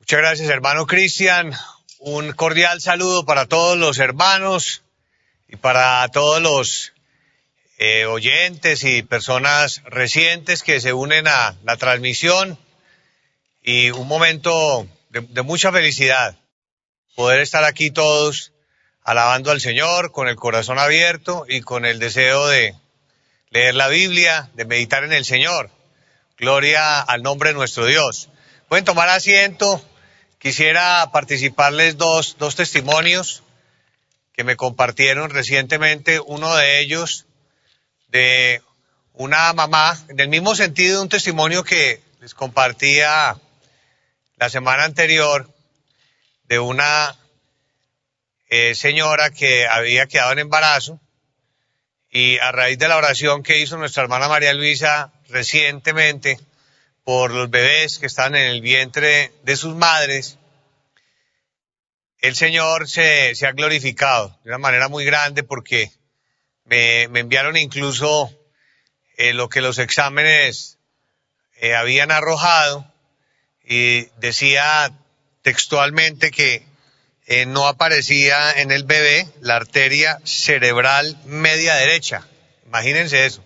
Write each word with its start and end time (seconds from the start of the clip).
Muchas 0.00 0.20
gracias, 0.20 0.48
hermano 0.48 0.86
Cristian. 0.86 1.52
Un 1.98 2.32
cordial 2.32 2.80
saludo 2.80 3.26
para 3.26 3.46
todos 3.46 3.76
los 3.76 3.98
hermanos 3.98 4.82
y 5.48 5.56
para 5.56 6.06
todos 6.08 6.40
los 6.40 6.92
eh, 7.78 8.06
oyentes 8.06 8.84
y 8.84 9.02
personas 9.02 9.82
recientes 9.84 10.62
que 10.62 10.80
se 10.80 10.92
unen 10.92 11.28
a 11.28 11.56
la 11.64 11.76
transmisión. 11.76 12.58
Y 13.62 13.90
un 13.90 14.08
momento 14.08 14.86
de, 15.10 15.20
de 15.20 15.42
mucha 15.42 15.72
felicidad 15.72 16.38
poder 17.14 17.40
estar 17.40 17.64
aquí 17.64 17.90
todos 17.90 18.52
alabando 19.02 19.50
al 19.50 19.60
Señor 19.60 20.12
con 20.12 20.28
el 20.28 20.36
corazón 20.36 20.78
abierto 20.78 21.44
y 21.48 21.60
con 21.60 21.84
el 21.84 21.98
deseo 21.98 22.46
de 22.46 22.74
leer 23.50 23.74
la 23.74 23.88
Biblia, 23.88 24.48
de 24.54 24.64
meditar 24.64 25.02
en 25.04 25.12
el 25.12 25.24
Señor. 25.24 25.70
Gloria 26.36 27.00
al 27.00 27.22
nombre 27.22 27.50
de 27.50 27.56
nuestro 27.56 27.84
Dios. 27.84 28.30
Pueden 28.68 28.84
tomar 28.84 29.08
asiento. 29.08 29.82
Quisiera 30.38 31.10
participarles 31.10 31.96
dos, 31.96 32.36
dos 32.38 32.54
testimonios 32.54 33.42
que 34.34 34.44
me 34.44 34.56
compartieron 34.56 35.30
recientemente. 35.30 36.20
Uno 36.20 36.54
de 36.54 36.80
ellos 36.80 37.24
de 38.08 38.60
una 39.14 39.54
mamá, 39.54 39.98
en 40.08 40.20
el 40.20 40.28
mismo 40.28 40.54
sentido 40.54 40.96
de 40.96 41.02
un 41.02 41.08
testimonio 41.08 41.64
que 41.64 42.02
les 42.20 42.34
compartía 42.34 43.36
la 44.36 44.50
semana 44.50 44.84
anterior 44.84 45.50
de 46.44 46.58
una 46.58 47.16
eh, 48.50 48.74
señora 48.74 49.30
que 49.30 49.66
había 49.66 50.06
quedado 50.06 50.32
en 50.32 50.40
embarazo 50.40 51.00
y 52.10 52.36
a 52.38 52.52
raíz 52.52 52.78
de 52.78 52.88
la 52.88 52.98
oración 52.98 53.42
que 53.42 53.58
hizo 53.58 53.78
nuestra 53.78 54.02
hermana 54.02 54.28
María 54.28 54.52
Luisa 54.52 55.10
recientemente 55.28 56.38
por 57.08 57.32
los 57.32 57.48
bebés 57.48 57.98
que 57.98 58.04
están 58.04 58.36
en 58.36 58.50
el 58.50 58.60
vientre 58.60 59.32
de 59.42 59.56
sus 59.56 59.74
madres, 59.74 60.36
el 62.20 62.36
Señor 62.36 62.86
se, 62.86 63.32
ha 63.46 63.52
glorificado 63.52 64.38
de 64.44 64.50
una 64.50 64.58
manera 64.58 64.88
muy 64.90 65.06
grande 65.06 65.42
porque 65.42 65.90
me, 66.66 67.08
me 67.08 67.20
enviaron 67.20 67.56
incluso 67.56 68.30
eh, 69.16 69.32
lo 69.32 69.48
que 69.48 69.62
los 69.62 69.78
exámenes 69.78 70.76
eh, 71.56 71.74
habían 71.74 72.10
arrojado 72.10 72.84
y 73.64 74.08
decía 74.18 74.92
textualmente 75.40 76.30
que 76.30 76.66
eh, 77.24 77.46
no 77.46 77.68
aparecía 77.68 78.52
en 78.52 78.70
el 78.70 78.84
bebé 78.84 79.26
la 79.40 79.56
arteria 79.56 80.20
cerebral 80.24 81.18
media 81.24 81.74
derecha. 81.74 82.28
Imagínense 82.66 83.24
eso. 83.24 83.42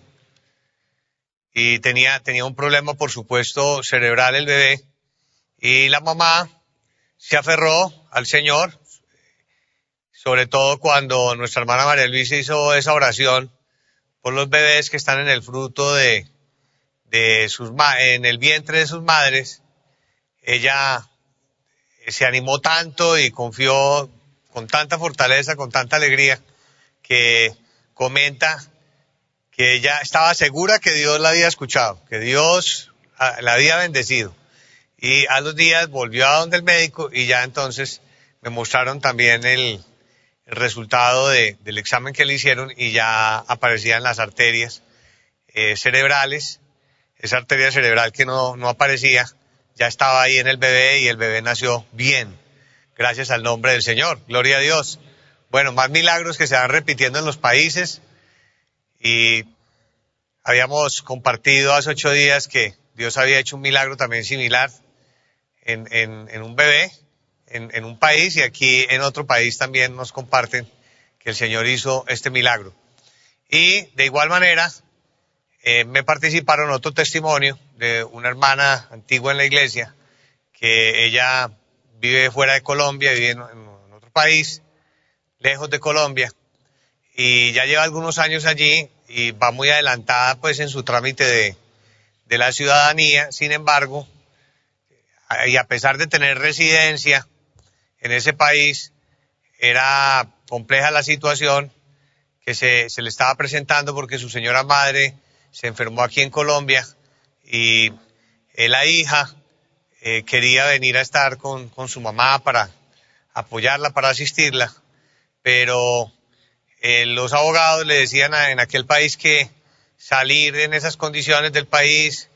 Y 1.53 1.79
tenía, 1.79 2.19
tenía 2.19 2.45
un 2.45 2.55
problema, 2.55 2.95
por 2.95 3.11
supuesto, 3.11 3.83
cerebral 3.83 4.35
el 4.35 4.45
bebé. 4.45 4.81
Y 5.59 5.89
la 5.89 5.99
mamá 5.99 6.49
se 7.17 7.37
aferró 7.37 7.93
al 8.11 8.25
Señor, 8.25 8.79
sobre 10.11 10.47
todo 10.47 10.79
cuando 10.79 11.35
nuestra 11.35 11.61
hermana 11.61 11.85
María 11.85 12.07
Luisa 12.07 12.35
hizo 12.35 12.73
esa 12.73 12.93
oración 12.93 13.51
por 14.21 14.33
los 14.33 14.49
bebés 14.49 14.89
que 14.89 14.97
están 14.97 15.19
en 15.19 15.27
el 15.27 15.43
fruto 15.43 15.93
de, 15.93 16.27
de 17.05 17.47
sus, 17.49 17.71
en 17.99 18.25
el 18.25 18.39
vientre 18.39 18.79
de 18.79 18.87
sus 18.87 19.03
madres. 19.03 19.61
Ella 20.41 21.07
se 22.07 22.25
animó 22.25 22.59
tanto 22.59 23.17
y 23.17 23.31
confió 23.31 24.09
con 24.51 24.67
tanta 24.67 24.97
fortaleza, 24.97 25.55
con 25.55 25.71
tanta 25.71 25.97
alegría, 25.97 26.41
que 27.01 27.53
comenta 27.93 28.63
que 29.55 29.73
ella 29.73 29.99
estaba 30.01 30.33
segura 30.33 30.79
que 30.79 30.91
Dios 30.91 31.19
la 31.19 31.29
había 31.29 31.47
escuchado, 31.47 32.03
que 32.09 32.19
Dios 32.19 32.91
ah, 33.17 33.37
la 33.41 33.53
había 33.53 33.77
bendecido. 33.77 34.35
Y 34.97 35.25
a 35.27 35.41
los 35.41 35.55
días 35.55 35.89
volvió 35.89 36.27
a 36.27 36.39
donde 36.39 36.57
el 36.57 36.63
médico 36.63 37.09
y 37.11 37.25
ya 37.25 37.43
entonces 37.43 38.01
me 38.41 38.49
mostraron 38.49 38.99
también 39.01 39.45
el, 39.45 39.83
resultado 40.45 41.29
de, 41.29 41.57
del 41.61 41.77
examen 41.77 42.13
que 42.13 42.25
le 42.25 42.33
hicieron 42.33 42.71
y 42.75 42.91
ya 42.91 43.37
aparecían 43.37 44.03
las 44.03 44.19
arterias 44.19 44.83
eh, 45.47 45.77
cerebrales, 45.77 46.59
esa 47.17 47.37
arteria 47.37 47.71
cerebral 47.71 48.11
que 48.11 48.25
no, 48.25 48.55
no 48.57 48.69
aparecía, 48.69 49.25
ya 49.75 49.87
estaba 49.87 50.21
ahí 50.21 50.37
en 50.37 50.47
el 50.47 50.57
bebé 50.57 50.99
y 50.99 51.07
el 51.07 51.17
bebé 51.17 51.41
nació 51.41 51.85
bien, 51.91 52.37
gracias 52.97 53.31
al 53.31 53.43
nombre 53.43 53.71
del 53.71 53.83
Señor. 53.83 54.19
Gloria 54.27 54.57
a 54.57 54.59
Dios. 54.59 54.99
Bueno, 55.49 55.71
más 55.71 55.89
milagros 55.89 56.37
que 56.37 56.47
se 56.47 56.55
van 56.55 56.69
repitiendo 56.69 57.19
en 57.19 57.25
los 57.25 57.37
países 57.37 58.01
y 59.03 59.43
habíamos 60.43 61.01
compartido 61.01 61.73
hace 61.73 61.89
ocho 61.89 62.09
días 62.09 62.47
que 62.47 62.73
Dios 62.95 63.17
había 63.17 63.37
hecho 63.37 63.57
un 63.57 63.61
milagro 63.61 63.97
también 63.97 64.23
similar 64.23 64.71
en, 65.61 66.41
un 66.41 66.55
bebé, 66.55 66.89
en, 67.47 67.83
un 67.83 67.99
país 67.99 68.37
y 68.37 68.41
aquí 68.41 68.85
en 68.89 69.01
otro 69.01 69.27
país 69.27 69.57
también 69.57 69.95
nos 69.97 70.13
comparten 70.13 70.65
que 71.19 71.31
el 71.31 71.35
Señor 71.35 71.67
hizo 71.67 72.05
este 72.07 72.29
milagro. 72.29 72.73
Y 73.49 73.81
de 73.95 74.05
igual 74.05 74.29
manera, 74.29 74.71
eh, 75.63 75.83
me 75.83 76.03
participaron 76.03 76.71
otro 76.71 76.93
testimonio 76.93 77.59
de 77.75 78.05
una 78.05 78.29
hermana 78.29 78.87
antigua 78.89 79.33
en 79.33 79.37
la 79.37 79.45
iglesia, 79.45 79.95
que 80.53 81.05
ella 81.05 81.51
vive 81.99 82.31
fuera 82.31 82.53
de 82.53 82.61
Colombia, 82.61 83.11
vive 83.11 83.31
en 83.31 83.41
otro 83.41 84.11
país, 84.11 84.61
lejos 85.39 85.69
de 85.69 85.79
Colombia, 85.79 86.31
y 87.15 87.51
ya 87.53 87.65
lleva 87.65 87.83
algunos 87.83 88.17
años 88.17 88.45
allí 88.45 88.89
y 89.07 89.31
va 89.31 89.51
muy 89.51 89.69
adelantada 89.69 90.35
pues 90.39 90.59
en 90.59 90.69
su 90.69 90.83
trámite 90.83 91.23
de, 91.23 91.57
de 92.25 92.37
la 92.37 92.51
ciudadanía, 92.51 93.31
sin 93.31 93.51
embargo, 93.51 94.07
y 95.47 95.57
a 95.57 95.65
pesar 95.65 95.97
de 95.97 96.07
tener 96.07 96.39
residencia 96.39 97.27
en 97.99 98.11
ese 98.11 98.33
país, 98.33 98.91
era 99.59 100.27
compleja 100.49 100.91
la 100.91 101.03
situación 101.03 101.71
que 102.45 102.53
se, 102.53 102.89
se 102.89 103.01
le 103.01 103.09
estaba 103.09 103.35
presentando 103.35 103.95
porque 103.95 104.17
su 104.17 104.29
señora 104.29 104.63
madre 104.63 105.15
se 105.51 105.67
enfermó 105.67 106.03
aquí 106.03 106.21
en 106.21 106.29
Colombia 106.29 106.85
y 107.45 107.93
eh, 108.55 108.67
la 108.67 108.85
hija 108.85 109.33
eh, 110.01 110.23
quería 110.23 110.65
venir 110.65 110.97
a 110.97 111.01
estar 111.01 111.37
con, 111.37 111.69
con, 111.69 111.87
su 111.87 112.01
mamá 112.01 112.39
para 112.39 112.69
apoyarla, 113.33 113.91
para 113.91 114.09
asistirla, 114.09 114.73
pero 115.41 116.11
eh, 116.85 117.05
los 117.05 117.31
abogados 117.31 117.85
le 117.85 117.95
decían 117.95 118.33
en 118.33 118.59
aquel 118.59 118.85
país 118.85 119.15
que 119.15 119.49
salir 119.97 120.53
en 120.57 120.73
esas 120.73 120.97
condiciones 120.97 121.53
del 121.53 121.65
país 121.65 122.27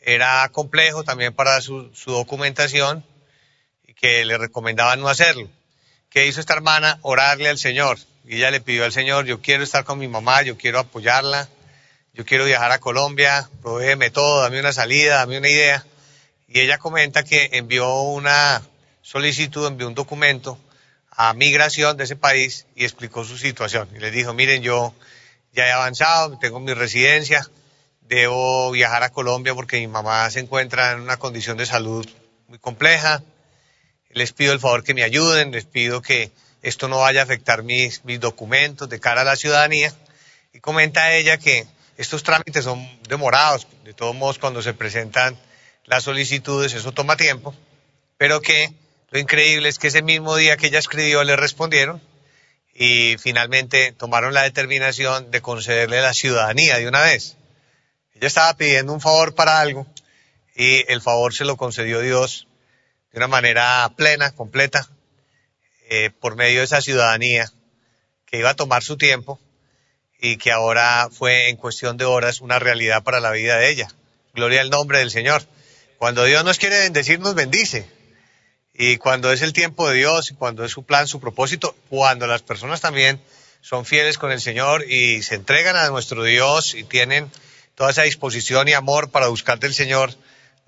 era 0.00 0.48
complejo 0.50 1.02
también 1.02 1.34
para 1.34 1.60
su, 1.60 1.92
su 1.96 2.12
documentación 2.12 3.04
y 3.88 3.94
que 3.94 4.24
le 4.24 4.38
recomendaban 4.38 5.00
no 5.00 5.08
hacerlo. 5.08 5.48
¿Qué 6.10 6.26
hizo 6.28 6.38
esta 6.38 6.54
hermana? 6.54 7.00
Orarle 7.02 7.48
al 7.48 7.58
Señor. 7.58 7.98
Y 8.24 8.36
ella 8.36 8.52
le 8.52 8.60
pidió 8.60 8.84
al 8.84 8.92
Señor, 8.92 9.26
yo 9.26 9.40
quiero 9.40 9.64
estar 9.64 9.82
con 9.82 9.98
mi 9.98 10.06
mamá, 10.06 10.42
yo 10.42 10.56
quiero 10.56 10.78
apoyarla, 10.78 11.48
yo 12.14 12.24
quiero 12.24 12.44
viajar 12.44 12.70
a 12.70 12.78
Colombia, 12.78 13.50
provéeme 13.62 14.10
todo, 14.10 14.42
dame 14.42 14.60
una 14.60 14.72
salida, 14.72 15.16
dame 15.16 15.38
una 15.38 15.48
idea. 15.48 15.84
Y 16.46 16.60
ella 16.60 16.78
comenta 16.78 17.24
que 17.24 17.50
envió 17.54 18.02
una 18.02 18.62
solicitud, 19.02 19.66
envió 19.66 19.88
un 19.88 19.94
documento 19.94 20.56
a 21.20 21.34
migración 21.34 21.96
de 21.96 22.04
ese 22.04 22.14
país 22.14 22.66
y 22.76 22.84
explicó 22.84 23.24
su 23.24 23.36
situación. 23.36 23.88
Y 23.92 23.98
les 23.98 24.12
dijo, 24.12 24.32
miren, 24.34 24.62
yo 24.62 24.94
ya 25.52 25.66
he 25.66 25.72
avanzado, 25.72 26.38
tengo 26.38 26.60
mi 26.60 26.72
residencia, 26.72 27.44
debo 28.02 28.70
viajar 28.70 29.02
a 29.02 29.10
Colombia 29.10 29.52
porque 29.52 29.80
mi 29.80 29.88
mamá 29.88 30.30
se 30.30 30.38
encuentra 30.38 30.92
en 30.92 31.00
una 31.00 31.16
condición 31.16 31.56
de 31.56 31.66
salud 31.66 32.08
muy 32.46 32.60
compleja. 32.60 33.20
Les 34.10 34.32
pido 34.32 34.52
el 34.52 34.60
favor 34.60 34.84
que 34.84 34.94
me 34.94 35.02
ayuden, 35.02 35.50
les 35.50 35.64
pido 35.64 36.00
que 36.02 36.30
esto 36.62 36.86
no 36.86 37.00
vaya 37.00 37.22
a 37.22 37.24
afectar 37.24 37.64
mis, 37.64 38.04
mis 38.04 38.20
documentos 38.20 38.88
de 38.88 39.00
cara 39.00 39.22
a 39.22 39.24
la 39.24 39.34
ciudadanía. 39.34 39.92
Y 40.52 40.60
comenta 40.60 41.12
ella 41.12 41.36
que 41.36 41.66
estos 41.96 42.22
trámites 42.22 42.62
son 42.62 42.88
demorados, 43.08 43.66
de 43.82 43.92
todos 43.92 44.14
modos 44.14 44.38
cuando 44.38 44.62
se 44.62 44.72
presentan 44.72 45.36
las 45.84 46.04
solicitudes 46.04 46.74
eso 46.74 46.92
toma 46.92 47.16
tiempo, 47.16 47.56
pero 48.18 48.40
que 48.40 48.72
lo 49.10 49.18
increíble 49.18 49.68
es 49.68 49.78
que 49.78 49.88
ese 49.88 50.02
mismo 50.02 50.36
día 50.36 50.56
que 50.56 50.66
ella 50.66 50.78
escribió 50.78 51.24
le 51.24 51.36
respondieron 51.36 52.02
y 52.74 53.16
finalmente 53.18 53.92
tomaron 53.92 54.34
la 54.34 54.42
determinación 54.42 55.30
de 55.30 55.40
concederle 55.40 56.02
la 56.02 56.12
ciudadanía 56.12 56.78
de 56.78 56.86
una 56.86 57.02
vez. 57.02 57.36
Ella 58.14 58.26
estaba 58.26 58.54
pidiendo 58.56 58.92
un 58.92 59.00
favor 59.00 59.34
para 59.34 59.60
algo 59.60 59.86
y 60.54 60.84
el 60.92 61.00
favor 61.00 61.32
se 61.32 61.44
lo 61.44 61.56
concedió 61.56 62.00
Dios 62.00 62.48
de 63.12 63.18
una 63.18 63.28
manera 63.28 63.90
plena, 63.96 64.32
completa, 64.32 64.86
eh, 65.88 66.10
por 66.10 66.36
medio 66.36 66.58
de 66.58 66.66
esa 66.66 66.82
ciudadanía 66.82 67.50
que 68.26 68.38
iba 68.38 68.50
a 68.50 68.56
tomar 68.56 68.82
su 68.82 68.98
tiempo 68.98 69.40
y 70.20 70.36
que 70.36 70.52
ahora 70.52 71.08
fue 71.10 71.48
en 71.48 71.56
cuestión 71.56 71.96
de 71.96 72.04
horas 72.04 72.42
una 72.42 72.58
realidad 72.58 73.02
para 73.02 73.20
la 73.20 73.30
vida 73.30 73.56
de 73.56 73.70
ella. 73.70 73.88
Gloria 74.34 74.60
al 74.60 74.68
nombre 74.68 74.98
del 74.98 75.10
Señor. 75.10 75.42
Cuando 75.96 76.24
Dios 76.24 76.44
nos 76.44 76.58
quiere 76.58 76.80
bendecir, 76.80 77.20
nos 77.20 77.34
bendice. 77.34 77.97
Y 78.78 78.96
cuando 78.96 79.32
es 79.32 79.42
el 79.42 79.52
tiempo 79.52 79.88
de 79.88 79.96
Dios, 79.96 80.32
cuando 80.38 80.64
es 80.64 80.70
su 80.70 80.84
plan, 80.84 81.06
su 81.06 81.20
propósito, 81.20 81.76
cuando 81.90 82.26
las 82.26 82.42
personas 82.42 82.80
también 82.80 83.20
son 83.60 83.84
fieles 83.84 84.16
con 84.16 84.30
el 84.30 84.40
Señor 84.40 84.90
y 84.90 85.22
se 85.22 85.34
entregan 85.34 85.76
a 85.76 85.88
nuestro 85.88 86.22
Dios 86.22 86.74
y 86.74 86.84
tienen 86.84 87.30
toda 87.74 87.90
esa 87.90 88.02
disposición 88.02 88.68
y 88.68 88.74
amor 88.74 89.10
para 89.10 89.26
buscar 89.26 89.58
del 89.58 89.74
Señor, 89.74 90.14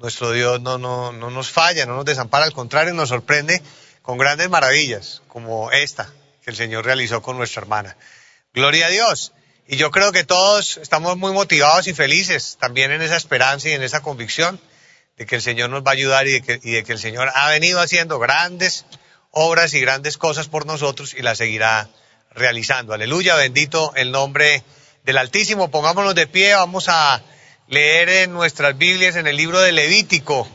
Nuestro 0.00 0.32
Dios 0.32 0.62
no, 0.62 0.78
no, 0.78 1.12
no 1.12 1.30
nos 1.30 1.50
falla, 1.50 1.84
no 1.84 1.94
nos 1.94 2.06
desampara, 2.06 2.46
al 2.46 2.54
contrario, 2.54 2.94
nos 2.94 3.10
sorprende 3.10 3.60
con 4.00 4.16
grandes 4.16 4.48
maravillas, 4.48 5.20
como 5.28 5.70
esta 5.72 6.10
que 6.42 6.50
el 6.50 6.56
Señor 6.56 6.86
realizó 6.86 7.20
con 7.20 7.36
nuestra 7.36 7.60
hermana. 7.60 7.98
Gloria 8.54 8.86
a 8.86 8.88
Dios. 8.88 9.34
Y 9.68 9.76
yo 9.76 9.90
creo 9.90 10.10
que 10.10 10.24
todos 10.24 10.78
estamos 10.78 11.18
muy 11.18 11.32
motivados 11.32 11.86
y 11.86 11.92
felices 11.92 12.56
también 12.58 12.92
en 12.92 13.02
esa 13.02 13.18
esperanza 13.18 13.68
y 13.68 13.72
en 13.72 13.82
esa 13.82 14.00
convicción 14.00 14.58
de 15.20 15.26
que 15.26 15.36
el 15.36 15.42
Señor 15.42 15.68
nos 15.68 15.82
va 15.82 15.90
a 15.90 15.92
ayudar 15.92 16.26
y 16.26 16.32
de 16.32 16.40
que, 16.40 16.60
y 16.62 16.70
de 16.70 16.82
que 16.82 16.94
el 16.94 16.98
Señor 16.98 17.30
ha 17.34 17.50
venido 17.50 17.78
haciendo 17.78 18.18
grandes 18.18 18.86
obras 19.30 19.74
y 19.74 19.80
grandes 19.80 20.16
cosas 20.16 20.48
por 20.48 20.64
nosotros 20.64 21.12
y 21.12 21.20
las 21.20 21.36
seguirá 21.36 21.90
realizando. 22.30 22.94
Aleluya, 22.94 23.34
bendito 23.34 23.92
el 23.96 24.12
nombre 24.12 24.64
del 25.04 25.18
Altísimo. 25.18 25.70
Pongámonos 25.70 26.14
de 26.14 26.26
pie, 26.26 26.54
vamos 26.54 26.86
a 26.88 27.22
leer 27.68 28.08
en 28.08 28.32
nuestras 28.32 28.78
Biblias 28.78 29.16
en 29.16 29.26
el 29.26 29.36
libro 29.36 29.60
de 29.60 29.72
Levítico, 29.72 30.48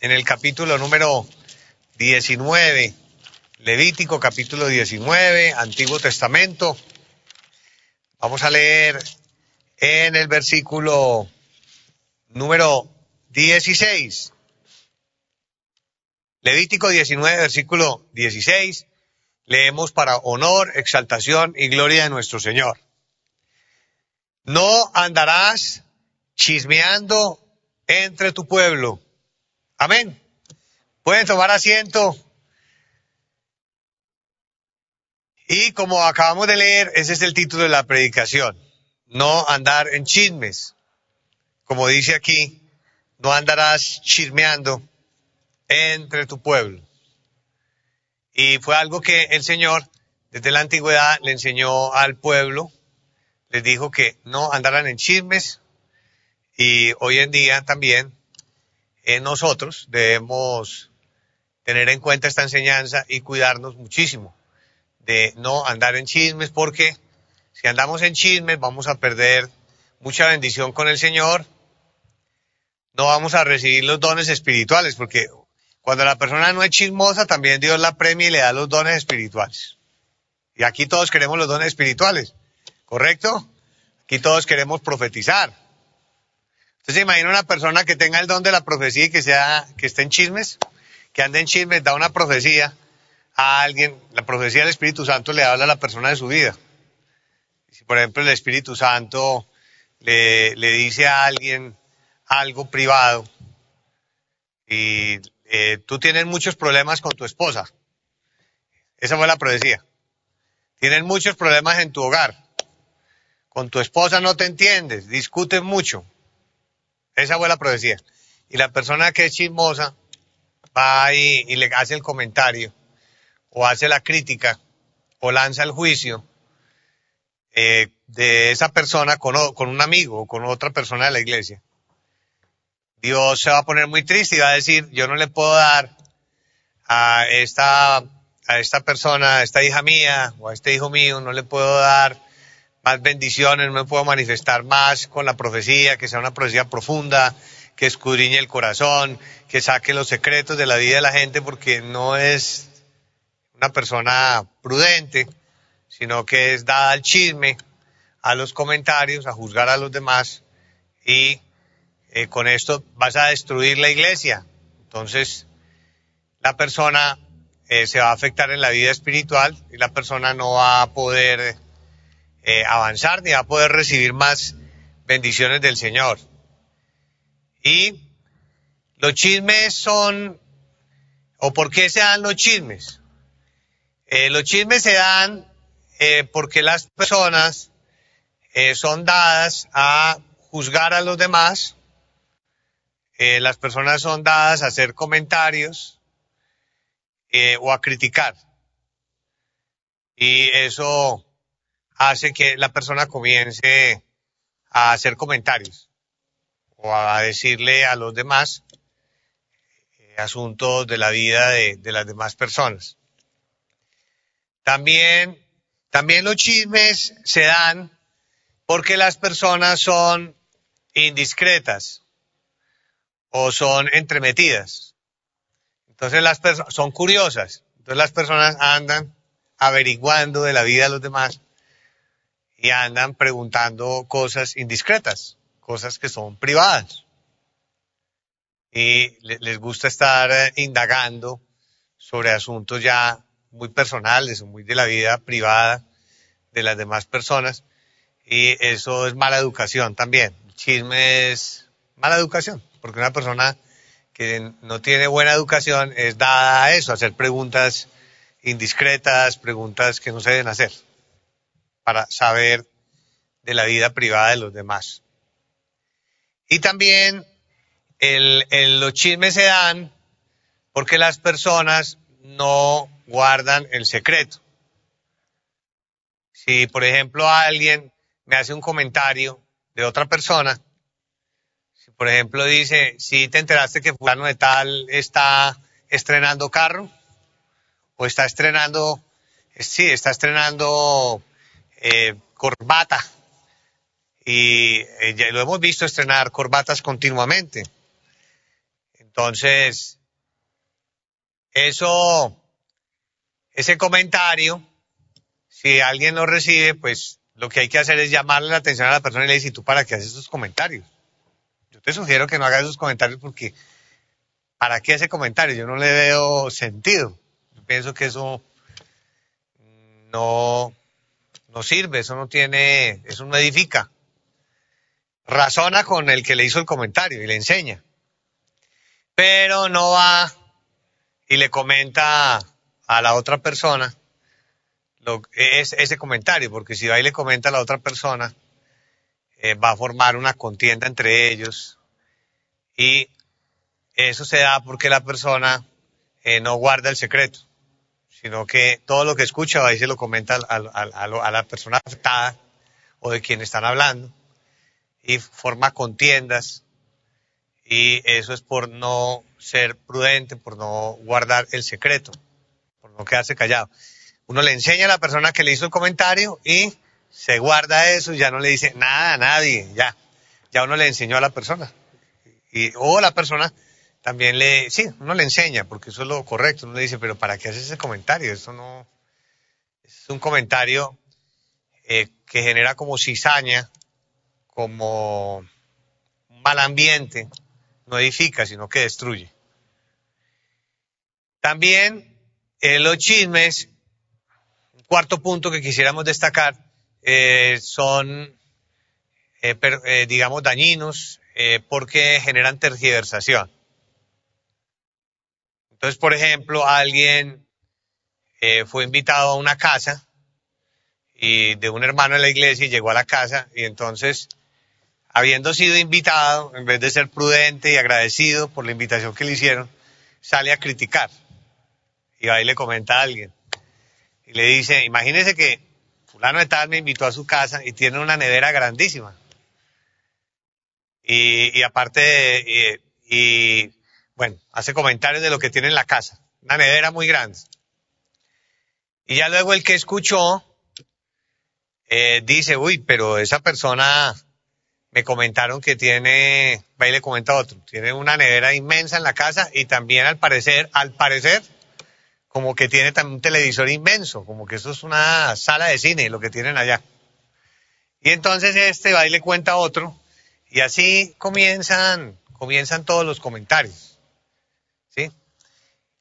en 0.00 0.10
el 0.10 0.24
capítulo 0.24 0.76
número 0.76 1.24
19. 1.96 2.92
Levítico 3.58 4.18
capítulo 4.18 4.66
19, 4.66 5.52
Antiguo 5.52 6.00
Testamento. 6.00 6.76
Vamos 8.18 8.42
a 8.42 8.50
leer 8.50 9.00
en 9.76 10.16
el 10.16 10.26
versículo 10.26 11.28
número 12.30 12.90
16. 13.30 14.32
Levítico 16.42 16.88
19, 16.88 17.36
versículo 17.36 18.06
16. 18.12 18.86
Leemos 19.46 19.92
para 19.92 20.16
honor, 20.16 20.72
exaltación 20.76 21.54
y 21.56 21.68
gloria 21.68 22.04
de 22.04 22.10
nuestro 22.10 22.40
Señor. 22.40 22.78
No 24.44 24.90
andarás 24.94 25.84
chismeando 26.34 27.38
entre 27.86 28.32
tu 28.32 28.46
pueblo. 28.46 29.00
Amén. 29.76 30.20
Pueden 31.02 31.26
tomar 31.26 31.50
asiento. 31.50 32.16
Y 35.46 35.72
como 35.72 36.02
acabamos 36.04 36.46
de 36.46 36.56
leer, 36.56 36.92
ese 36.94 37.12
es 37.12 37.22
el 37.22 37.34
título 37.34 37.64
de 37.64 37.68
la 37.68 37.84
predicación. 37.84 38.56
No 39.06 39.48
andar 39.48 39.88
en 39.88 40.04
chismes. 40.04 40.74
Como 41.64 41.88
dice 41.88 42.14
aquí, 42.14 42.59
no 43.20 43.32
andarás 43.32 44.00
chismeando 44.02 44.82
entre 45.68 46.26
tu 46.26 46.40
pueblo. 46.40 46.80
Y 48.32 48.58
fue 48.58 48.76
algo 48.76 49.00
que 49.00 49.24
el 49.30 49.42
Señor 49.42 49.88
desde 50.30 50.50
la 50.50 50.60
antigüedad 50.60 51.18
le 51.22 51.32
enseñó 51.32 51.92
al 51.92 52.16
pueblo, 52.16 52.70
les 53.48 53.62
dijo 53.62 53.90
que 53.90 54.16
no 54.24 54.52
andaran 54.52 54.86
en 54.86 54.96
chismes, 54.96 55.60
y 56.56 56.92
hoy 57.00 57.18
en 57.18 57.30
día 57.30 57.62
también 57.62 58.12
eh, 59.02 59.20
nosotros 59.20 59.86
debemos 59.88 60.90
tener 61.64 61.88
en 61.88 62.00
cuenta 62.00 62.28
esta 62.28 62.42
enseñanza 62.42 63.04
y 63.08 63.20
cuidarnos 63.20 63.76
muchísimo 63.76 64.36
de 65.00 65.32
no 65.36 65.66
andar 65.66 65.96
en 65.96 66.06
chismes 66.06 66.50
porque 66.50 66.96
si 67.52 67.66
andamos 67.66 68.02
en 68.02 68.14
chismes 68.14 68.60
vamos 68.60 68.86
a 68.86 68.96
perder 68.96 69.48
mucha 70.00 70.28
bendición 70.28 70.72
con 70.72 70.88
el 70.88 70.98
Señor, 70.98 71.46
no 72.94 73.06
vamos 73.06 73.34
a 73.34 73.44
recibir 73.44 73.84
los 73.84 74.00
dones 74.00 74.28
espirituales 74.28 74.96
porque 74.96 75.28
cuando 75.80 76.04
la 76.04 76.16
persona 76.16 76.52
no 76.52 76.62
es 76.62 76.70
chismosa 76.70 77.26
también 77.26 77.60
Dios 77.60 77.78
la 77.80 77.96
premia 77.96 78.28
y 78.28 78.30
le 78.30 78.38
da 78.38 78.52
los 78.52 78.68
dones 78.68 78.96
espirituales. 78.96 79.78
Y 80.54 80.64
aquí 80.64 80.86
todos 80.86 81.10
queremos 81.10 81.38
los 81.38 81.48
dones 81.48 81.68
espirituales, 81.68 82.34
¿correcto? 82.84 83.48
Aquí 84.04 84.18
todos 84.18 84.44
queremos 84.46 84.80
profetizar. 84.80 85.54
Entonces 86.80 87.02
imagina 87.02 87.30
una 87.30 87.44
persona 87.44 87.84
que 87.84 87.96
tenga 87.96 88.18
el 88.18 88.26
don 88.26 88.42
de 88.42 88.52
la 88.52 88.62
profecía 88.62 89.04
y 89.04 89.10
que 89.10 89.22
sea, 89.22 89.66
que 89.76 89.86
esté 89.86 90.02
en 90.02 90.10
chismes, 90.10 90.58
que 91.12 91.22
ande 91.22 91.40
en 91.40 91.46
chismes, 91.46 91.82
da 91.82 91.94
una 91.94 92.12
profecía 92.12 92.74
a 93.36 93.62
alguien, 93.62 93.96
la 94.12 94.26
profecía 94.26 94.62
del 94.62 94.70
Espíritu 94.70 95.06
Santo 95.06 95.32
le 95.32 95.44
habla 95.44 95.64
a 95.64 95.68
la 95.68 95.76
persona 95.76 96.10
de 96.10 96.16
su 96.16 96.26
vida. 96.26 96.56
Si 97.70 97.84
por 97.84 97.98
ejemplo 97.98 98.22
el 98.22 98.28
Espíritu 98.28 98.76
Santo 98.76 99.46
le 100.00 100.72
dice 100.72 101.06
a 101.06 101.24
alguien 101.24 101.76
algo 102.30 102.70
privado 102.70 103.24
y 104.66 105.18
eh, 105.46 105.78
tú 105.84 105.98
tienes 105.98 106.26
muchos 106.26 106.54
problemas 106.54 107.00
con 107.00 107.10
tu 107.10 107.24
esposa, 107.24 107.64
esa 108.98 109.16
fue 109.16 109.26
la 109.26 109.36
profecía. 109.36 109.84
Tienes 110.78 111.02
muchos 111.02 111.34
problemas 111.34 111.80
en 111.80 111.92
tu 111.92 112.02
hogar. 112.02 112.44
Con 113.48 113.68
tu 113.68 113.80
esposa 113.80 114.20
no 114.20 114.36
te 114.36 114.46
entiendes, 114.46 115.08
discuten 115.08 115.64
mucho. 115.64 116.04
Esa 117.16 117.36
fue 117.36 117.48
la 117.48 117.56
profecía. 117.56 117.96
Y 118.48 118.58
la 118.58 118.70
persona 118.70 119.10
que 119.10 119.26
es 119.26 119.32
chismosa 119.32 119.96
va 120.76 121.12
y, 121.12 121.44
y, 121.48 121.56
le 121.56 121.68
hace 121.74 121.94
el 121.94 122.02
comentario, 122.02 122.72
o 123.48 123.66
hace 123.66 123.88
la 123.88 124.00
crítica, 124.00 124.60
o 125.18 125.32
lanza 125.32 125.64
el 125.64 125.72
juicio 125.72 126.24
eh, 127.52 127.88
de 128.06 128.52
esa 128.52 128.68
persona 128.68 129.16
con, 129.16 129.52
con 129.54 129.68
un 129.68 129.80
amigo 129.80 130.20
o 130.20 130.26
con 130.26 130.44
otra 130.44 130.70
persona 130.70 131.06
de 131.06 131.10
la 131.10 131.20
iglesia. 131.20 131.60
Dios 133.02 133.40
se 133.40 133.50
va 133.50 133.58
a 133.58 133.64
poner 133.64 133.86
muy 133.86 134.02
triste 134.02 134.36
y 134.36 134.40
va 134.40 134.50
a 134.50 134.54
decir, 134.54 134.88
yo 134.90 135.08
no 135.08 135.14
le 135.16 135.26
puedo 135.26 135.54
dar 135.54 135.96
a 136.86 137.24
esta, 137.28 137.98
a 137.98 138.58
esta 138.58 138.80
persona, 138.80 139.38
a 139.38 139.42
esta 139.42 139.62
hija 139.62 139.82
mía 139.82 140.34
o 140.38 140.48
a 140.48 140.54
este 140.54 140.74
hijo 140.74 140.90
mío, 140.90 141.20
no 141.20 141.32
le 141.32 141.42
puedo 141.42 141.78
dar 141.78 142.20
más 142.82 143.00
bendiciones, 143.00 143.68
no 143.68 143.72
me 143.72 143.84
puedo 143.84 144.04
manifestar 144.04 144.64
más 144.64 145.06
con 145.06 145.24
la 145.24 145.36
profecía, 145.36 145.96
que 145.96 146.08
sea 146.08 146.18
una 146.18 146.34
profecía 146.34 146.68
profunda, 146.68 147.34
que 147.76 147.86
escudriñe 147.86 148.38
el 148.38 148.48
corazón, 148.48 149.18
que 149.48 149.62
saque 149.62 149.94
los 149.94 150.08
secretos 150.08 150.58
de 150.58 150.66
la 150.66 150.76
vida 150.76 150.96
de 150.96 151.02
la 151.02 151.12
gente, 151.12 151.40
porque 151.40 151.80
no 151.80 152.16
es 152.16 152.68
una 153.54 153.70
persona 153.72 154.44
prudente, 154.62 155.26
sino 155.88 156.26
que 156.26 156.54
es 156.54 156.64
dada 156.64 156.90
al 156.90 157.02
chisme, 157.02 157.56
a 158.22 158.34
los 158.34 158.52
comentarios, 158.52 159.26
a 159.26 159.32
juzgar 159.32 159.68
a 159.70 159.78
los 159.78 159.90
demás, 159.90 160.42
y 161.04 161.40
eh, 162.12 162.26
con 162.26 162.48
esto 162.48 162.84
vas 162.96 163.14
a 163.14 163.26
destruir 163.26 163.78
la 163.78 163.88
iglesia. 163.88 164.44
Entonces, 164.82 165.46
la 166.40 166.56
persona 166.56 167.18
eh, 167.68 167.86
se 167.86 168.00
va 168.00 168.10
a 168.10 168.12
afectar 168.12 168.50
en 168.50 168.60
la 168.60 168.70
vida 168.70 168.90
espiritual 168.90 169.56
y 169.70 169.76
la 169.76 169.92
persona 169.92 170.34
no 170.34 170.54
va 170.54 170.82
a 170.82 170.92
poder 170.92 171.56
eh, 172.42 172.64
avanzar 172.66 173.22
ni 173.22 173.30
va 173.30 173.40
a 173.40 173.46
poder 173.46 173.70
recibir 173.70 174.12
más 174.12 174.56
bendiciones 175.04 175.60
del 175.60 175.76
Señor. 175.76 176.18
Y 177.62 178.00
los 178.96 179.14
chismes 179.14 179.74
son, 179.74 180.40
o 181.38 181.52
por 181.52 181.70
qué 181.70 181.90
se 181.90 182.00
dan 182.00 182.22
los 182.22 182.34
chismes. 182.34 183.00
Los 184.30 184.42
chismes 184.42 184.82
se 184.82 184.94
dan 184.94 185.46
porque 186.32 186.62
las 186.62 186.88
personas 186.88 187.70
son 188.74 189.04
dadas 189.04 189.68
a 189.72 190.18
juzgar 190.50 190.94
a 190.94 191.00
los 191.00 191.16
demás, 191.16 191.76
eh, 193.22 193.38
las 193.38 193.58
personas 193.58 194.00
son 194.00 194.24
dadas 194.24 194.62
a 194.62 194.68
hacer 194.68 194.94
comentarios 194.94 196.00
eh, 197.30 197.58
o 197.60 197.70
a 197.70 197.82
criticar. 197.82 198.34
Y 200.16 200.48
eso 200.54 201.22
hace 201.96 202.32
que 202.32 202.56
la 202.56 202.72
persona 202.72 203.08
comience 203.08 204.02
a 204.70 204.92
hacer 204.92 205.18
comentarios 205.18 205.90
o 206.76 206.96
a 206.96 207.20
decirle 207.20 207.84
a 207.84 207.94
los 207.94 208.14
demás 208.14 208.64
eh, 209.98 210.14
asuntos 210.16 210.86
de 210.86 210.96
la 210.96 211.10
vida 211.10 211.50
de, 211.50 211.76
de, 211.76 211.92
las 211.92 212.06
demás 212.06 212.36
personas. 212.36 212.96
También, 214.62 215.46
también 215.90 216.24
los 216.24 216.36
chismes 216.36 217.12
se 217.24 217.42
dan 217.42 217.98
porque 218.64 218.96
las 218.96 219.18
personas 219.18 219.78
son 219.78 220.34
indiscretas 220.94 222.06
o 223.30 223.52
son 223.52 223.88
entremetidas. 223.92 224.94
Entonces 225.88 226.22
las 226.22 226.40
personas 226.40 226.74
son 226.74 226.90
curiosas. 226.90 227.64
Entonces 227.78 227.96
las 227.96 228.12
personas 228.12 228.56
andan 228.60 229.14
averiguando 229.58 230.42
de 230.42 230.52
la 230.52 230.62
vida 230.62 230.84
de 230.84 230.90
los 230.90 231.00
demás 231.00 231.40
y 232.56 232.70
andan 232.70 233.14
preguntando 233.14 234.06
cosas 234.08 234.56
indiscretas, 234.56 235.38
cosas 235.60 235.98
que 235.98 236.08
son 236.08 236.36
privadas. 236.36 237.04
Y 238.72 239.16
les 239.20 239.58
gusta 239.58 239.88
estar 239.88 240.30
eh, 240.30 240.52
indagando 240.56 241.40
sobre 241.96 242.30
asuntos 242.30 242.82
ya 242.82 243.24
muy 243.50 243.68
personales, 243.68 244.42
muy 244.42 244.62
de 244.62 244.74
la 244.74 244.84
vida 244.84 245.18
privada 245.18 245.84
de 246.52 246.62
las 246.62 246.76
demás 246.76 247.06
personas. 247.06 247.64
Y 248.24 248.56
eso 248.64 249.06
es 249.06 249.14
mala 249.14 249.38
educación 249.38 249.94
también. 249.94 250.36
El 250.46 250.54
chisme 250.54 251.32
es 251.32 251.68
mala 251.96 252.16
educación, 252.16 252.62
porque 252.80 252.98
una 252.98 253.12
persona 253.12 253.56
que 254.12 254.52
no 254.62 254.80
tiene 254.80 255.06
buena 255.06 255.32
educación 255.32 255.92
es 255.96 256.18
dada 256.18 256.64
a 256.64 256.74
eso, 256.74 256.90
a 256.90 256.94
hacer 256.94 257.14
preguntas 257.14 257.88
indiscretas, 258.42 259.38
preguntas 259.38 260.00
que 260.00 260.12
no 260.12 260.20
se 260.20 260.30
deben 260.30 260.48
hacer 260.48 260.72
para 261.84 262.06
saber 262.06 262.66
de 263.42 263.54
la 263.54 263.64
vida 263.64 263.90
privada 263.90 264.30
de 264.30 264.36
los 264.36 264.52
demás. 264.52 265.02
Y 266.48 266.58
también 266.58 267.24
los 268.00 268.92
chismes 268.92 269.34
se 269.34 269.44
dan 269.44 269.92
porque 270.72 270.98
las 270.98 271.18
personas 271.18 271.98
no 272.22 272.88
guardan 273.06 273.66
el 273.72 273.86
secreto. 273.86 274.40
Si, 276.32 276.66
por 276.66 276.84
ejemplo, 276.84 277.28
alguien 277.28 277.92
me 278.24 278.36
hace 278.36 278.54
un 278.54 278.60
comentario 278.60 279.42
de 279.74 279.84
otra 279.84 280.06
persona, 280.06 280.60
por 281.96 282.08
ejemplo 282.08 282.44
dice, 282.44 282.96
si 282.98 283.28
te 283.28 283.38
enteraste 283.38 283.80
que 283.80 283.94
fulano 283.94 284.26
de 284.26 284.34
tal 284.34 284.86
está 284.88 285.58
estrenando 285.88 286.50
carro, 286.50 286.90
o 287.96 288.06
está 288.06 288.24
estrenando, 288.24 289.02
sí, 289.58 289.84
está 289.84 290.10
estrenando 290.10 291.22
eh, 291.76 292.14
corbata, 292.34 293.04
y 294.24 294.80
eh, 295.00 295.32
lo 295.32 295.40
hemos 295.40 295.60
visto 295.60 295.84
estrenar 295.84 296.30
corbatas 296.30 296.82
continuamente. 296.82 297.62
Entonces, 298.94 299.98
eso, 301.52 302.36
ese 303.52 303.76
comentario, 303.76 304.62
si 305.48 305.80
alguien 305.80 306.14
lo 306.14 306.26
recibe, 306.26 306.74
pues 306.74 307.18
lo 307.34 307.48
que 307.48 307.60
hay 307.60 307.68
que 307.68 307.78
hacer 307.78 307.98
es 307.98 308.10
llamarle 308.10 308.50
la 308.50 308.56
atención 308.56 308.88
a 308.88 308.92
la 308.92 309.00
persona 309.00 309.24
y 309.24 309.28
le 309.28 309.34
decir, 309.34 309.52
¿tú 309.52 309.64
para 309.64 309.84
qué 309.84 309.94
haces 309.94 310.08
esos 310.08 310.28
comentarios? 310.28 310.84
Te 311.82 311.92
sugiero 311.92 312.26
que 312.26 312.38
no 312.38 312.44
hagas 312.44 312.62
esos 312.62 312.76
comentarios 312.76 313.20
porque, 313.20 313.54
¿para 314.58 314.80
qué 314.80 314.94
ese 314.94 315.08
comentario? 315.08 315.54
Yo 315.54 315.66
no 315.66 315.76
le 315.76 315.90
veo 315.90 316.50
sentido. 316.50 317.18
Yo 317.54 317.64
pienso 317.64 317.94
que 317.94 318.06
eso 318.06 318.42
no, 320.10 320.74
no 321.48 321.62
sirve, 321.62 322.00
eso 322.00 322.14
no 322.16 322.28
tiene, 322.28 323.02
eso 323.04 323.24
no 323.24 323.36
edifica. 323.36 323.90
Razona 325.26 325.84
con 325.84 326.10
el 326.10 326.24
que 326.24 326.36
le 326.36 326.44
hizo 326.44 326.58
el 326.58 326.66
comentario 326.66 327.22
y 327.22 327.26
le 327.26 327.36
enseña. 327.36 327.82
Pero 329.14 329.68
no 329.68 329.90
va 329.90 330.32
y 331.28 331.36
le 331.36 331.50
comenta 331.50 332.40
a 332.86 333.02
la 333.02 333.14
otra 333.14 333.38
persona 333.38 333.94
ese 335.32 335.96
comentario, 335.96 336.50
porque 336.50 336.74
si 336.74 336.86
va 336.86 337.00
y 337.00 337.02
le 337.02 337.12
comenta 337.12 337.48
a 337.48 337.52
la 337.52 337.60
otra 337.60 337.78
persona, 337.78 338.34
eh, 339.42 339.54
va 339.54 339.70
a 339.70 339.76
formar 339.76 340.16
una 340.16 340.34
contienda 340.34 340.86
entre 340.86 341.30
ellos. 341.30 341.78
Y 342.76 343.08
eso 343.94 344.24
se 344.24 344.38
da 344.38 344.62
porque 344.62 344.88
la 344.88 345.04
persona 345.04 345.66
eh, 346.22 346.40
no 346.40 346.54
guarda 346.56 346.90
el 346.90 346.96
secreto, 346.96 347.40
sino 348.08 348.46
que 348.46 348.80
todo 348.84 349.04
lo 349.04 349.16
que 349.16 349.22
escucha 349.22 349.60
va 349.60 349.72
y 349.72 349.78
se 349.78 349.86
lo 349.86 349.96
comenta 349.96 350.38
a, 350.48 350.56
a 350.56 351.30
la 351.30 351.42
persona 351.44 351.80
afectada 351.84 352.36
o 353.00 353.10
de 353.10 353.20
quien 353.20 353.40
están 353.40 353.64
hablando. 353.64 354.12
Y 355.02 355.18
forma 355.18 355.72
contiendas. 355.72 356.64
Y 357.64 358.02
eso 358.04 358.34
es 358.34 358.42
por 358.42 358.68
no 358.68 359.24
ser 359.38 359.76
prudente, 359.76 360.36
por 360.36 360.56
no 360.56 360.98
guardar 361.00 361.46
el 361.52 361.62
secreto, 361.62 362.12
por 362.80 362.90
no 362.90 363.04
quedarse 363.04 363.34
callado. 363.34 363.70
Uno 364.26 364.42
le 364.42 364.52
enseña 364.52 364.84
a 364.84 364.88
la 364.88 364.98
persona 364.98 365.32
que 365.32 365.44
le 365.44 365.52
hizo 365.52 365.64
el 365.64 365.70
comentario 365.70 366.38
y 366.44 366.72
se 367.10 367.38
guarda 367.38 367.90
eso 367.90 368.14
y 368.14 368.18
ya 368.18 368.30
no 368.30 368.38
le 368.38 368.48
dice 368.48 368.72
nada 368.76 369.14
a 369.14 369.18
nadie, 369.18 369.68
ya. 369.74 369.96
Ya 370.52 370.64
uno 370.64 370.76
le 370.76 370.86
enseñó 370.86 371.16
a 371.16 371.20
la 371.20 371.30
persona. 371.30 371.72
Y, 372.52 372.72
o 372.76 373.00
la 373.00 373.12
persona 373.12 373.52
también 374.02 374.38
le, 374.38 374.70
sí, 374.70 374.86
uno 375.00 375.14
le 375.14 375.24
enseña, 375.24 375.64
porque 375.64 375.90
eso 375.90 376.02
es 376.02 376.08
lo 376.08 376.24
correcto. 376.24 376.66
Uno 376.66 376.76
le 376.76 376.82
dice, 376.82 376.98
pero 376.98 377.16
¿para 377.16 377.38
qué 377.38 377.48
haces 377.48 377.64
ese 377.64 377.78
comentario? 377.78 378.32
Eso 378.32 378.52
no, 378.52 378.86
es 379.84 380.08
un 380.08 380.18
comentario 380.18 380.98
eh, 381.84 382.08
que 382.26 382.42
genera 382.42 382.74
como 382.74 382.96
cizaña, 382.96 383.70
como 384.46 385.44
mal 386.28 386.58
ambiente, 386.58 387.28
no 387.86 387.98
edifica, 387.98 388.46
sino 388.46 388.68
que 388.68 388.80
destruye. 388.80 389.32
También 391.40 392.16
eh, 392.60 392.78
los 392.78 392.98
chismes, 392.98 393.68
un 394.72 394.82
cuarto 394.84 395.22
punto 395.22 395.50
que 395.50 395.60
quisiéramos 395.60 396.04
destacar, 396.04 396.69
eh, 397.02 397.58
son, 397.60 398.36
eh, 399.42 400.06
digamos, 400.08 400.42
dañinos 400.42 401.20
porque 401.70 402.20
generan 402.20 402.58
tergiversación. 402.58 403.50
Entonces, 405.70 405.96
por 405.96 406.12
ejemplo, 406.12 406.66
alguien 406.66 407.46
fue 408.66 408.84
invitado 408.84 409.30
a 409.30 409.36
una 409.36 409.56
casa 409.56 410.06
y 411.14 411.54
de 411.54 411.70
un 411.70 411.82
hermano 411.82 412.16
de 412.16 412.20
la 412.20 412.28
iglesia 412.28 412.66
y 412.66 412.68
llegó 412.68 412.90
a 412.90 412.94
la 412.94 413.04
casa 413.04 413.48
y 413.54 413.64
entonces 413.64 414.28
habiendo 415.12 415.52
sido 415.54 415.76
invitado, 415.76 416.52
en 416.54 416.64
vez 416.64 416.80
de 416.80 416.90
ser 416.90 417.08
prudente 417.08 417.72
y 417.72 417.76
agradecido 417.76 418.48
por 418.48 418.64
la 418.64 418.72
invitación 418.72 419.14
que 419.14 419.24
le 419.24 419.32
hicieron, 419.32 419.68
sale 420.20 420.52
a 420.52 420.58
criticar. 420.58 421.10
Y 422.18 422.28
ahí 422.28 422.44
le 422.44 422.54
comenta 422.54 422.98
a 422.98 423.02
alguien. 423.02 423.32
Y 424.26 424.34
le 424.34 424.44
dice, 424.44 424.84
imagínese 424.84 425.34
que 425.34 425.60
fulano 426.20 426.38
de 426.38 426.68
me 426.68 426.76
invitó 426.76 427.06
a 427.06 427.12
su 427.12 427.26
casa 427.26 427.64
y 427.64 427.72
tiene 427.72 427.98
una 427.98 428.18
nevera 428.18 428.52
grandísima. 428.52 429.16
Y, 431.02 431.62
aparte, 431.62 432.78
y, 433.06 433.72
bueno, 434.14 434.36
hace 434.52 434.74
comentarios 434.74 435.22
de 435.22 435.30
lo 435.30 435.38
que 435.38 435.50
tiene 435.50 435.68
en 435.68 435.74
la 435.74 435.84
casa. 435.84 436.20
Una 436.42 436.58
nevera 436.58 436.90
muy 436.90 437.06
grande. 437.06 437.38
Y 439.06 439.16
ya 439.16 439.28
luego 439.30 439.54
el 439.54 439.64
que 439.64 439.74
escuchó, 439.74 440.44
eh, 441.88 442.20
dice, 442.22 442.56
uy, 442.56 442.78
pero 442.78 443.18
esa 443.18 443.40
persona 443.40 444.14
me 444.90 445.02
comentaron 445.02 445.62
que 445.62 445.74
tiene, 445.74 446.62
va 446.80 446.86
y 446.86 446.92
le 446.92 447.00
comenta 447.00 447.34
otro, 447.34 447.58
tiene 447.68 447.92
una 447.92 448.16
nevera 448.16 448.54
inmensa 448.54 448.98
en 448.98 449.04
la 449.04 449.14
casa 449.14 449.48
y 449.52 449.64
también 449.64 450.06
al 450.06 450.18
parecer, 450.18 450.68
al 450.72 450.92
parecer, 450.92 451.42
como 452.30 452.54
que 452.54 452.68
tiene 452.68 452.92
también 452.92 453.16
un 453.16 453.20
televisor 453.20 453.68
inmenso, 453.68 454.24
como 454.24 454.46
que 454.46 454.54
eso 454.54 454.70
es 454.70 454.84
una 454.84 455.34
sala 455.34 455.66
de 455.66 455.78
cine, 455.78 456.08
lo 456.08 456.20
que 456.20 456.30
tienen 456.30 456.56
allá. 456.56 456.80
Y 458.00 458.10
entonces 458.10 458.54
este 458.54 458.92
va 458.92 459.04
y 459.04 459.10
le 459.10 459.20
cuenta 459.20 459.52
a 459.52 459.56
otro, 459.56 459.98
y 460.48 460.60
así 460.60 461.12
comienzan, 461.18 462.16
comienzan 462.32 462.84
todos 462.84 463.04
los 463.04 463.18
comentarios. 463.18 463.98
¿Sí? 464.94 465.10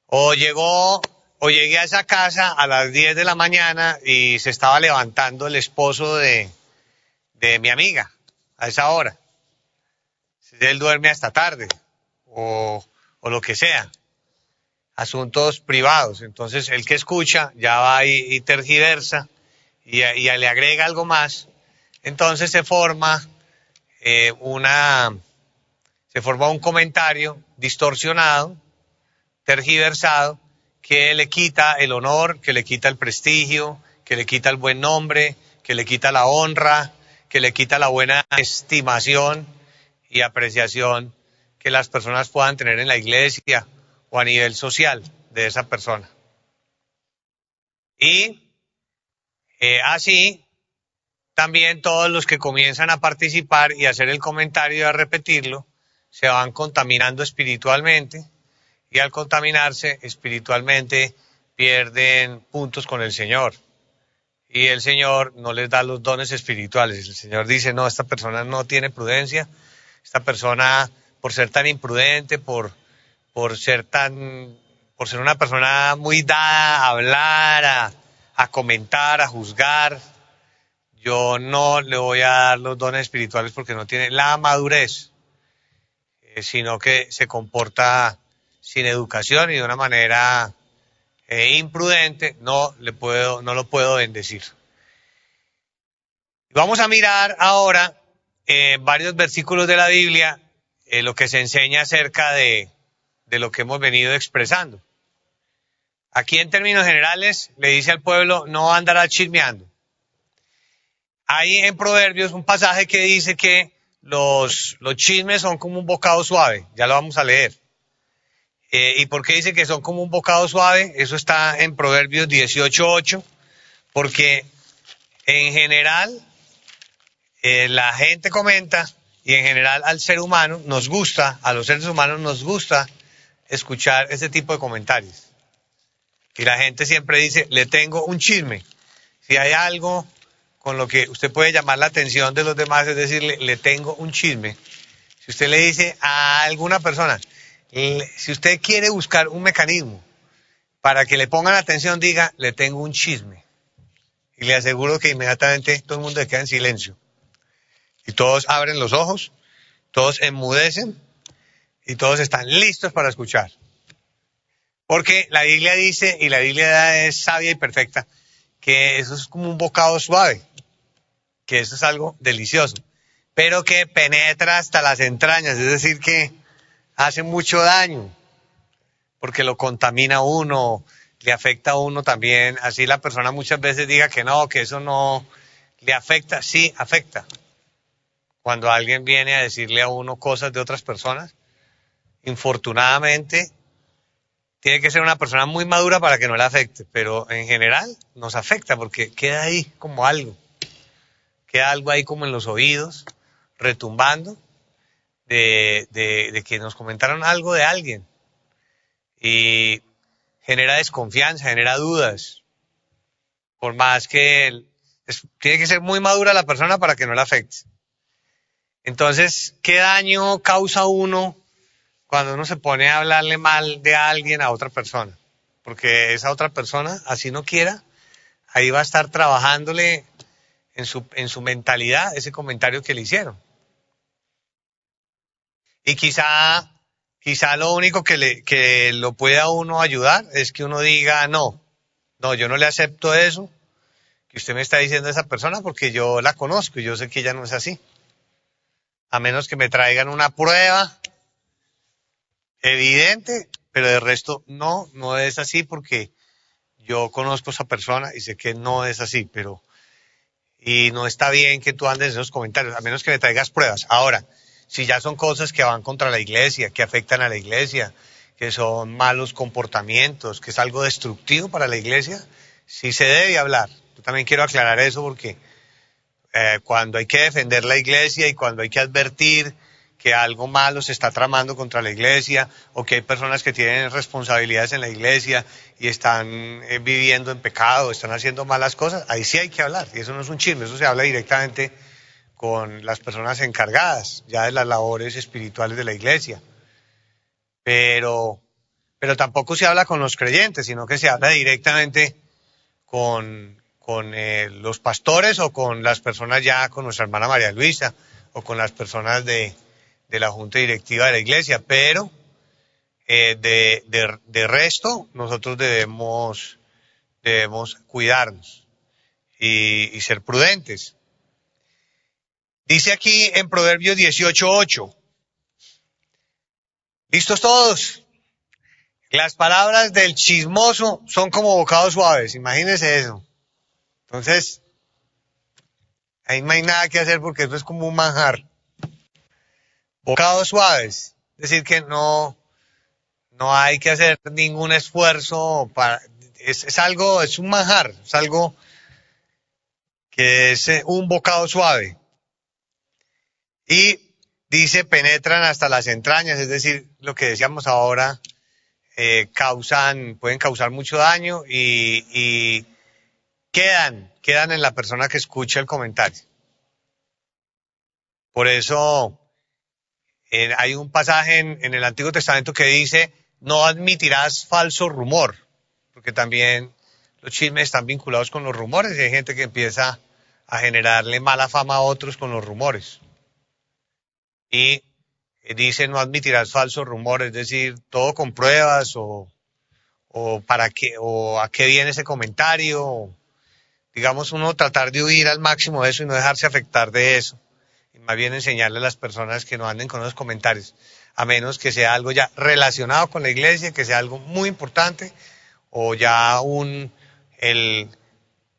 O 0.06 0.36
llegó, 0.36 1.02
o 1.40 1.50
llegué 1.50 1.80
a 1.80 1.84
esa 1.84 2.04
casa 2.04 2.52
a 2.52 2.68
las 2.68 2.92
10 2.92 3.16
de 3.16 3.24
la 3.24 3.34
mañana 3.34 3.98
y 4.06 4.38
se 4.38 4.52
estaba 4.52 4.80
levantando 4.80 5.48
el 5.48 5.56
esposo 5.56 6.16
de, 6.18 6.48
de 7.34 7.58
mi 7.58 7.70
amiga 7.70 8.12
a 8.58 8.68
esa 8.68 8.90
hora. 8.90 9.18
Si 10.40 10.58
él 10.60 10.78
duerme 10.78 11.10
hasta 11.10 11.32
tarde 11.32 11.68
o, 12.28 12.86
o 13.20 13.30
lo 13.32 13.42
que 13.42 13.56
sea. 13.56 13.92
Asuntos 15.00 15.62
privados. 15.62 16.22
Entonces 16.22 16.68
el 16.68 16.86
que 16.86 16.94
escucha 16.94 17.54
ya 17.56 17.78
va 17.78 18.04
y, 18.04 18.42
tergiversa 18.42 19.30
y, 19.86 20.02
le 20.02 20.48
agrega 20.50 20.84
algo 20.84 21.06
más. 21.06 21.48
Entonces 22.04 22.52
se 22.52 22.66
forma 22.66 23.26
eh, 24.02 24.34
una, 24.42 25.16
se 26.12 26.22
forma 26.22 26.50
un 26.50 26.60
comentario 26.60 27.42
distorsionado, 27.56 28.58
tergiversado, 29.46 30.38
que 30.82 31.14
le 31.14 31.30
quita 31.30 31.76
el 31.76 31.94
honor, 31.94 32.42
que 32.42 32.52
le 32.52 32.66
quita 32.66 32.90
el 32.90 32.98
prestigio, 32.98 33.82
que 34.04 34.18
le 34.18 34.26
quita 34.26 34.50
el 34.50 34.58
buen 34.58 34.82
nombre, 34.82 35.38
que 35.64 35.76
le 35.76 35.86
quita 35.86 36.12
la 36.12 36.26
honra, 36.26 36.92
que 37.30 37.40
le 37.40 37.54
quita 37.54 37.80
la 37.80 37.88
buena 37.88 38.26
estimación 38.38 39.48
y 40.10 40.24
apreciación 40.24 41.16
que 41.58 41.72
las 41.72 41.88
personas 41.88 42.28
puedan 42.28 42.58
tener 42.58 42.80
en 42.80 42.90
la 42.90 42.98
iglesia 42.98 43.66
o 44.10 44.20
a 44.20 44.26
nivel 44.26 44.56
social 44.56 45.04
de 45.32 45.48
esa 45.48 45.68
persona. 45.68 46.10
Y 47.98 48.54
eh, 49.60 49.82
así, 49.84 50.46
también 51.34 51.82
todos 51.82 52.10
los 52.10 52.26
que 52.26 52.38
comienzan 52.38 52.90
a 52.90 53.00
participar 53.00 53.74
y 53.74 53.86
a 53.86 53.92
hacer 53.92 54.10
el 54.10 54.20
comentario 54.20 54.80
y 54.80 54.82
a 54.84 54.92
repetirlo, 54.92 55.68
se 56.10 56.28
van 56.28 56.52
contaminando 56.52 57.24
espiritualmente 57.24 58.26
y 58.90 59.00
al 59.00 59.12
contaminarse 59.12 60.00
espiritualmente 60.02 61.16
pierden 61.56 62.40
puntos 62.40 62.88
con 62.88 63.02
el 63.02 63.12
Señor 63.12 63.54
y 64.50 64.68
el 64.68 64.82
Señor 64.82 65.34
no 65.36 65.54
les 65.54 65.70
da 65.70 65.84
los 65.84 66.02
dones 66.02 66.32
espirituales. 66.32 67.08
El 67.08 67.16
Señor 67.16 67.46
dice, 67.46 67.72
no, 67.72 67.86
esta 67.86 68.04
persona 68.04 68.44
no 68.44 68.66
tiene 68.66 68.90
prudencia, 68.90 69.48
esta 70.04 70.22
persona 70.22 70.90
por 71.22 71.34
ser 71.34 71.50
tan 71.52 71.68
imprudente, 71.68 72.40
por, 72.40 72.72
por 73.34 73.58
ser 73.58 73.84
tan, 73.84 74.58
por 74.96 75.08
ser 75.08 75.20
una 75.20 75.36
persona 75.36 75.96
muy 75.98 76.24
dada 76.24 76.78
a 76.78 76.90
hablar, 76.90 77.66
a, 77.66 77.94
a 78.36 78.48
comentar, 78.50 79.22
a 79.22 79.28
juzgar, 79.28 80.00
yo 81.02 81.40
no 81.40 81.82
le 81.82 81.98
voy 81.98 82.22
a 82.22 82.30
dar 82.30 82.60
los 82.60 82.78
dones 82.78 83.02
espirituales 83.02 83.52
porque 83.54 83.74
no 83.74 83.88
tiene 83.88 84.12
la 84.12 84.38
madurez, 84.38 85.12
eh, 86.22 86.44
sino 86.44 86.78
que 86.78 87.08
se 87.10 87.28
comporta 87.28 88.20
sin 88.60 88.86
educación 88.86 89.50
y 89.52 89.56
de 89.56 89.64
una 89.64 89.76
manera 89.76 90.54
e 91.28 91.58
imprudente, 91.58 92.36
no, 92.42 92.74
le 92.80 92.92
puedo, 92.92 93.42
no 93.42 93.54
lo 93.54 93.66
puedo 93.66 93.96
bendecir. 93.96 94.44
Vamos 96.52 96.80
a 96.80 96.88
mirar 96.88 97.36
ahora 97.40 98.02
eh, 98.48 98.78
varios 98.82 99.16
versículos 99.16 99.68
de 99.68 99.78
la 99.78 99.88
Biblia 99.88 100.40
eh, 100.88 101.04
lo 101.04 101.14
que 101.14 101.28
se 101.28 101.40
enseña 101.40 101.82
acerca 101.82 102.32
de, 102.34 102.70
de 103.30 103.40
lo 103.40 103.52
que 103.52 103.62
hemos 103.62 103.80
venido 103.80 104.14
expresando. 104.14 104.82
Aquí 106.12 106.40
en 106.40 106.50
términos 106.50 106.86
generales 106.86 107.52
le 107.58 107.70
dice 107.70 107.92
al 107.92 108.02
pueblo 108.02 108.46
no 108.48 108.74
andará 108.74 109.08
chismeando. 109.08 109.66
Hay 111.28 111.58
en 111.58 111.78
Proverbios 111.78 112.32
un 112.32 112.44
pasaje 112.44 112.88
que 112.88 113.02
dice 113.02 113.36
que 113.36 113.72
los, 114.02 114.78
los 114.80 114.96
chismes 114.96 115.42
son 115.42 115.58
como 115.60 115.80
un 115.80 115.86
bocado 115.86 116.24
suave, 116.24 116.66
ya 116.76 116.88
lo 116.88 116.96
vamos 116.96 117.18
a 117.18 117.24
leer. 117.24 117.54
Eh, 118.72 118.96
¿Y 118.98 119.06
por 119.06 119.26
qué 119.26 119.34
dice 119.34 119.54
que 119.54 119.66
son 119.66 119.82
como 119.82 120.02
un 120.02 120.10
bocado 120.10 120.48
suave? 120.48 120.94
Eso 120.96 121.16
está 121.16 121.60
en 121.60 121.76
Proverbios 121.76 122.28
18.8, 122.28 123.24
porque 123.94 124.46
en 125.26 125.54
general 125.54 126.24
eh, 127.44 127.68
la 127.70 127.94
gente 127.94 128.32
comenta 128.32 128.90
y 129.24 129.36
en 129.36 129.46
general 129.46 129.84
al 129.86 130.00
ser 130.00 130.20
humano 130.20 130.62
nos 130.66 130.90
gusta, 130.90 131.40
a 131.44 131.54
los 131.54 131.68
seres 131.68 131.86
humanos 131.86 132.20
nos 132.20 132.44
gusta 132.44 132.88
escuchar 133.50 134.08
ese 134.12 134.30
tipo 134.30 134.54
de 134.54 134.60
comentarios. 134.60 135.26
Y 136.38 136.46
la 136.46 136.58
gente 136.58 136.86
siempre 136.86 137.20
dice, 137.20 137.48
le 137.50 137.66
tengo 137.66 138.06
un 138.06 138.20
chisme. 138.20 138.64
Si 139.28 139.36
hay 139.36 139.52
algo 139.52 140.08
con 140.60 140.78
lo 140.78 140.88
que 140.88 141.10
usted 141.10 141.32
puede 141.32 141.52
llamar 141.52 141.80
la 141.80 141.88
atención 141.88 142.34
de 142.34 142.44
los 142.44 142.56
demás, 142.56 142.88
es 142.88 142.96
decirle, 142.96 143.38
le 143.38 143.58
tengo 143.58 143.96
un 143.96 144.12
chisme. 144.12 144.56
Si 145.20 145.32
usted 145.32 145.50
le 145.50 145.58
dice 145.58 145.98
a 146.00 146.44
alguna 146.44 146.80
persona, 146.80 147.20
si 147.72 148.32
usted 148.32 148.62
quiere 148.62 148.90
buscar 148.90 149.28
un 149.28 149.44
mecanismo 149.44 150.02
para 150.82 151.06
que 151.06 151.18
le 151.18 151.28
pongan 151.28 151.56
atención, 151.56 152.00
diga, 152.00 152.34
le 152.38 152.54
tengo 152.54 152.80
un 152.80 152.94
chisme. 152.94 153.44
Y 154.38 154.46
le 154.46 154.56
aseguro 154.56 155.00
que 155.00 155.10
inmediatamente 155.10 155.82
todo 155.82 155.98
el 155.98 156.04
mundo 156.06 156.22
se 156.22 156.28
queda 156.28 156.40
en 156.42 156.48
silencio. 156.48 156.96
Y 158.08 158.14
todos 158.14 158.48
abren 158.48 158.80
los 158.80 158.94
ojos, 158.94 159.34
todos 159.92 160.22
enmudecen 160.22 161.00
y 161.90 161.96
todos 161.96 162.20
están 162.20 162.48
listos 162.48 162.94
para 162.94 163.10
escuchar. 163.10 163.52
Porque 164.86 165.28
la 165.32 165.42
Biblia 165.42 165.74
dice, 165.74 166.20
y 166.22 166.30
la 166.30 166.38
Biblia 166.38 167.04
es 167.04 167.20
sabia 167.20 167.50
y 167.50 167.56
perfecta, 167.56 168.06
que 168.60 169.00
eso 169.00 169.16
es 169.16 169.26
como 169.28 169.50
un 169.50 169.58
bocado 169.58 170.00
suave, 170.00 170.40
que 171.48 171.58
eso 171.58 171.74
es 171.74 171.82
algo 171.82 172.16
delicioso, 172.20 172.76
pero 173.34 173.64
que 173.64 173.88
penetra 173.88 174.60
hasta 174.60 174.84
las 174.84 175.00
entrañas, 175.00 175.58
es 175.58 175.66
decir, 175.66 176.00
que 176.00 176.32
hace 176.96 177.24
mucho 177.24 177.60
daño, 177.60 178.16
porque 179.20 179.44
lo 179.44 179.58
contamina 179.58 180.18
a 180.18 180.22
uno, 180.22 180.84
le 181.22 181.34
afecta 181.34 181.72
a 181.72 181.80
uno 181.80 182.04
también. 182.04 182.60
Así 182.62 182.86
la 182.86 183.02
persona 183.02 183.32
muchas 183.32 183.60
veces 183.60 183.88
diga 183.88 184.10
que 184.10 184.24
no, 184.24 184.48
que 184.48 184.62
eso 184.62 184.80
no 184.80 185.26
le 185.80 185.94
afecta, 185.94 186.44
sí 186.44 186.72
afecta. 186.78 187.26
Cuando 188.44 188.72
alguien 188.72 189.06
viene 189.06 189.34
a 189.34 189.42
decirle 189.42 189.82
a 189.82 189.88
uno 189.88 190.18
cosas 190.18 190.54
de 190.54 190.60
otras 190.60 190.84
personas, 190.84 191.34
infortunadamente, 192.30 193.52
tiene 194.60 194.82
que 194.82 194.92
ser 194.92 195.02
una 195.02 195.18
persona 195.18 195.46
muy 195.46 195.66
madura 195.66 196.00
para 196.00 196.18
que 196.18 196.28
no 196.28 196.36
le 196.36 196.44
afecte, 196.44 196.86
pero 196.92 197.30
en 197.30 197.48
general 197.48 197.96
nos 198.16 198.36
afecta 198.36 198.78
porque 198.78 199.12
queda 199.12 199.44
ahí 199.44 199.66
como 199.78 200.06
algo, 200.06 200.36
queda 201.48 201.72
algo 201.72 201.92
ahí 201.92 202.04
como 202.04 202.26
en 202.26 202.32
los 202.32 202.48
oídos, 202.48 203.06
retumbando, 203.58 204.38
de, 205.30 206.44
que 206.46 206.60
nos 206.60 206.76
comentaron 206.76 207.24
algo 207.24 207.54
de 207.54 207.64
alguien. 207.64 208.06
Y 209.20 209.82
genera 210.42 210.76
desconfianza, 210.76 211.50
genera 211.50 211.78
dudas. 211.78 212.44
Por 213.60 213.76
más 213.76 214.08
que 214.08 214.64
tiene 215.40 215.58
que 215.58 215.68
ser 215.68 215.82
muy 215.82 216.00
madura 216.00 216.34
la 216.34 216.44
persona 216.44 216.78
para 216.78 216.96
que 216.96 217.06
no 217.06 217.14
le 217.14 217.22
afecte. 217.22 217.58
Entonces, 218.84 219.56
¿qué 219.62 219.76
daño 219.76 220.40
causa 220.40 220.86
uno 220.86 221.36
cuando 222.10 222.34
uno 222.34 222.44
se 222.44 222.58
pone 222.58 222.90
a 222.90 222.98
hablarle 222.98 223.38
mal 223.38 223.84
de 223.84 223.96
alguien 223.96 224.42
a 224.42 224.50
otra 224.50 224.72
persona? 224.72 225.16
Porque 225.62 226.16
esa 226.16 226.32
otra 226.32 226.50
persona, 226.50 227.00
así 227.06 227.30
no 227.30 227.44
quiera, 227.44 227.84
ahí 228.48 228.72
va 228.72 228.80
a 228.80 228.82
estar 228.82 229.10
trabajándole 229.10 230.06
en 230.74 230.88
su, 230.88 231.06
en 231.14 231.30
su 231.30 231.42
mentalidad 231.42 232.18
ese 232.18 232.32
comentario 232.32 232.82
que 232.82 232.96
le 232.96 233.02
hicieron. 233.02 233.38
Y 235.86 235.96
quizá, 235.96 236.72
quizá 237.20 237.56
lo 237.58 237.76
único 237.76 238.04
que, 238.04 238.18
le, 238.18 238.42
que 238.42 238.92
lo 238.92 239.14
pueda 239.14 239.52
uno 239.52 239.80
ayudar 239.80 240.26
es 240.34 240.52
que 240.52 240.64
uno 240.64 240.80
diga, 240.80 241.28
no, 241.28 241.62
no, 242.18 242.34
yo 242.34 242.50
no 242.50 242.58
le 242.58 242.66
acepto 242.66 243.14
eso 243.14 243.52
que 244.30 244.38
usted 244.38 244.56
me 244.56 244.62
está 244.62 244.78
diciendo 244.78 245.10
a 245.10 245.12
esa 245.12 245.28
persona 245.28 245.62
porque 245.62 245.92
yo 245.92 246.22
la 246.22 246.34
conozco 246.34 246.80
y 246.80 246.84
yo 246.84 246.98
sé 246.98 247.08
que 247.08 247.20
ella 247.20 247.36
no 247.36 247.44
es 247.44 247.54
así. 247.54 247.80
A 249.12 249.20
menos 249.20 249.48
que 249.48 249.56
me 249.56 249.70
traigan 249.70 250.10
una 250.10 250.32
prueba 250.32 250.99
evidente, 252.62 253.50
pero 253.72 253.88
de 253.88 254.00
resto 254.00 254.44
no, 254.48 254.90
no 254.94 255.18
es 255.18 255.40
así 255.40 255.64
porque 255.64 256.12
yo 256.80 257.12
conozco 257.12 257.50
a 257.50 257.54
esa 257.54 257.66
persona 257.66 258.10
y 258.16 258.22
sé 258.22 258.36
que 258.36 258.54
no 258.54 258.86
es 258.86 259.00
así, 259.00 259.26
pero 259.26 259.62
y 260.60 260.92
no 260.92 261.08
está 261.08 261.30
bien 261.30 261.62
que 261.62 261.74
tú 261.74 261.88
andes 261.88 262.08
en 262.08 262.14
esos 262.14 262.32
comentarios, 262.32 262.76
a 262.76 262.82
menos 262.82 263.04
que 263.04 263.12
me 263.12 263.20
traigas 263.20 263.50
pruebas. 263.50 263.86
Ahora, 263.90 264.26
si 264.68 264.86
ya 264.86 265.00
son 265.00 265.16
cosas 265.16 265.54
que 265.54 265.64
van 265.64 265.82
contra 265.82 266.10
la 266.10 266.20
iglesia, 266.20 266.70
que 266.70 266.84
afectan 266.84 267.22
a 267.22 267.30
la 267.30 267.38
iglesia, 267.38 267.94
que 268.38 268.52
son 268.52 268.96
malos 268.96 269.34
comportamientos, 269.34 270.42
que 270.42 270.52
es 270.52 270.60
algo 270.60 270.84
destructivo 270.84 271.50
para 271.50 271.68
la 271.68 271.78
iglesia, 271.78 272.24
sí 272.66 272.92
se 272.92 273.06
debe 273.06 273.38
hablar. 273.38 273.70
Yo 273.96 274.04
también 274.04 274.26
quiero 274.26 274.44
aclarar 274.44 274.80
eso 274.80 275.02
porque 275.02 275.38
eh, 276.34 276.60
cuando 276.64 276.98
hay 276.98 277.06
que 277.06 277.20
defender 277.20 277.66
la 277.66 277.78
iglesia 277.78 278.28
y 278.28 278.34
cuando 278.34 278.62
hay 278.62 278.70
que 278.70 278.80
advertir 278.80 279.54
que 280.00 280.14
algo 280.14 280.48
malo 280.48 280.82
se 280.82 280.94
está 280.94 281.12
tramando 281.12 281.58
contra 281.58 281.82
la 281.82 281.92
iglesia 281.92 282.50
o 282.74 282.86
que 282.86 282.96
hay 282.96 283.02
personas 283.02 283.44
que 283.44 283.52
tienen 283.52 283.92
responsabilidades 283.92 284.72
en 284.72 284.80
la 284.80 284.88
iglesia 284.88 285.46
y 285.78 285.90
están 285.90 286.28
eh, 286.64 286.80
viviendo 286.80 287.32
en 287.32 287.40
pecado, 287.42 287.92
están 287.92 288.14
haciendo 288.14 288.46
malas 288.46 288.78
cosas, 288.78 289.06
ahí 289.10 289.26
sí 289.26 289.38
hay 289.38 289.50
que 289.50 289.62
hablar. 289.62 289.88
Y 289.94 290.00
eso 290.00 290.14
no 290.14 290.22
es 290.22 290.30
un 290.30 290.38
chisme, 290.38 290.66
eso 290.66 290.78
se 290.78 290.86
habla 290.86 291.04
directamente 291.04 291.74
con 292.34 292.86
las 292.86 293.02
personas 293.02 293.42
encargadas 293.42 294.24
ya 294.26 294.46
de 294.46 294.54
las 294.54 294.66
labores 294.66 295.18
espirituales 295.18 295.78
de 295.78 295.84
la 295.84 295.94
iglesia. 295.94 296.42
Pero, 297.64 298.40
pero 299.00 299.18
tampoco 299.18 299.58
se 299.58 299.66
habla 299.66 299.84
con 299.84 300.00
los 300.00 300.16
creyentes, 300.16 300.66
sino 300.66 300.88
que 300.88 300.98
se 300.98 301.10
habla 301.10 301.28
directamente 301.28 302.16
con, 302.86 303.62
con 303.80 304.14
eh, 304.16 304.50
los 304.50 304.80
pastores 304.80 305.40
o 305.40 305.52
con 305.52 305.84
las 305.84 306.00
personas 306.00 306.42
ya, 306.42 306.70
con 306.70 306.86
nuestra 306.86 307.04
hermana 307.04 307.28
María 307.28 307.52
Luisa 307.52 307.94
o 308.32 308.42
con 308.42 308.58
las 308.58 308.72
personas 308.72 309.26
de, 309.26 309.54
de 310.10 310.20
la 310.20 310.32
junta 310.32 310.60
directiva 310.60 311.06
de 311.06 311.12
la 311.14 311.20
iglesia. 311.20 311.60
Pero 311.60 312.12
eh, 313.08 313.38
de, 313.40 313.84
de, 313.88 314.20
de, 314.26 314.48
resto, 314.48 315.08
nosotros 315.14 315.58
debemos, 315.58 316.60
debemos 317.24 317.76
cuidarnos 317.88 318.68
y, 319.40 319.96
y 319.96 320.02
ser 320.02 320.22
prudentes. 320.22 320.96
Dice 322.66 322.92
aquí 322.92 323.32
en 323.34 323.50
Proverbios 323.50 323.98
18.8. 323.98 324.96
¿Listos 327.12 327.42
todos? 327.42 328.04
Las 329.12 329.34
palabras 329.34 329.92
del 329.92 330.14
chismoso 330.14 331.02
son 331.08 331.32
como 331.32 331.56
bocados 331.56 331.96
suaves, 331.96 332.36
imagínense 332.36 333.00
eso. 333.00 333.26
Entonces, 334.06 334.62
ahí 336.26 336.44
no 336.44 336.52
hay 336.52 336.62
nada 336.62 336.90
que 336.90 337.00
hacer 337.00 337.20
porque 337.20 337.44
eso 337.44 337.56
es 337.56 337.64
como 337.64 337.88
un 337.88 337.96
manjar. 337.96 338.49
Bocados 340.10 340.48
suaves, 340.48 341.16
es 341.38 341.52
decir 341.52 341.64
que 341.64 341.82
no, 341.82 342.36
no 343.30 343.56
hay 343.56 343.78
que 343.78 343.92
hacer 343.92 344.20
ningún 344.32 344.72
esfuerzo 344.72 345.70
para, 345.76 346.02
es, 346.40 346.80
algo, 346.80 347.22
es 347.22 347.38
un 347.38 347.48
manjar, 347.48 347.94
es 348.04 348.16
algo 348.16 348.56
que 350.10 350.54
es 350.54 350.68
un 350.86 351.08
bocado 351.10 351.48
suave. 351.48 351.96
Y 353.68 354.00
dice, 354.50 354.84
penetran 354.84 355.44
hasta 355.44 355.70
las 355.70 355.86
entrañas, 355.86 356.40
es 356.40 356.50
decir, 356.50 356.88
lo 357.02 357.14
que 357.14 357.28
decíamos 357.28 357.68
ahora, 357.68 358.20
eh, 358.98 359.30
causan, 359.36 360.18
pueden 360.20 360.40
causar 360.40 360.72
mucho 360.72 360.98
daño 360.98 361.44
y, 361.48 362.04
y, 362.12 362.66
quedan, 363.52 364.12
quedan 364.24 364.52
en 364.54 364.64
la 364.64 364.74
persona 364.74 365.08
que 365.08 365.18
escucha 365.18 365.60
el 365.60 365.68
comentario. 365.68 366.24
Por 368.32 368.48
eso 368.48 369.19
eh, 370.32 370.54
hay 370.58 370.76
un 370.76 370.92
pasaje 370.92 371.40
en, 371.40 371.74
el 371.74 371.84
Antiguo 371.84 372.12
Testamento 372.12 372.54
que 372.54 372.66
dice, 372.66 373.12
no 373.40 373.66
admitirás 373.66 374.46
falso 374.46 374.90
rumor, 374.90 375.36
porque 375.94 376.12
también 376.12 376.72
los 377.22 377.34
chismes 377.34 377.64
están 377.64 377.86
vinculados 377.86 378.32
con 378.32 378.44
los 378.44 378.56
rumores 378.56 378.98
y 378.98 379.02
hay 379.02 379.10
gente 379.10 379.36
que 379.36 379.44
empieza 379.44 380.00
a 380.48 380.60
generarle 380.60 381.20
mala 381.20 381.50
fama 381.50 381.76
a 381.76 381.82
otros 381.82 382.18
con 382.18 382.32
los 382.32 382.44
rumores 382.44 383.02
y 384.50 384.82
dice 385.56 385.88
no 385.88 386.00
admitirás 386.00 386.52
falsos 386.52 386.86
rumores, 386.86 387.28
es 387.28 387.34
decir, 387.34 387.76
todo 387.90 388.14
con 388.14 388.34
pruebas 388.34 388.94
o 388.96 389.28
para 390.46 390.70
qué, 390.70 390.96
o 391.00 391.40
a 391.40 391.50
qué 391.50 391.68
viene 391.68 391.92
ese 391.92 392.04
comentario, 392.04 393.14
digamos 393.94 394.32
uno 394.32 394.56
tratar 394.56 394.92
de 394.92 395.04
huir 395.04 395.28
al 395.28 395.40
máximo 395.40 395.84
de 395.84 395.92
eso 395.92 396.04
y 396.04 396.06
no 396.06 396.14
dejarse 396.14 396.48
afectar 396.48 396.92
de 396.92 397.18
eso. 397.18 397.40
Más 398.02 398.16
bien 398.16 398.34
enseñarle 398.34 398.80
a 398.80 398.82
las 398.82 398.96
personas 398.96 399.46
que 399.46 399.58
no 399.58 399.68
anden 399.68 399.88
con 399.88 400.02
esos 400.02 400.14
comentarios, 400.14 400.76
a 401.16 401.26
menos 401.26 401.60
que 401.60 401.72
sea 401.72 401.94
algo 401.94 402.12
ya 402.12 402.32
relacionado 402.36 403.08
con 403.08 403.24
la 403.24 403.30
iglesia, 403.30 403.72
que 403.72 403.86
sea 403.86 403.98
algo 403.98 404.20
muy 404.20 404.50
importante, 404.50 405.14
o 405.70 405.94
ya 405.94 406.40
un, 406.42 406.92
el 407.38 407.90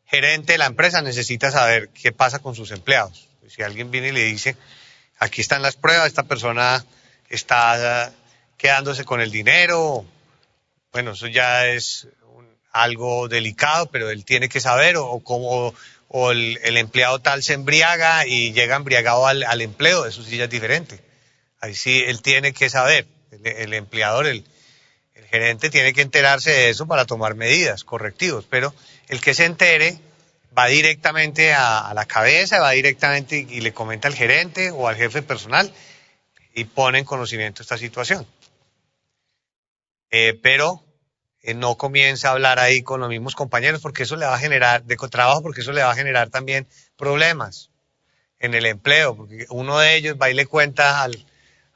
gerente 0.06 0.52
de 0.52 0.58
la 0.58 0.66
empresa 0.66 1.02
necesita 1.02 1.50
saber 1.50 1.88
qué 1.90 2.12
pasa 2.12 2.40
con 2.40 2.54
sus 2.54 2.70
empleados. 2.70 3.28
Si 3.48 3.62
alguien 3.62 3.90
viene 3.90 4.08
y 4.08 4.12
le 4.12 4.24
dice, 4.24 4.56
aquí 5.18 5.40
están 5.40 5.62
las 5.62 5.76
pruebas, 5.76 6.08
esta 6.08 6.24
persona 6.24 6.84
está 7.28 8.12
quedándose 8.56 9.04
con 9.04 9.20
el 9.20 9.30
dinero, 9.30 10.04
bueno, 10.92 11.12
eso 11.12 11.28
ya 11.28 11.66
es 11.66 12.08
algo 12.72 13.28
delicado, 13.28 13.86
pero 13.86 14.10
él 14.10 14.24
tiene 14.24 14.48
que 14.48 14.60
saber, 14.60 14.96
o, 14.96 15.20
como 15.20 15.74
o 16.12 16.32
el, 16.32 16.76
empleado 16.76 17.20
tal 17.20 17.40
se 17.40 17.52
embriaga 17.54 18.26
y 18.26 18.52
llega 18.52 18.74
embriagado 18.74 19.28
al, 19.28 19.60
empleo, 19.60 20.06
eso 20.06 20.24
sí 20.24 20.36
ya 20.36 20.44
es 20.44 20.50
diferente. 20.50 20.98
Ahí 21.60 21.76
sí 21.76 22.02
él 22.04 22.20
tiene 22.20 22.52
que 22.52 22.68
saber, 22.68 23.06
el, 23.30 23.72
empleador, 23.74 24.26
el, 24.26 24.44
gerente 25.30 25.70
tiene 25.70 25.92
que 25.92 26.02
enterarse 26.02 26.50
de 26.50 26.70
eso 26.70 26.88
para 26.88 27.04
tomar 27.04 27.36
medidas, 27.36 27.84
correctivos, 27.84 28.44
pero 28.50 28.74
el 29.06 29.20
que 29.20 29.34
se 29.34 29.44
entere 29.44 30.00
va 30.58 30.66
directamente 30.66 31.54
a, 31.54 31.92
la 31.94 32.06
cabeza, 32.06 32.58
va 32.58 32.72
directamente 32.72 33.46
y, 33.48 33.60
le 33.60 33.72
comenta 33.72 34.08
al 34.08 34.16
gerente 34.16 34.72
o 34.72 34.88
al 34.88 34.96
jefe 34.96 35.22
personal 35.22 35.72
y 36.52 36.64
pone 36.64 36.98
en 36.98 37.04
conocimiento 37.04 37.62
esta 37.62 37.78
situación. 37.78 38.26
Eh, 40.10 40.36
pero 40.42 40.82
eh, 41.42 41.54
no 41.54 41.76
comienza 41.76 42.28
a 42.28 42.32
hablar 42.32 42.58
ahí 42.58 42.82
con 42.82 43.00
los 43.00 43.08
mismos 43.08 43.34
compañeros 43.34 43.80
porque 43.80 44.02
eso 44.02 44.16
le 44.16 44.26
va 44.26 44.34
a 44.34 44.38
generar, 44.38 44.84
de 44.84 44.96
trabajo, 44.96 45.42
porque 45.42 45.62
eso 45.62 45.72
le 45.72 45.82
va 45.82 45.90
a 45.90 45.94
generar 45.96 46.28
también 46.28 46.66
problemas 46.96 47.70
en 48.38 48.54
el 48.54 48.66
empleo, 48.66 49.16
porque 49.16 49.46
uno 49.50 49.78
de 49.78 49.96
ellos 49.96 50.16
va 50.20 50.30
y 50.30 50.34
le 50.34 50.46
cuenta 50.46 51.02
al, 51.02 51.24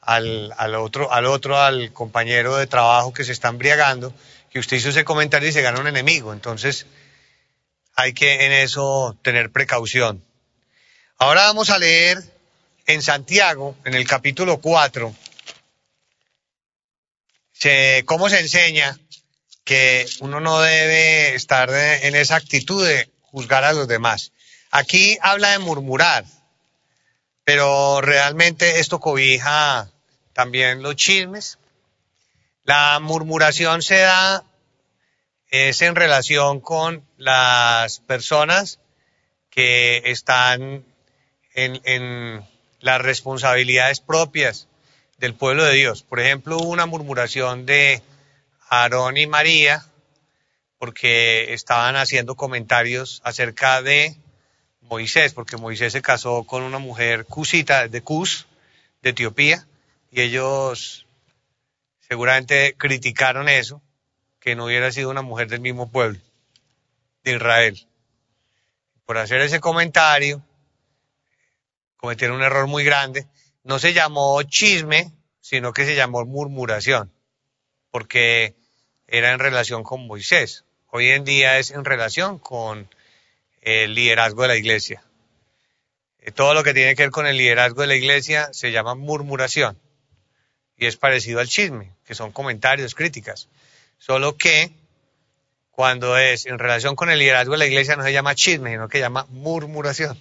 al, 0.01 0.53
al, 0.57 0.75
otro, 0.75 1.13
al 1.13 1.27
otro, 1.27 1.59
al 1.59 1.93
compañero 1.93 2.57
de 2.57 2.67
trabajo 2.67 3.13
que 3.13 3.25
se 3.25 3.33
está 3.33 3.49
embriagando, 3.49 4.15
que 4.51 4.59
usted 4.59 4.77
hizo 4.77 4.91
ese 4.91 5.05
comentario 5.05 5.49
y 5.49 5.53
se 5.53 5.63
gana 5.63 5.81
un 5.81 5.89
enemigo. 5.89 6.33
Entonces, 6.33 6.87
hay 7.95 8.13
que 8.13 8.47
en 8.47 8.53
eso 8.53 9.17
tener 9.23 9.51
precaución. 9.51 10.25
Ahora 11.19 11.43
vamos 11.43 11.71
a 11.71 11.79
leer 11.79 12.19
en 12.87 13.03
Santiago, 13.03 13.77
en 13.85 13.95
el 13.95 14.07
capítulo 14.07 14.59
4, 14.59 15.15
cómo 18.05 18.29
se 18.29 18.41
enseña 18.41 18.99
que 19.65 20.07
uno 20.21 20.41
no 20.41 20.61
debe 20.61 21.35
estar 21.35 21.71
en 21.71 22.15
esa 22.15 22.37
actitud 22.37 22.87
de 22.87 23.11
juzgar 23.23 23.65
a 23.65 23.73
los 23.73 23.89
demás. 23.89 24.33
Aquí 24.71 25.19
habla 25.23 25.51
de 25.51 25.59
murmurar, 25.59 26.25
pero 27.45 28.01
realmente 28.01 28.81
esto 28.81 29.01
cobija 29.01 29.91
también 30.33 30.83
los 30.83 30.97
chismes. 30.97 31.59
La 32.65 32.99
murmuración 33.01 33.83
se 33.83 33.99
da 33.99 34.45
es 35.51 35.83
en 35.83 35.95
relación 35.95 36.61
con 36.61 37.07
las 37.17 38.01
personas 38.01 38.81
que 39.51 40.03
están 40.07 40.85
en, 41.55 41.81
en 41.85 42.45
las 42.81 43.01
responsabilidades 43.01 44.01
propias 44.01 44.67
del 45.19 45.35
pueblo 45.35 45.65
de 45.65 45.75
Dios. 45.75 46.03
Por 46.03 46.19
ejemplo, 46.19 46.59
una 46.59 46.87
murmuración 46.87 47.67
de 47.67 48.03
Aarón 48.83 49.17
y 49.17 49.27
María, 49.27 49.85
porque 50.79 51.53
estaban 51.55 51.97
haciendo 51.97 52.35
comentarios 52.35 53.21
acerca 53.25 53.83
de 53.83 54.17
Moisés, 54.81 55.33
porque 55.33 55.57
Moisés 55.57 55.93
se 55.93 56.03
casó 56.03 56.45
con 56.45 56.63
una 56.63 56.79
mujer 56.79 57.25
cusita 57.25 57.89
de 57.89 58.03
Cus, 58.03 58.47
de 59.03 59.11
Etiopía, 59.11 59.67
y 60.11 60.21
ellos 60.23 61.07
seguramente 62.01 62.75
criticaron 62.77 63.49
eso, 63.49 63.83
que 64.41 64.57
no 64.57 64.67
hubiera 64.67 64.93
sido 64.93 65.11
una 65.11 65.23
mujer 65.23 65.49
del 65.49 65.61
mismo 65.61 65.91
pueblo, 65.91 66.19
de 67.23 67.37
Israel. 67.37 67.87
Por 69.07 69.19
hacer 69.19 69.41
ese 69.41 69.61
comentario, 69.61 70.43
cometieron 71.97 72.37
un 72.37 72.43
error 72.43 72.67
muy 72.67 72.85
grande. 72.85 73.27
No 73.63 73.79
se 73.79 73.95
llamó 73.95 74.43
chisme, 74.43 75.13
sino 75.41 75.73
que 75.73 75.85
se 75.85 75.95
llamó 75.95 76.25
murmuración 76.25 77.11
porque 77.95 78.57
era 79.07 79.33
en 79.33 79.39
relación 79.39 79.83
con 79.83 80.07
Moisés. 80.07 80.65
Hoy 80.89 81.09
en 81.09 81.25
día 81.25 81.59
es 81.59 81.71
en 81.71 81.85
relación 81.85 82.39
con 82.39 82.89
el 83.63 83.95
liderazgo 83.95 84.43
de 84.43 84.49
la 84.49 84.57
iglesia. 84.57 85.03
Eh, 86.21 86.33
todo 86.33 86.55
lo 86.55 86.63
que 86.63 86.75
tiene 86.75 86.95
que 86.95 87.03
ver 87.05 87.11
con 87.11 87.27
el 87.27 87.37
liderazgo 87.37 87.83
de 87.83 87.89
la 87.89 87.97
iglesia 87.97 88.49
se 88.53 88.73
llama 88.73 88.95
murmuración 88.95 89.79
y 90.77 90.87
es 90.87 90.97
parecido 90.97 91.41
al 91.41 91.49
chisme, 91.49 91.93
que 92.05 92.15
son 92.15 92.33
comentarios, 92.33 92.95
críticas. 92.95 93.49
Solo 93.99 94.37
que 94.37 94.73
cuando 95.71 96.17
es 96.17 96.47
en 96.47 96.59
relación 96.59 96.97
con 96.97 97.11
el 97.11 97.19
liderazgo 97.19 97.53
de 97.53 97.59
la 97.59 97.67
iglesia 97.67 97.97
no 97.97 98.05
se 98.05 98.13
llama 98.13 98.35
chisme, 98.35 98.71
sino 98.71 98.89
que 98.89 98.99
se 98.99 99.03
llama 99.03 99.27
murmuración. 99.31 100.19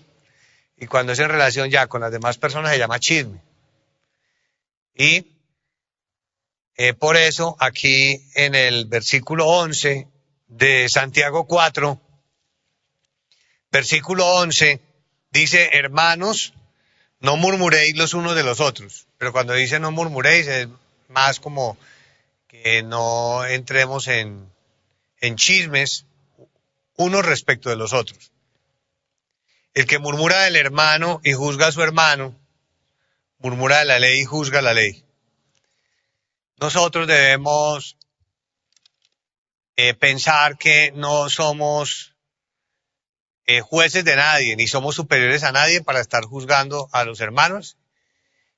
Y 0.77 0.87
cuando 0.87 1.13
es 1.13 1.19
en 1.19 1.29
relación 1.29 1.69
ya 1.69 1.87
con 1.87 2.01
las 2.01 2.11
demás 2.11 2.37
personas 2.37 2.71
se 2.71 2.79
llama 2.79 2.99
chisme. 2.99 3.39
Y 4.95 5.32
eh, 6.75 6.93
por 6.93 7.17
eso, 7.17 7.55
aquí 7.59 8.19
en 8.33 8.55
el 8.55 8.85
versículo 8.85 9.47
11 9.47 10.07
de 10.47 10.89
Santiago 10.89 11.45
4, 11.45 12.01
versículo 13.71 14.25
11, 14.35 14.81
dice, 15.31 15.69
hermanos, 15.73 16.53
no 17.19 17.37
murmuréis 17.37 17.95
los 17.95 18.13
unos 18.13 18.35
de 18.35 18.43
los 18.43 18.59
otros. 18.59 19.07
Pero 19.17 19.31
cuando 19.31 19.53
dice 19.53 19.79
no 19.79 19.91
murmuréis, 19.91 20.47
es 20.47 20.67
más 21.07 21.39
como 21.39 21.77
que 22.47 22.83
no 22.83 23.45
entremos 23.45 24.07
en, 24.07 24.51
en 25.21 25.35
chismes 25.35 26.05
unos 26.95 27.25
respecto 27.25 27.69
de 27.69 27.75
los 27.75 27.93
otros. 27.93 28.31
El 29.73 29.85
que 29.85 29.99
murmura 29.99 30.41
del 30.41 30.55
hermano 30.55 31.21
y 31.23 31.33
juzga 31.33 31.67
a 31.67 31.71
su 31.71 31.81
hermano, 31.81 32.35
murmura 33.39 33.79
de 33.79 33.85
la 33.85 33.99
ley 33.99 34.21
y 34.21 34.25
juzga 34.25 34.61
la 34.61 34.73
ley. 34.73 35.02
Nosotros 36.57 37.07
debemos 37.07 37.97
eh, 39.75 39.93
pensar 39.95 40.57
que 40.57 40.91
no 40.95 41.29
somos 41.29 42.13
eh, 43.45 43.61
jueces 43.61 44.05
de 44.05 44.15
nadie, 44.15 44.55
ni 44.55 44.67
somos 44.67 44.95
superiores 44.95 45.43
a 45.43 45.51
nadie 45.51 45.81
para 45.81 45.99
estar 45.99 46.23
juzgando 46.23 46.89
a 46.91 47.03
los 47.03 47.19
hermanos. 47.19 47.77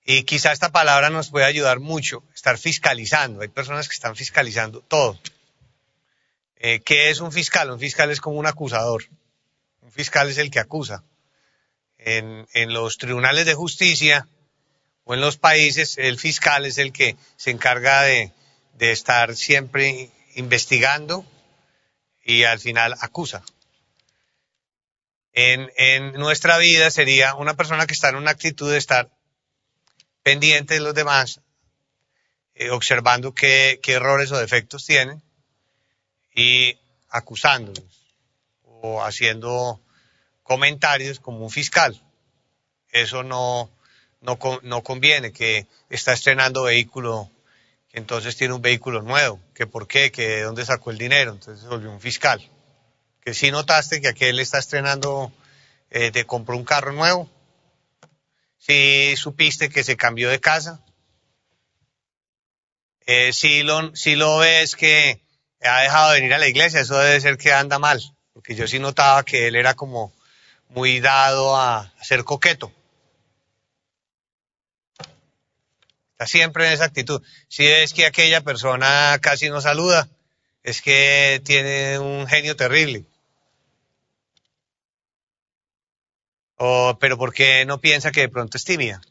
Y 0.05 0.23
quizá 0.23 0.51
esta 0.51 0.71
palabra 0.71 1.09
nos 1.09 1.31
puede 1.31 1.45
ayudar 1.45 1.79
mucho, 1.79 2.23
estar 2.35 2.57
fiscalizando. 2.59 3.41
Hay 3.41 3.47
personas 3.47 3.87
que 3.87 3.95
están 3.95 4.15
fiscalizando 4.15 4.81
todo. 4.81 5.19
Eh, 6.57 6.81
¿Qué 6.81 7.09
es 7.09 7.21
un 7.21 7.31
fiscal? 7.31 7.71
Un 7.71 7.79
fiscal 7.79 8.11
es 8.11 8.21
como 8.21 8.37
un 8.37 8.45
acusador. 8.45 9.03
Un 9.81 9.91
fiscal 9.91 10.29
es 10.29 10.37
el 10.37 10.51
que 10.51 10.59
acusa. 10.59 11.03
En, 11.97 12.45
en 12.53 12.73
los 12.73 12.97
tribunales 12.97 13.45
de 13.47 13.55
justicia, 13.55 14.27
o 15.05 15.13
en 15.13 15.21
los 15.21 15.37
países 15.37 15.97
el 15.97 16.19
fiscal 16.19 16.65
es 16.65 16.77
el 16.77 16.91
que 16.91 17.15
se 17.37 17.51
encarga 17.51 18.01
de, 18.01 18.31
estar 18.79 19.35
siempre 19.35 20.11
investigando 20.35 21.25
y 22.23 22.43
al 22.43 22.59
final 22.59 22.95
acusa. 22.99 23.43
En, 25.31 26.13
nuestra 26.13 26.57
vida 26.57 26.91
sería 26.91 27.35
una 27.35 27.55
persona 27.55 27.85
que 27.85 27.93
está 27.93 28.09
en 28.09 28.15
una 28.15 28.31
actitud 28.31 28.69
de 28.69 28.77
estar 28.77 29.09
pendiente 30.23 30.73
de 30.73 30.79
los 30.79 30.93
demás, 30.93 31.39
eh, 32.55 32.71
observando 32.71 33.33
qué, 33.33 33.79
qué, 33.81 33.93
errores 33.93 34.31
o 34.31 34.37
defectos 34.37 34.85
tienen 34.85 35.21
y 36.33 36.77
acusándolos 37.09 37.85
o 38.63 39.03
haciendo 39.03 39.81
comentarios 40.41 41.19
como 41.19 41.39
un 41.39 41.51
fiscal. 41.51 42.01
Eso 42.89 43.23
no, 43.23 43.74
no, 44.25 44.39
no 44.63 44.83
conviene, 44.83 45.31
que 45.31 45.67
está 45.89 46.13
estrenando 46.13 46.63
vehículo, 46.63 47.31
que 47.89 47.99
entonces 47.99 48.35
tiene 48.35 48.53
un 48.53 48.61
vehículo 48.61 49.01
nuevo, 49.01 49.39
que 49.53 49.67
por 49.67 49.87
qué, 49.87 50.11
que 50.11 50.27
de 50.27 50.41
dónde 50.41 50.65
sacó 50.65 50.91
el 50.91 50.97
dinero, 50.97 51.31
entonces 51.31 51.61
se 51.61 51.69
volvió 51.69 51.91
un 51.91 52.01
fiscal. 52.01 52.49
Que 53.21 53.33
si 53.33 53.51
notaste 53.51 54.01
que 54.01 54.09
aquel 54.09 54.39
está 54.39 54.57
estrenando, 54.57 55.31
eh, 55.91 56.11
te 56.11 56.25
compró 56.25 56.57
un 56.57 56.65
carro 56.65 56.91
nuevo, 56.91 57.29
si 58.57 59.15
supiste 59.15 59.69
que 59.69 59.83
se 59.83 59.95
cambió 59.95 60.29
de 60.29 60.39
casa, 60.39 60.83
eh, 63.05 63.31
si, 63.31 63.61
lo, 63.61 63.95
si 63.95 64.15
lo 64.15 64.39
ves 64.39 64.75
que 64.75 65.21
ha 65.61 65.81
dejado 65.81 66.11
de 66.11 66.19
venir 66.19 66.33
a 66.33 66.39
la 66.39 66.47
iglesia, 66.47 66.81
eso 66.81 66.97
debe 66.97 67.21
ser 67.21 67.37
que 67.37 67.53
anda 67.53 67.77
mal, 67.77 68.01
porque 68.33 68.55
yo 68.55 68.67
sí 68.67 68.79
notaba 68.79 69.23
que 69.23 69.47
él 69.47 69.55
era 69.55 69.75
como 69.75 70.11
muy 70.69 70.99
dado 70.99 71.55
a 71.55 71.93
ser 72.01 72.23
coqueto. 72.23 72.71
Está 76.15 76.27
siempre 76.27 76.65
en 76.65 76.71
esa 76.71 76.85
actitud. 76.85 77.21
Si 77.49 77.67
es 77.67 77.93
que 77.93 78.05
aquella 78.05 78.39
persona 78.39 79.19
casi 79.21 79.49
no 79.49 79.59
saluda, 79.59 80.07
es 80.63 80.81
que 80.81 81.41
tiene 81.43 81.99
un 81.99 82.25
genio 82.25 82.55
terrible. 82.55 83.05
O, 86.55 86.97
pero 87.01 87.17
¿por 87.17 87.33
qué 87.33 87.65
no 87.65 87.81
piensa 87.81 88.13
que 88.13 88.21
de 88.21 88.29
pronto 88.29 88.57
es 88.57 88.63
tímida? 88.63 89.01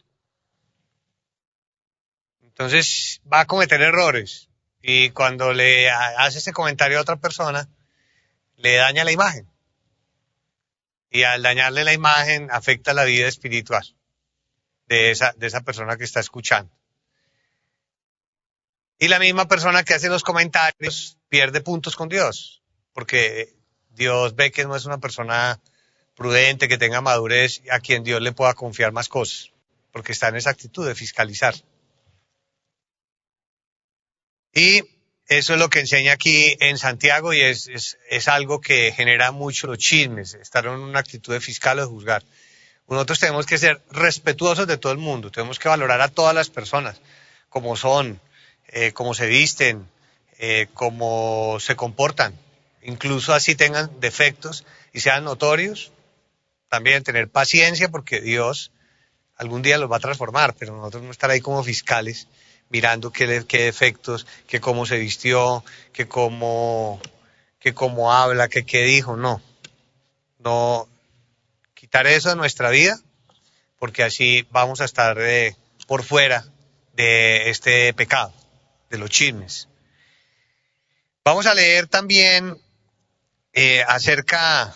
Entonces 2.41 3.21
va 3.31 3.41
a 3.41 3.47
cometer 3.47 3.83
errores 3.83 4.49
y 4.81 5.11
cuando 5.11 5.53
le 5.53 5.91
hace 5.91 6.39
ese 6.39 6.55
comentario 6.55 6.97
a 6.97 7.03
otra 7.03 7.17
persona, 7.17 7.69
le 8.57 8.77
daña 8.77 9.05
la 9.05 9.13
imagen. 9.13 9.47
Y 11.11 11.25
al 11.25 11.43
dañarle 11.43 11.85
la 11.85 11.93
imagen 11.93 12.49
afecta 12.51 12.95
la 12.95 13.05
vida 13.05 13.29
espiritual 13.29 13.95
de 14.87 15.11
esa, 15.11 15.35
de 15.37 15.49
esa 15.49 15.61
persona 15.61 15.99
que 15.99 16.05
está 16.05 16.21
escuchando. 16.21 16.75
Y 18.99 19.09
la 19.09 19.19
misma 19.19 19.49
persona 19.49 19.83
que 19.83 19.95
hace 19.95 20.09
los 20.09 20.23
comentarios 20.23 21.19
pierde 21.29 21.61
puntos 21.61 21.97
con 21.97 22.09
Dios, 22.09 22.63
porque 22.93 23.55
Dios 23.91 24.35
ve 24.37 24.53
que 24.53 24.65
no 24.65 24.77
es 24.77 24.85
una 24.85 24.99
persona 24.99 25.61
prudente, 26.15 26.69
que 26.69 26.79
tenga 26.79 27.01
madurez, 27.01 27.63
a 27.71 27.81
quien 27.81 28.05
Dios 28.05 28.23
le 28.23 28.33
pueda 28.33 28.55
confiar 28.55 28.93
más 28.93 29.09
cosas, 29.09 29.51
porque 29.93 30.13
está 30.13 30.29
en 30.29 30.37
esa 30.37 30.51
actitud 30.51 30.87
de 30.87 30.95
fiscalizar. 30.95 31.55
Y 34.53 34.83
eso 35.27 35.55
es 35.55 35.59
lo 35.59 35.69
que 35.69 35.81
enseña 35.81 36.13
aquí 36.13 36.57
en 36.61 36.79
Santiago 36.79 37.33
y 37.35 37.41
es, 37.41 37.97
es, 38.09 38.29
algo 38.29 38.61
que 38.61 38.93
genera 38.93 39.33
mucho 39.33 39.67
los 39.67 39.79
chismes, 39.79 40.35
estar 40.35 40.67
en 40.67 40.73
una 40.73 41.01
actitud 41.01 41.33
de 41.33 41.41
fiscal 41.41 41.79
o 41.79 41.83
de 41.83 41.89
juzgar. 41.89 42.23
Nosotros 42.87 43.19
tenemos 43.19 43.47
que 43.47 43.59
ser 43.59 43.81
respetuosos 43.91 44.67
de 44.67 44.77
todo 44.77 44.93
el 44.93 44.99
mundo, 44.99 45.31
tenemos 45.31 45.59
que 45.59 45.69
valorar 45.69 46.01
a 46.03 46.09
todas 46.09 46.35
las 46.35 46.51
personas 46.51 47.01
como 47.49 47.77
son, 47.77 48.21
eh, 48.69 48.93
cómo 48.93 49.15
se 49.15 49.27
visten, 49.27 49.89
eh, 50.39 50.69
cómo 50.75 51.59
se 51.61 51.77
comportan, 51.77 52.39
incluso 52.83 53.33
así 53.33 53.55
tengan 53.55 53.91
defectos 54.01 54.65
y 54.93 55.01
sean 55.01 55.25
notorios. 55.25 55.93
También 56.69 57.05
tener 57.05 57.29
paciencia 57.29 57.89
porque 57.89 58.21
Dios 58.21 58.73
algún 59.37 59.63
día 59.63 59.79
los 59.79 59.91
va 59.91 59.97
a 59.97 60.01
transformar, 60.01 60.55
pero 60.55 60.77
nosotros 60.77 61.03
no 61.05 61.11
estar 61.11 61.31
ahí 61.31 61.41
como 61.41 61.63
fiscales 61.63 62.29
mirando 62.69 63.13
qué, 63.13 63.45
qué 63.47 63.63
defectos, 63.63 64.27
qué 64.49 64.61
cómo 64.61 64.87
se 64.87 64.99
vistió, 64.99 65.65
qué 65.93 66.09
cómo, 66.09 67.01
qué 67.61 67.75
cómo 67.75 68.13
habla, 68.13 68.49
qué 68.49 68.65
qué 68.65 68.83
dijo, 68.83 69.17
no. 69.17 69.41
No 70.39 70.89
quitar 71.75 72.07
eso 72.07 72.31
de 72.31 72.37
nuestra 72.37 72.71
vida 72.71 72.99
porque 73.79 74.03
así 74.03 74.47
vamos 74.51 74.81
a 74.81 74.85
estar 74.85 75.17
eh, 75.21 75.57
por 75.87 76.03
fuera 76.03 76.45
de 76.95 77.51
este 77.51 77.93
pecado 77.95 78.33
de 78.91 78.99
los 78.99 79.11
chismes. 79.11 79.69
Vamos 81.25 81.47
a 81.47 81.55
leer 81.55 81.87
también 81.87 82.59
eh, 83.53 83.83
acerca 83.89 84.75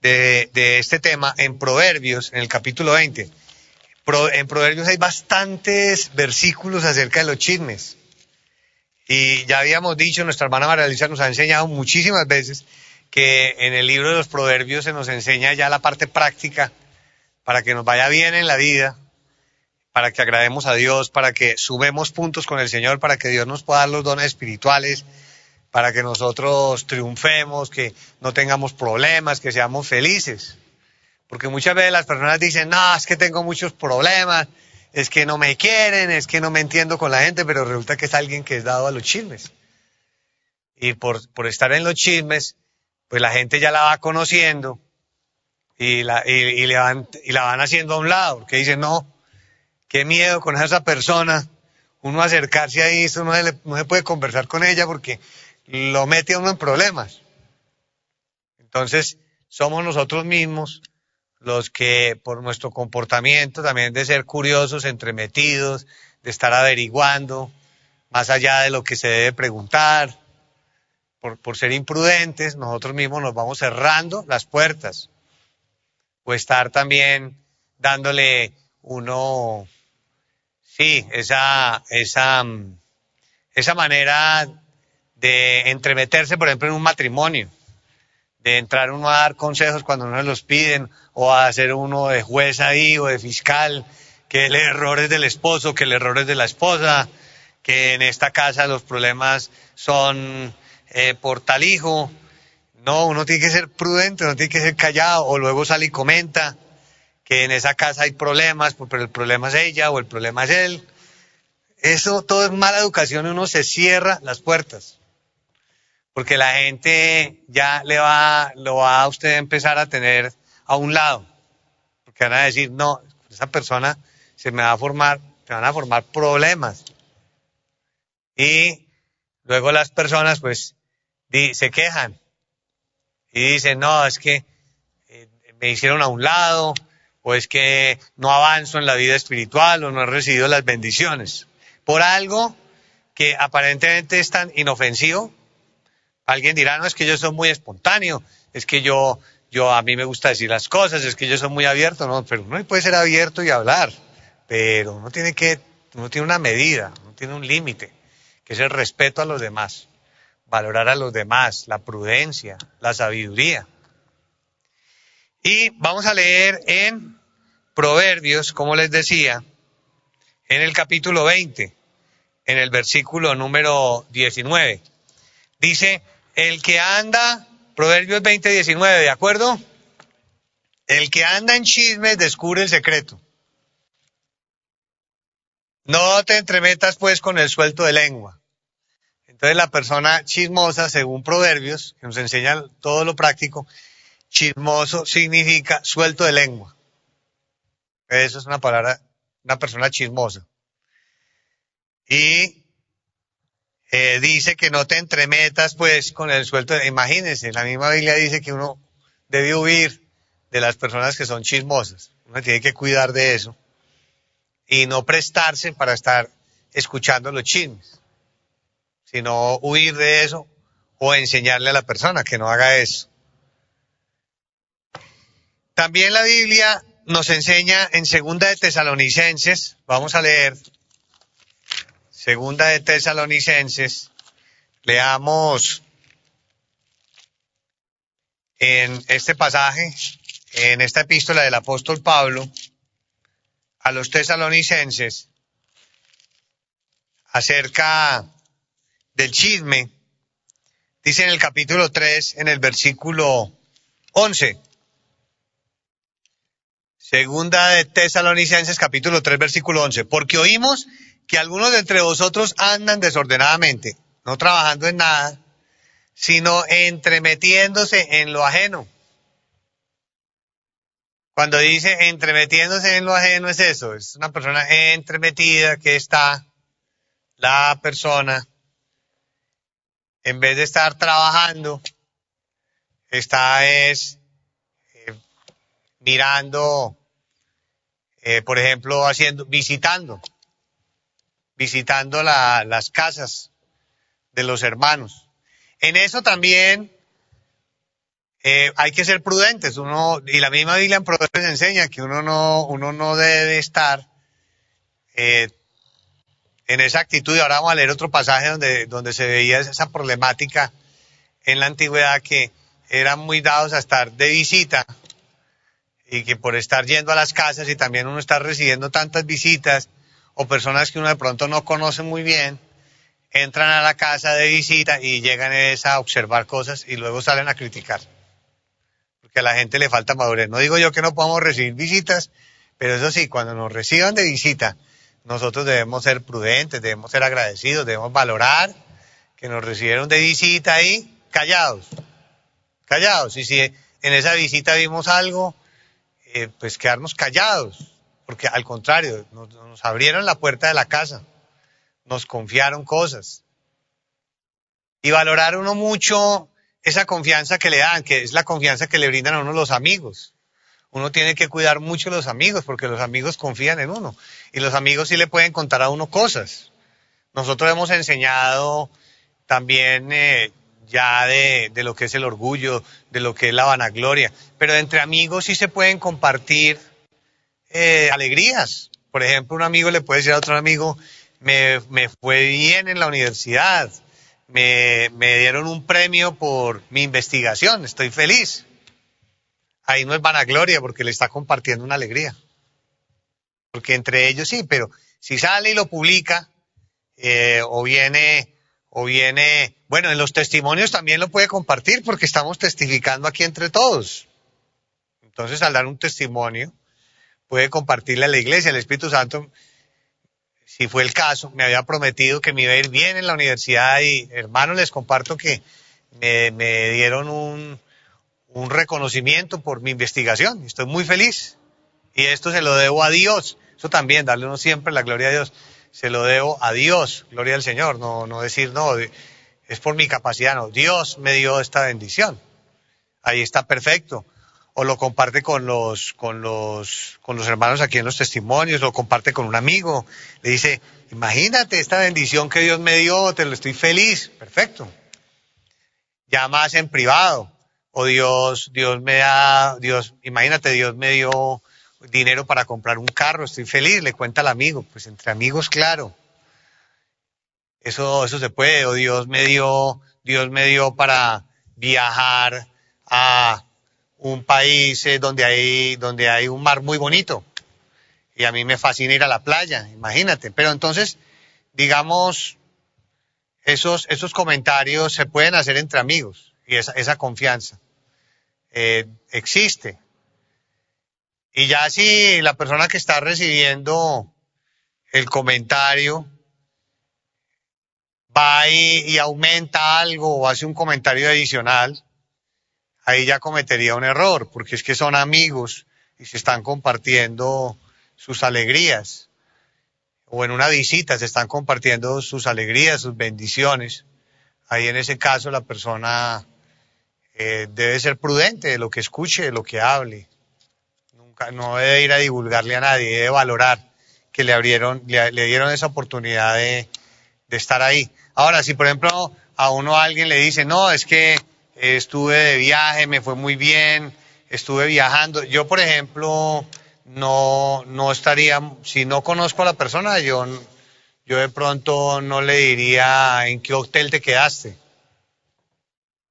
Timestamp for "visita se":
500.68-501.26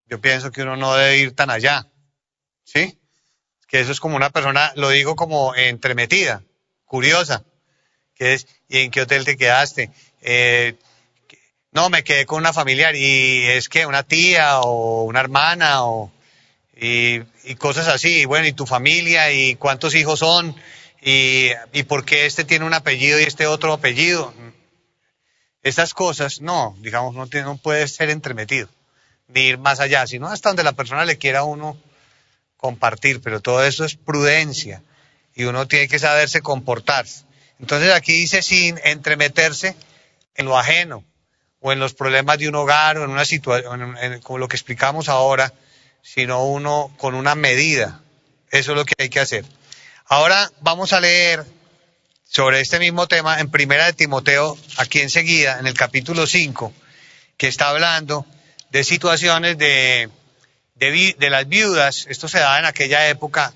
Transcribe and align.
Yo 0.07 0.19
pienso 0.19 0.51
que 0.51 0.63
uno 0.63 0.75
no 0.75 0.95
debe 0.95 1.17
ir 1.19 1.35
tan 1.35 1.49
allá. 1.49 1.87
¿Sí? 2.63 2.97
Que 3.71 3.79
eso 3.79 3.93
es 3.93 4.01
como 4.01 4.17
una 4.17 4.29
persona, 4.29 4.73
lo 4.75 4.89
digo 4.89 5.15
como 5.15 5.55
entremetida, 5.55 6.43
curiosa. 6.83 7.45
Que 8.15 8.33
es, 8.33 8.45
¿y 8.67 8.79
en 8.79 8.91
qué 8.91 9.01
hotel 9.01 9.23
te 9.23 9.37
quedaste? 9.37 9.89
Eh, 10.21 10.75
no, 11.71 11.89
me 11.89 12.03
quedé 12.03 12.25
con 12.25 12.39
una 12.39 12.51
familiar 12.51 12.97
y 12.97 13.45
es 13.45 13.69
que 13.69 13.85
una 13.85 14.03
tía 14.03 14.59
o 14.59 15.03
una 15.03 15.21
hermana 15.21 15.85
o 15.85 16.11
y, 16.75 17.21
cosas 17.57 17.87
así. 17.87 18.21
Y 18.21 18.25
bueno, 18.25 18.45
y 18.45 18.51
tu 18.51 18.65
familia 18.65 19.31
y 19.31 19.55
cuántos 19.55 19.95
hijos 19.95 20.19
son 20.19 20.53
y, 21.01 21.51
y 21.71 21.83
por 21.83 22.03
qué 22.03 22.25
este 22.25 22.43
tiene 22.43 22.65
un 22.65 22.73
apellido 22.73 23.21
y 23.21 23.23
este 23.23 23.47
otro 23.47 23.71
apellido. 23.71 24.33
Esas 25.63 25.93
cosas, 25.93 26.41
no, 26.41 26.75
digamos, 26.79 27.15
no, 27.15 27.25
no 27.25 27.57
puede 27.57 27.87
ser 27.87 28.09
entremetido 28.09 28.67
ni 29.29 29.43
ir 29.43 29.57
más 29.57 29.79
allá, 29.79 30.05
sino 30.07 30.27
hasta 30.27 30.49
donde 30.49 30.65
la 30.65 30.73
persona 30.73 31.05
le 31.05 31.17
quiera 31.17 31.39
a 31.39 31.43
uno 31.45 31.77
compartir, 32.61 33.21
pero 33.21 33.41
todo 33.41 33.65
eso 33.65 33.83
es 33.83 33.95
prudencia 33.95 34.83
y 35.33 35.45
uno 35.45 35.67
tiene 35.67 35.87
que 35.87 35.99
saberse 35.99 36.41
comportarse. 36.41 37.25
Entonces 37.59 37.91
aquí 37.91 38.13
dice 38.13 38.41
sin 38.43 38.79
entremeterse 38.83 39.75
en 40.35 40.45
lo 40.45 40.57
ajeno 40.57 41.03
o 41.59 41.71
en 41.71 41.79
los 41.79 41.95
problemas 41.95 42.37
de 42.37 42.47
un 42.47 42.55
hogar 42.55 42.99
o 42.99 43.03
en 43.03 43.09
una 43.09 43.25
situación, 43.25 43.97
como 44.21 44.37
lo 44.37 44.47
que 44.47 44.55
explicamos 44.55 45.09
ahora, 45.09 45.51
sino 46.03 46.45
uno 46.45 46.93
con 46.97 47.15
una 47.15 47.33
medida. 47.33 48.01
Eso 48.51 48.71
es 48.71 48.77
lo 48.77 48.85
que 48.85 48.93
hay 48.99 49.09
que 49.09 49.19
hacer. 49.19 49.43
Ahora 50.05 50.51
vamos 50.61 50.93
a 50.93 51.01
leer 51.01 51.43
sobre 52.23 52.61
este 52.61 52.77
mismo 52.77 53.07
tema 53.07 53.39
en 53.39 53.49
Primera 53.49 53.85
de 53.85 53.93
Timoteo, 53.93 54.55
aquí 54.77 54.99
enseguida, 54.99 55.59
en 55.59 55.65
el 55.65 55.73
capítulo 55.73 56.27
5, 56.27 56.71
que 57.37 57.47
está 57.47 57.69
hablando 57.69 58.25
de 58.69 58.83
situaciones 58.83 59.57
de, 59.57 60.09
de, 60.89 61.29
las 61.29 61.47
viudas. 61.47 62.07
Esto 62.09 62.27
se 62.27 62.39
daba 62.39 62.57
en 62.57 62.65
aquella 62.65 63.07
época, 63.07 63.53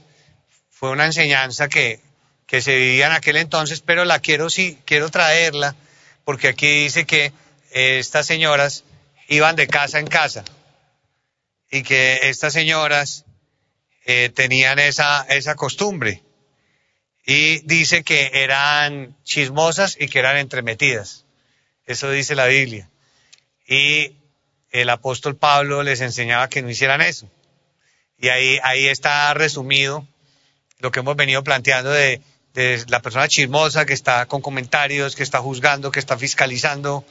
fue 0.70 0.92
una 0.92 1.06
enseñanza 1.06 1.68
que, 1.68 2.00
que 2.46 2.62
se 2.62 2.76
vivía 2.76 3.08
en 3.08 3.14
aquel 3.14 3.38
entonces, 3.38 3.82
pero 3.82 4.06
la 4.06 4.20
quiero, 4.20 4.50
sí, 4.50 4.78
quiero 4.86 5.10
traerla, 5.10 5.76
porque 6.24 6.50
aquí 6.50 6.84
dice 6.84 7.06
que 7.06 7.34
estas 7.72 8.28
señoras 8.28 8.84
iban 9.28 9.56
de 9.56 9.68
casa 9.68 10.00
en 10.00 10.08
casa 10.08 10.44
y 11.72 11.82
que 11.82 12.30
estas 12.30 12.54
señoras 12.54 13.26
eh, 14.06 14.30
tenían 14.34 14.78
esa, 14.80 15.26
esa 15.30 15.56
costumbre. 15.56 16.22
Y 17.26 17.60
dice 17.66 18.04
que 18.04 18.30
eran 18.34 19.18
chismosas 19.24 19.98
y 20.00 20.08
que 20.08 20.20
eran 20.20 20.38
entremetidas. 20.38 21.26
Eso 21.88 22.12
dice 22.12 22.36
la 22.36 22.46
Biblia. 22.46 22.90
Y 23.68 24.16
el 24.72 24.90
apóstol 24.90 25.36
Pablo 25.36 25.84
les 25.84 26.02
enseñaba 26.02 26.50
que 26.50 26.62
no 26.62 26.70
hicieran 26.70 27.02
eso. 27.02 27.30
Y 28.18 28.30
ahí, 28.30 28.60
ahí 28.64 28.88
está 28.88 29.34
resumido 29.34 30.08
lo 30.80 30.92
que 30.92 31.00
hemos 31.00 31.16
venido 31.16 31.44
planteando 31.44 31.92
de, 31.92 32.22
de 32.54 32.84
la 32.88 33.02
persona 33.02 33.28
chismosa 33.28 33.86
que 33.86 33.94
está 33.94 34.26
con 34.26 34.42
comentarios, 34.42 35.16
que 35.16 35.24
está 35.24 35.40
juzgando, 35.40 35.92
que 35.92 36.00
está 36.00 36.18
fiscalizando, 36.18 37.06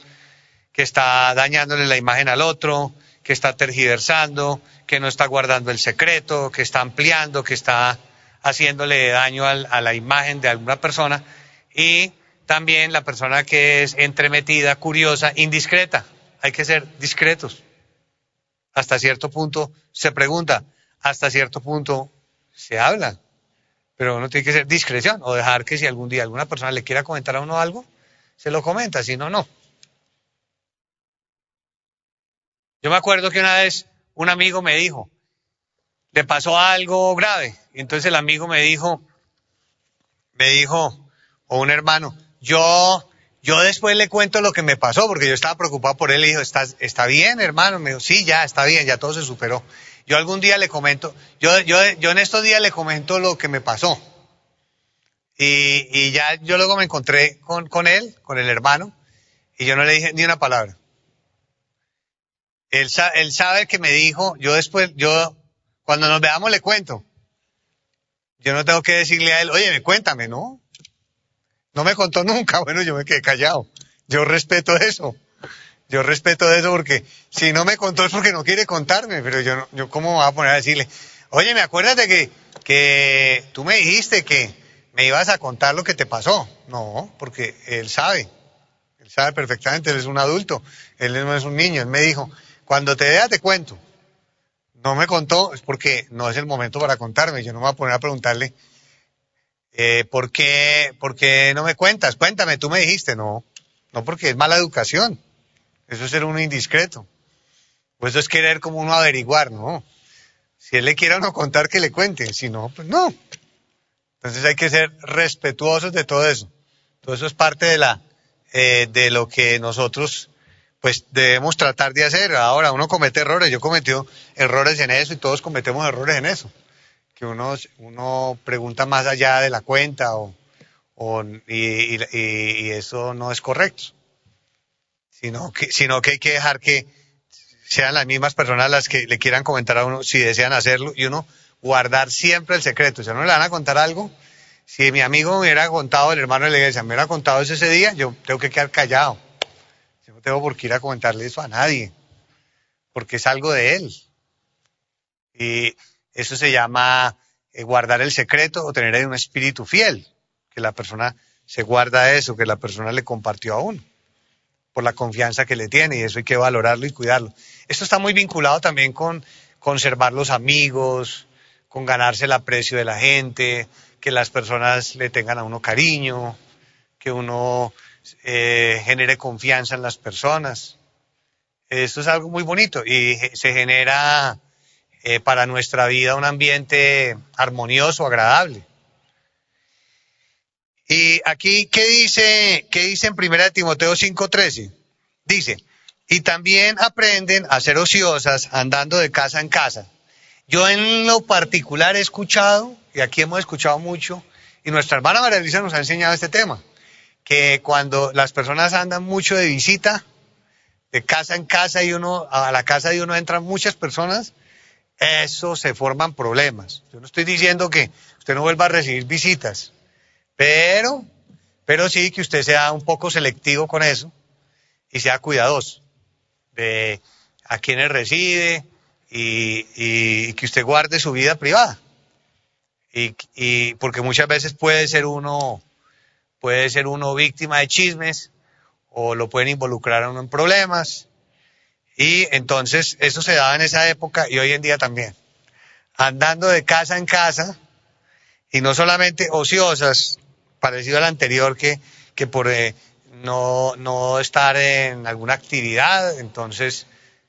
que 0.71 0.81
está 0.81 1.33
dañándole 1.35 1.85
la 1.85 1.97
imagen 1.97 2.27
al 2.29 2.41
otro, 2.41 2.93
que 3.23 3.33
está 3.33 3.55
tergiversando, 3.55 4.61
que 4.87 4.99
no 4.99 5.07
está 5.07 5.25
guardando 5.25 5.71
el 5.71 5.79
secreto, 5.79 6.51
que 6.51 6.61
está 6.61 6.81
ampliando, 6.81 7.43
que 7.43 7.53
está 7.53 7.97
haciéndole 8.41 9.09
daño 9.09 9.45
a 9.45 9.81
la 9.81 9.93
imagen 9.95 10.41
de 10.41 10.49
alguna 10.49 10.79
persona 10.79 11.23
y 11.73 12.13
también 12.45 12.93
la 12.93 13.03
persona 13.03 13.43
que 13.43 13.83
es 13.83 13.95
entremetida, 13.97 14.75
curiosa, 14.75 15.33
indiscreta. 15.35 16.05
Hay 16.45 16.51
que 16.51 16.63
ser 16.63 16.99
discretos. 16.99 17.63
Hasta 18.71 18.99
cierto 18.99 19.31
punto 19.31 19.71
se 19.91 20.11
pregunta, 20.11 20.63
hasta 20.99 21.31
cierto 21.31 21.59
punto 21.59 22.11
se 22.53 22.77
habla, 22.77 23.19
pero 23.95 24.17
uno 24.17 24.29
tiene 24.29 24.45
que 24.45 24.53
ser 24.53 24.67
discreción 24.67 25.21
o 25.23 25.33
dejar 25.33 25.65
que 25.65 25.79
si 25.79 25.87
algún 25.87 26.07
día 26.07 26.21
alguna 26.21 26.45
persona 26.45 26.69
le 26.71 26.83
quiera 26.83 27.01
comentar 27.01 27.35
a 27.35 27.41
uno 27.41 27.57
algo, 27.57 27.83
se 28.35 28.51
lo 28.51 28.61
comenta, 28.61 29.01
si 29.01 29.17
no, 29.17 29.31
no. 29.31 29.47
Yo 32.83 32.91
me 32.91 32.95
acuerdo 32.95 33.31
que 33.31 33.39
una 33.39 33.55
vez 33.55 33.87
un 34.13 34.29
amigo 34.29 34.61
me 34.61 34.75
dijo, 34.75 35.09
le 36.11 36.25
pasó 36.25 36.59
algo 36.59 37.15
grave. 37.15 37.55
Y 37.73 37.81
entonces 37.81 38.05
el 38.05 38.15
amigo 38.15 38.47
me 38.47 38.61
dijo, 38.61 39.01
me 40.33 40.51
dijo, 40.51 41.09
o 41.47 41.59
un 41.59 41.71
hermano, 41.71 42.15
yo, 42.39 43.09
yo 43.45 43.61
después 43.61 43.95
le 43.95 44.09
cuento 44.09 44.41
lo 44.41 44.53
que 44.53 44.63
me 44.63 44.75
pasó, 44.75 45.05
porque 45.05 45.27
yo 45.27 45.35
estaba 45.35 45.55
preocupado 45.55 45.95
por 45.95 46.11
él. 46.11 46.21
Le 46.21 46.27
dijo, 46.27 46.41
¿está, 46.41 46.65
está 46.79 47.05
bien, 47.05 47.39
hermano? 47.39 47.77
Me 47.77 47.91
dijo, 47.91 47.99
sí, 47.99 48.25
ya, 48.25 48.43
está 48.43 48.65
bien, 48.65 48.87
ya 48.87 48.97
todo 48.97 49.13
se 49.13 49.21
superó. 49.21 49.61
Yo 50.07 50.17
algún 50.17 50.41
día 50.41 50.57
le 50.57 50.67
comento, 50.67 51.13
yo, 51.39 51.59
yo, 51.59 51.77
yo 51.99 52.09
en 52.09 52.17
estos 52.17 52.41
días 52.41 52.59
le 52.59 52.71
comento 52.71 53.19
lo 53.19 53.37
que 53.37 53.47
me 53.47 53.61
pasó. 53.61 54.01
Y, 55.37 55.87
y 55.91 56.11
ya 56.11 56.35
yo 56.41 56.57
luego 56.57 56.75
me 56.75 56.85
encontré 56.85 57.39
con, 57.41 57.67
con 57.67 57.85
él, 57.85 58.15
con 58.23 58.39
el 58.39 58.49
hermano, 58.49 58.97
y 59.59 59.65
yo 59.65 59.75
no 59.75 59.83
le 59.83 59.93
dije 59.93 60.13
ni 60.13 60.25
una 60.25 60.39
palabra. 60.39 60.75
Él, 62.71 62.89
él 63.13 63.31
sabe 63.31 63.67
que 63.67 63.77
me 63.77 63.91
dijo, 63.91 64.35
yo 64.39 64.55
después, 64.55 64.91
yo, 64.95 65.37
cuando 65.83 66.09
nos 66.09 66.19
veamos 66.19 66.49
le 66.49 66.61
cuento. 66.61 67.05
Yo 68.39 68.53
no 68.53 68.65
tengo 68.65 68.81
que 68.81 68.93
decirle 68.93 69.33
a 69.33 69.41
él, 69.41 69.51
oye, 69.51 69.69
me 69.69 69.83
cuéntame, 69.83 70.27
¿no? 70.27 70.64
No 71.75 71.83
me 71.83 71.93
contó 71.93 72.23
nunca, 72.23 72.59
bueno, 72.63 72.81
yo 72.81 72.95
me 72.95 73.05
quedé 73.05 73.21
callado. 73.21 73.67
Yo 74.07 74.25
respeto 74.25 74.75
eso. 74.77 75.15
Yo 75.87 76.01
respeto 76.01 76.51
eso 76.51 76.71
porque 76.71 77.05
si 77.29 77.53
no 77.53 77.63
me 77.63 77.77
contó 77.77 78.05
es 78.05 78.11
porque 78.11 78.31
no 78.31 78.43
quiere 78.43 78.65
contarme, 78.65 79.21
pero 79.21 79.41
yo, 79.41 79.67
yo 79.71 79.87
cómo 79.89 80.13
voy 80.15 80.25
a 80.25 80.31
poner 80.31 80.53
a 80.53 80.55
decirle, 80.55 80.87
oye, 81.29 81.53
me 81.53 81.61
acuerdas 81.61 81.95
de 81.95 82.07
que, 82.07 82.31
que 82.63 83.43
tú 83.53 83.63
me 83.63 83.77
dijiste 83.77 84.25
que 84.25 84.51
me 84.93 85.05
ibas 85.05 85.29
a 85.29 85.37
contar 85.37 85.75
lo 85.75 85.83
que 85.83 85.93
te 85.93 86.07
pasó. 86.07 86.49
No, 86.69 87.13
porque 87.19 87.55
él 87.67 87.87
sabe. 87.87 88.27
Él 88.99 89.11
sabe 89.11 89.33
perfectamente, 89.33 89.91
él 89.91 89.97
es 89.97 90.05
un 90.05 90.17
adulto, 90.17 90.63
él 90.97 91.13
no 91.13 91.35
es 91.35 91.43
un 91.43 91.55
niño. 91.55 91.81
Él 91.81 91.87
me 91.87 92.01
dijo, 92.01 92.31
cuando 92.63 92.95
te 92.95 93.05
vea 93.05 93.27
te 93.29 93.39
cuento. 93.39 93.77
No 94.83 94.95
me 94.95 95.05
contó, 95.05 95.53
es 95.53 95.61
porque 95.61 96.07
no 96.09 96.29
es 96.29 96.37
el 96.37 96.45
momento 96.45 96.79
para 96.79 96.97
contarme. 96.97 97.43
Yo 97.43 97.53
no 97.53 97.59
me 97.59 97.65
voy 97.65 97.73
a 97.73 97.75
poner 97.75 97.93
a 97.93 97.99
preguntarle, 97.99 98.53
eh, 99.77 100.05
¿por, 100.09 100.31
qué, 100.31 100.95
¿por 100.99 101.15
qué 101.15 101.51
no 101.53 101.63
me 101.63 101.75
cuentas? 101.75 102.15
Cuéntame, 102.15 102.57
tú 102.57 102.69
me 102.69 102.79
dijiste. 102.79 103.15
No, 103.15 103.43
no 103.91 104.03
porque 104.05 104.29
es 104.29 104.35
mala 104.35 104.55
educación. 104.55 105.19
Eso 105.87 106.05
es 106.05 106.11
ser 106.11 106.23
uno 106.23 106.39
indiscreto. 106.39 107.05
Pues 107.97 108.11
eso 108.11 108.19
es 108.19 108.29
querer 108.29 108.59
como 108.59 108.79
uno 108.79 108.93
averiguar, 108.93 109.51
¿no? 109.51 109.83
Si 110.57 110.77
él 110.77 110.85
le 110.85 110.95
quiere 110.95 111.15
a 111.15 111.17
uno 111.17 111.33
contar, 111.33 111.67
que 111.67 111.79
le 111.79 111.91
cuente. 111.91 112.33
Si 112.33 112.49
no, 112.49 112.71
pues 112.75 112.87
no. 112.87 113.13
Entonces 114.15 114.45
hay 114.45 114.55
que 114.55 114.69
ser 114.69 114.91
respetuosos 115.01 115.91
de 115.91 116.03
todo 116.03 116.27
eso. 116.27 116.49
Todo 117.01 117.15
eso 117.15 117.25
es 117.25 117.33
parte 117.33 117.65
de 117.65 117.77
la, 117.77 118.01
eh, 118.53 118.87
de 118.91 119.11
lo 119.11 119.27
que 119.27 119.59
nosotros 119.59 120.29
pues 120.79 121.05
debemos 121.11 121.57
tratar 121.57 121.93
de 121.93 122.05
hacer. 122.05 122.35
Ahora 122.35 122.71
uno 122.71 122.87
comete 122.87 123.19
errores, 123.19 123.51
yo 123.51 123.59
cometí 123.59 123.91
errores 124.35 124.79
en 124.79 124.91
eso 124.91 125.13
y 125.13 125.17
todos 125.17 125.41
cometemos 125.41 125.85
errores 125.87 126.15
en 126.15 126.25
eso. 126.25 126.49
Que 127.15 127.25
uno, 127.25 127.55
uno 127.79 128.37
pregunta 128.43 128.85
más 128.85 129.07
allá 129.07 129.39
de 129.39 129.49
la 129.49 129.61
cuenta 129.61 130.15
o, 130.15 130.35
o 130.93 131.23
y, 131.47 131.97
y, 131.97 132.69
eso 132.71 133.15
no 133.15 133.31
es 133.31 133.41
correcto. 133.41 133.93
Sino 135.09 135.51
que, 135.51 135.71
sino 135.71 136.01
que 136.01 136.11
hay 136.11 136.19
que 136.19 136.33
dejar 136.33 136.59
que 136.59 136.85
sean 137.67 137.95
las 137.95 138.05
mismas 138.05 138.35
personas 138.35 138.69
las 138.69 138.87
que 138.87 139.07
le 139.07 139.17
quieran 139.17 139.43
comentar 139.43 139.77
a 139.79 139.85
uno 139.85 140.03
si 140.03 140.19
desean 140.19 140.53
hacerlo 140.53 140.93
y 140.95 141.05
uno 141.05 141.25
guardar 141.61 142.11
siempre 142.11 142.57
el 142.57 142.61
secreto. 142.61 143.03
Si 143.03 143.09
a 143.09 143.13
uno 143.13 143.23
le 143.23 143.31
van 143.31 143.41
a 143.41 143.49
contar 143.49 143.79
algo, 143.79 144.11
si 144.65 144.91
mi 144.91 145.01
amigo 145.01 145.31
me 145.31 145.39
hubiera 145.39 145.67
contado, 145.69 146.13
el 146.13 146.19
hermano 146.19 146.45
de 146.45 146.51
la 146.51 146.57
iglesia 146.57 146.83
me 146.83 146.89
hubiera 146.89 147.07
contado 147.07 147.41
eso 147.41 147.55
ese 147.55 147.69
día, 147.69 147.93
yo 147.93 148.13
tengo 148.25 148.39
que 148.39 148.51
quedar 148.51 148.69
callado 148.69 149.17
tengo 150.25 150.41
por 150.41 150.57
qué 150.57 150.65
ir 150.65 150.73
a 150.73 150.79
comentarle 150.79 151.27
eso 151.27 151.39
a 151.39 151.47
nadie, 151.47 151.91
porque 152.93 153.17
es 153.17 153.27
algo 153.27 153.51
de 153.51 153.75
él. 153.75 153.95
Y 155.35 155.75
eso 156.15 156.35
se 156.35 156.51
llama 156.51 157.17
eh, 157.53 157.63
guardar 157.63 158.01
el 158.01 158.11
secreto 158.11 158.65
o 158.65 158.73
tener 158.73 159.05
un 159.05 159.13
espíritu 159.13 159.65
fiel, 159.65 160.07
que 160.49 160.61
la 160.61 160.71
persona 160.71 161.15
se 161.45 161.61
guarda 161.61 162.13
eso, 162.13 162.35
que 162.35 162.45
la 162.45 162.55
persona 162.55 162.91
le 162.91 163.03
compartió 163.03 163.53
a 163.53 163.59
uno, 163.59 163.83
por 164.73 164.83
la 164.83 164.93
confianza 164.93 165.45
que 165.45 165.55
le 165.55 165.67
tiene, 165.67 165.97
y 165.97 166.01
eso 166.01 166.19
hay 166.19 166.23
que 166.23 166.37
valorarlo 166.37 166.85
y 166.85 166.91
cuidarlo. 166.91 167.33
Esto 167.67 167.83
está 167.83 167.99
muy 167.99 168.13
vinculado 168.13 168.61
también 168.61 168.93
con 168.93 169.23
conservar 169.59 170.13
los 170.13 170.31
amigos, 170.31 171.27
con 171.67 171.85
ganarse 171.85 172.25
el 172.25 172.31
aprecio 172.31 172.77
de 172.77 172.85
la 172.85 172.97
gente, 172.97 173.67
que 173.99 174.11
las 174.11 174.29
personas 174.29 174.95
le 174.95 175.09
tengan 175.09 175.37
a 175.37 175.43
uno 175.43 175.61
cariño, 175.61 176.37
que 176.97 177.11
uno 177.11 177.73
eh, 178.23 178.81
genere 178.85 179.17
confianza 179.17 179.75
en 179.75 179.81
las 179.81 179.97
personas. 179.97 180.77
Esto 181.69 182.01
es 182.01 182.07
algo 182.07 182.29
muy 182.29 182.43
bonito 182.43 182.85
y 182.85 183.17
se 183.33 183.53
genera 183.53 184.39
eh, 185.07 185.19
para 185.19 185.45
nuestra 185.45 185.85
vida 185.85 186.15
un 186.15 186.25
ambiente 186.25 187.15
armonioso, 187.37 188.07
agradable. 188.07 188.65
Y 190.87 191.21
aquí, 191.25 191.67
¿qué 191.67 191.87
dice, 191.87 192.65
qué 192.71 192.87
dice 192.87 193.07
en 193.07 193.13
1 193.13 193.51
Timoteo 193.51 193.93
5:13? 193.93 194.71
Dice, 195.23 195.63
y 196.09 196.21
también 196.21 196.77
aprenden 196.79 197.45
a 197.51 197.61
ser 197.61 197.77
ociosas 197.77 198.49
andando 198.51 198.97
de 198.97 199.11
casa 199.11 199.41
en 199.41 199.49
casa. 199.49 199.87
Yo 200.47 200.67
en 200.67 201.05
lo 201.05 201.21
particular 201.21 201.95
he 201.95 201.99
escuchado, 201.99 202.75
y 202.95 203.01
aquí 203.01 203.21
hemos 203.21 203.37
escuchado 203.37 203.77
mucho, 203.77 204.23
y 204.63 204.71
nuestra 204.71 204.97
hermana 204.97 205.21
María 205.21 205.39
Luisa 205.39 205.61
nos 205.61 205.75
ha 205.75 205.77
enseñado 205.77 206.15
este 206.15 206.29
tema, 206.29 206.63
que 207.23 207.61
cuando 207.61 208.11
las 208.11 208.33
personas 208.33 208.73
andan 208.73 209.03
mucho 209.03 209.35
de 209.35 209.45
visita, 209.45 210.03
de 210.91 211.05
casa 211.05 211.35
en 211.35 211.45
casa 211.45 211.83
y 211.83 211.93
uno, 211.93 212.27
a 212.31 212.51
la 212.51 212.63
casa 212.63 212.89
de 212.89 213.03
uno 213.03 213.15
entran 213.15 213.43
muchas 213.43 213.75
personas, 213.75 214.33
eso 214.99 215.55
se 215.55 215.73
forman 215.73 216.13
problemas. 216.13 216.83
Yo 216.91 216.99
no 216.99 217.05
estoy 217.05 217.23
diciendo 217.23 217.69
que 217.69 217.91
usted 218.17 218.35
no 218.35 218.41
vuelva 218.41 218.65
a 218.65 218.69
recibir 218.69 219.05
visitas, 219.05 219.71
pero, 220.35 221.03
pero 221.65 221.89
sí 221.89 222.11
que 222.11 222.21
usted 222.21 222.43
sea 222.43 222.71
un 222.71 222.83
poco 222.83 223.11
selectivo 223.11 223.67
con 223.67 223.83
eso 223.83 224.11
y 224.91 224.99
sea 224.99 225.19
cuidadoso 225.19 225.81
de 226.55 227.01
a 227.43 227.59
quienes 227.59 227.89
recibe 227.89 228.63
y, 229.09 230.33
que 230.33 230.45
usted 230.45 230.63
guarde 230.63 230.99
su 230.99 231.11
vida 231.11 231.35
privada. 231.35 231.79
Y, 232.93 233.73
porque 233.75 234.01
muchas 234.01 234.27
veces 234.27 234.53
puede 234.53 234.87
ser 234.87 235.05
uno, 235.05 235.61
puede 236.39 236.69
ser 236.69 236.87
uno 236.87 237.13
víctima 237.13 237.59
de 237.59 237.67
chismes 237.67 238.31
o 238.89 239.15
lo 239.15 239.29
pueden 239.29 239.49
involucrar 239.49 240.03
a 240.03 240.09
uno 240.09 240.21
en 240.21 240.29
problemas. 240.29 241.09
Y 241.95 242.27
entonces 242.31 242.97
eso 242.99 243.21
se 243.21 243.35
daba 243.35 243.55
en 243.55 243.61
esa 243.61 243.87
época 243.89 244.27
y 244.29 244.39
hoy 244.39 244.51
en 244.51 244.61
día 244.61 244.77
también. 244.77 245.15
Andando 245.95 246.47
de 246.47 246.65
casa 246.65 246.97
en 246.97 247.05
casa 247.05 247.57
y 248.51 248.61
no 248.61 248.75
solamente 248.75 249.29
ociosas, 249.31 250.19
parecido 250.59 250.97
al 250.97 251.05
anterior 251.05 251.55
que, 251.55 251.79
que 252.15 252.27
por 252.27 252.49
eh, 252.49 252.75
no, 253.23 253.75
no 253.77 254.19
estar 254.19 254.57
en 254.57 255.07
alguna 255.07 255.33
actividad, 255.33 256.19
entonces 256.19 256.85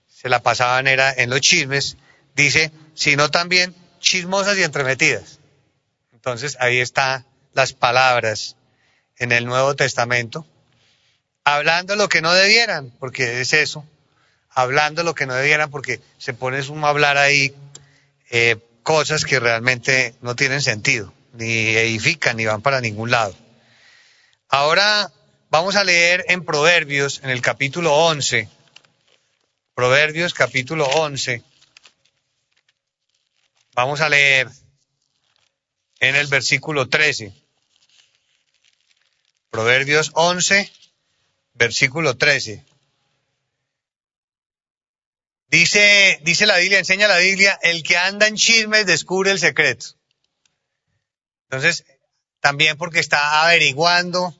se 0.09 0.29
la 0.29 0.43
pasaban 0.43 0.87
era 0.87 1.13
en 1.13 1.31
los 1.31 1.41
chismes, 1.41 1.97
dice, 2.35 2.73
sino 2.95 3.31
también 3.31 3.75
chismosas 4.01 4.59
y 4.59 4.65
entremetidas. 4.65 5.39
Entonces 6.13 6.57
ahí 6.59 6.79
están 6.79 7.25
las 7.53 7.73
palabras 7.73 8.57
en 9.19 9.33
el 9.33 9.47
Nuevo 9.47 9.77
Testamento, 9.77 10.47
hablando 11.45 11.95
lo 11.95 12.09
que 12.09 12.23
no 12.23 12.33
debieran, 12.33 12.91
porque 12.99 13.41
es 13.41 13.53
eso, 13.53 13.87
hablando 14.57 15.05
lo 15.05 15.15
que 15.15 15.27
no 15.27 15.35
debieran, 15.35 15.71
porque 15.71 16.01
se 16.19 16.35
pone 16.35 16.59
a 16.59 16.89
hablar 16.89 17.17
ahí 17.17 17.55
eh, 18.31 18.57
cosas 18.83 19.25
que 19.25 19.39
realmente 19.39 20.17
no 20.21 20.35
tienen 20.35 20.63
sentido, 20.63 21.13
ni 21.35 21.69
edifican, 21.77 22.37
ni 22.37 22.47
van 22.47 22.63
para 22.63 22.81
ningún 22.81 23.13
lado. 23.13 23.37
Ahora 24.49 25.13
Vamos 25.49 25.77
a 25.77 25.85
leer 25.85 26.25
en 26.29 26.45
Proverbios, 26.45 27.21
en 27.23 27.31
el 27.31 27.41
capítulo 27.41 27.95
11. 27.95 28.49
Proverbios 29.75 30.35
capítulo 30.35 30.87
11. 30.87 31.43
Vamos 33.73 34.01
a 34.01 34.09
leer 34.09 34.51
en 36.01 36.17
el 36.17 36.27
versículo 36.27 36.89
13. 36.89 37.33
Proverbios 39.51 40.11
11, 40.15 40.71
versículo 41.55 42.17
13. 42.17 42.65
Dice, 45.57 46.21
dice 46.23 46.45
la 46.45 46.59
Biblia, 46.59 46.81
enseña 46.81 47.09
la 47.09 47.17
Biblia, 47.17 47.59
el 47.63 47.83
que 47.83 47.97
anda 47.97 48.27
en 48.27 48.37
chismes 48.37 48.85
descubre 48.85 49.31
el 49.31 49.39
secreto. 49.39 49.87
Entonces, 51.45 51.87
también 52.41 52.77
porque 52.77 53.01
está 53.01 53.43
averiguando, 53.43 54.39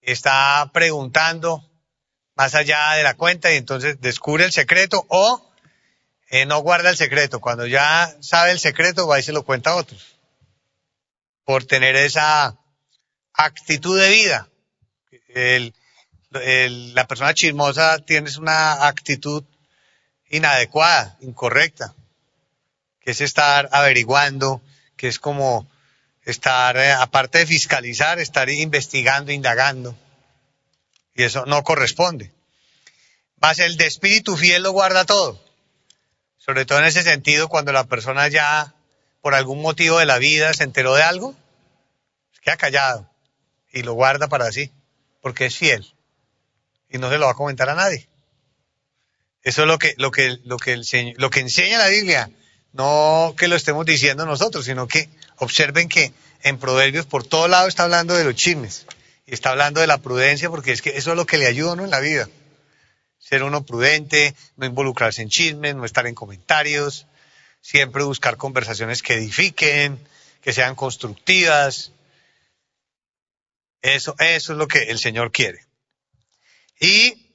está 0.00 0.72
preguntando 0.74 1.70
más 2.34 2.56
allá 2.56 2.94
de 2.94 3.04
la 3.04 3.14
cuenta 3.14 3.52
y 3.52 3.58
entonces 3.58 4.00
descubre 4.00 4.44
el 4.44 4.50
secreto 4.50 5.06
o 5.08 5.52
eh, 6.30 6.46
no 6.46 6.58
guarda 6.62 6.90
el 6.90 6.96
secreto. 6.96 7.38
Cuando 7.38 7.64
ya 7.64 8.12
sabe 8.20 8.50
el 8.50 8.58
secreto 8.58 9.06
va 9.06 9.20
y 9.20 9.22
se 9.22 9.32
lo 9.32 9.44
cuenta 9.44 9.70
a 9.70 9.76
otros. 9.76 10.16
Por 11.44 11.64
tener 11.64 11.94
esa 11.94 12.58
actitud 13.34 14.00
de 14.00 14.10
vida. 14.10 14.48
la 16.32 17.06
persona 17.06 17.34
chismosa 17.34 18.00
tiene 18.00 18.28
una 18.36 18.88
actitud 18.88 19.44
inadecuada, 20.30 21.16
incorrecta, 21.20 21.94
que 23.00 23.12
es 23.12 23.20
estar 23.20 23.68
averiguando, 23.72 24.60
que 24.96 25.08
es 25.08 25.18
como 25.18 25.68
estar, 26.24 26.76
eh, 26.76 26.92
aparte 26.92 27.38
de 27.38 27.46
fiscalizar, 27.46 28.18
estar 28.18 28.48
investigando, 28.50 29.32
indagando. 29.32 29.96
Y 31.14 31.22
eso 31.22 31.46
no 31.46 31.62
corresponde. 31.62 32.32
Más 33.40 33.58
el 33.58 33.76
de 33.76 33.86
espíritu 33.86 34.36
fiel 34.36 34.62
lo 34.62 34.72
guarda 34.72 35.04
todo. 35.04 35.40
Sobre 36.38 36.64
todo 36.64 36.78
en 36.78 36.84
ese 36.84 37.02
sentido, 37.02 37.48
cuando 37.48 37.72
la 37.72 37.84
persona 37.84 38.28
ya, 38.28 38.74
por 39.20 39.34
algún 39.34 39.62
motivo 39.62 39.98
de 39.98 40.06
la 40.06 40.18
vida, 40.18 40.52
se 40.54 40.64
enteró 40.64 40.94
de 40.94 41.02
algo, 41.02 41.34
se 42.32 42.40
queda 42.40 42.56
callado 42.56 43.10
y 43.72 43.82
lo 43.82 43.94
guarda 43.94 44.28
para 44.28 44.50
sí, 44.52 44.72
porque 45.20 45.46
es 45.46 45.56
fiel. 45.56 45.94
Y 46.88 46.98
no 46.98 47.10
se 47.10 47.18
lo 47.18 47.26
va 47.26 47.32
a 47.32 47.36
comentar 47.36 47.68
a 47.68 47.74
nadie. 47.74 48.08
Eso 49.46 49.62
es 49.62 49.68
lo 49.68 49.78
que, 49.78 49.94
lo 49.96 50.10
que, 50.10 50.40
lo 50.42 50.56
que, 50.56 50.72
el, 50.72 51.14
lo 51.18 51.30
que 51.30 51.38
enseña 51.38 51.78
la 51.78 51.86
Biblia. 51.86 52.28
No 52.72 53.36
que 53.38 53.46
lo 53.46 53.54
estemos 53.54 53.86
diciendo 53.86 54.26
nosotros, 54.26 54.64
sino 54.64 54.88
que 54.88 55.08
observen 55.36 55.88
que 55.88 56.12
en 56.42 56.58
Proverbios 56.58 57.06
por 57.06 57.22
todo 57.22 57.46
lado 57.46 57.68
está 57.68 57.84
hablando 57.84 58.16
de 58.16 58.24
los 58.24 58.34
chismes. 58.34 58.86
Y 59.24 59.34
está 59.34 59.50
hablando 59.50 59.80
de 59.80 59.86
la 59.86 59.98
prudencia 59.98 60.50
porque 60.50 60.72
es 60.72 60.82
que 60.82 60.96
eso 60.96 61.12
es 61.12 61.16
lo 61.16 61.26
que 61.26 61.38
le 61.38 61.46
ayuda 61.46 61.70
a 61.70 61.72
uno 61.74 61.84
en 61.84 61.90
la 61.90 62.00
vida. 62.00 62.28
Ser 63.20 63.44
uno 63.44 63.64
prudente, 63.64 64.34
no 64.56 64.66
involucrarse 64.66 65.22
en 65.22 65.28
chismes, 65.28 65.76
no 65.76 65.84
estar 65.84 66.08
en 66.08 66.16
comentarios, 66.16 67.06
siempre 67.60 68.02
buscar 68.02 68.36
conversaciones 68.36 69.00
que 69.00 69.14
edifiquen, 69.14 70.00
que 70.40 70.52
sean 70.52 70.74
constructivas. 70.74 71.92
Eso, 73.80 74.16
eso 74.18 74.52
es 74.54 74.58
lo 74.58 74.66
que 74.66 74.90
el 74.90 74.98
Señor 74.98 75.30
quiere. 75.30 75.60
Y 76.80 77.25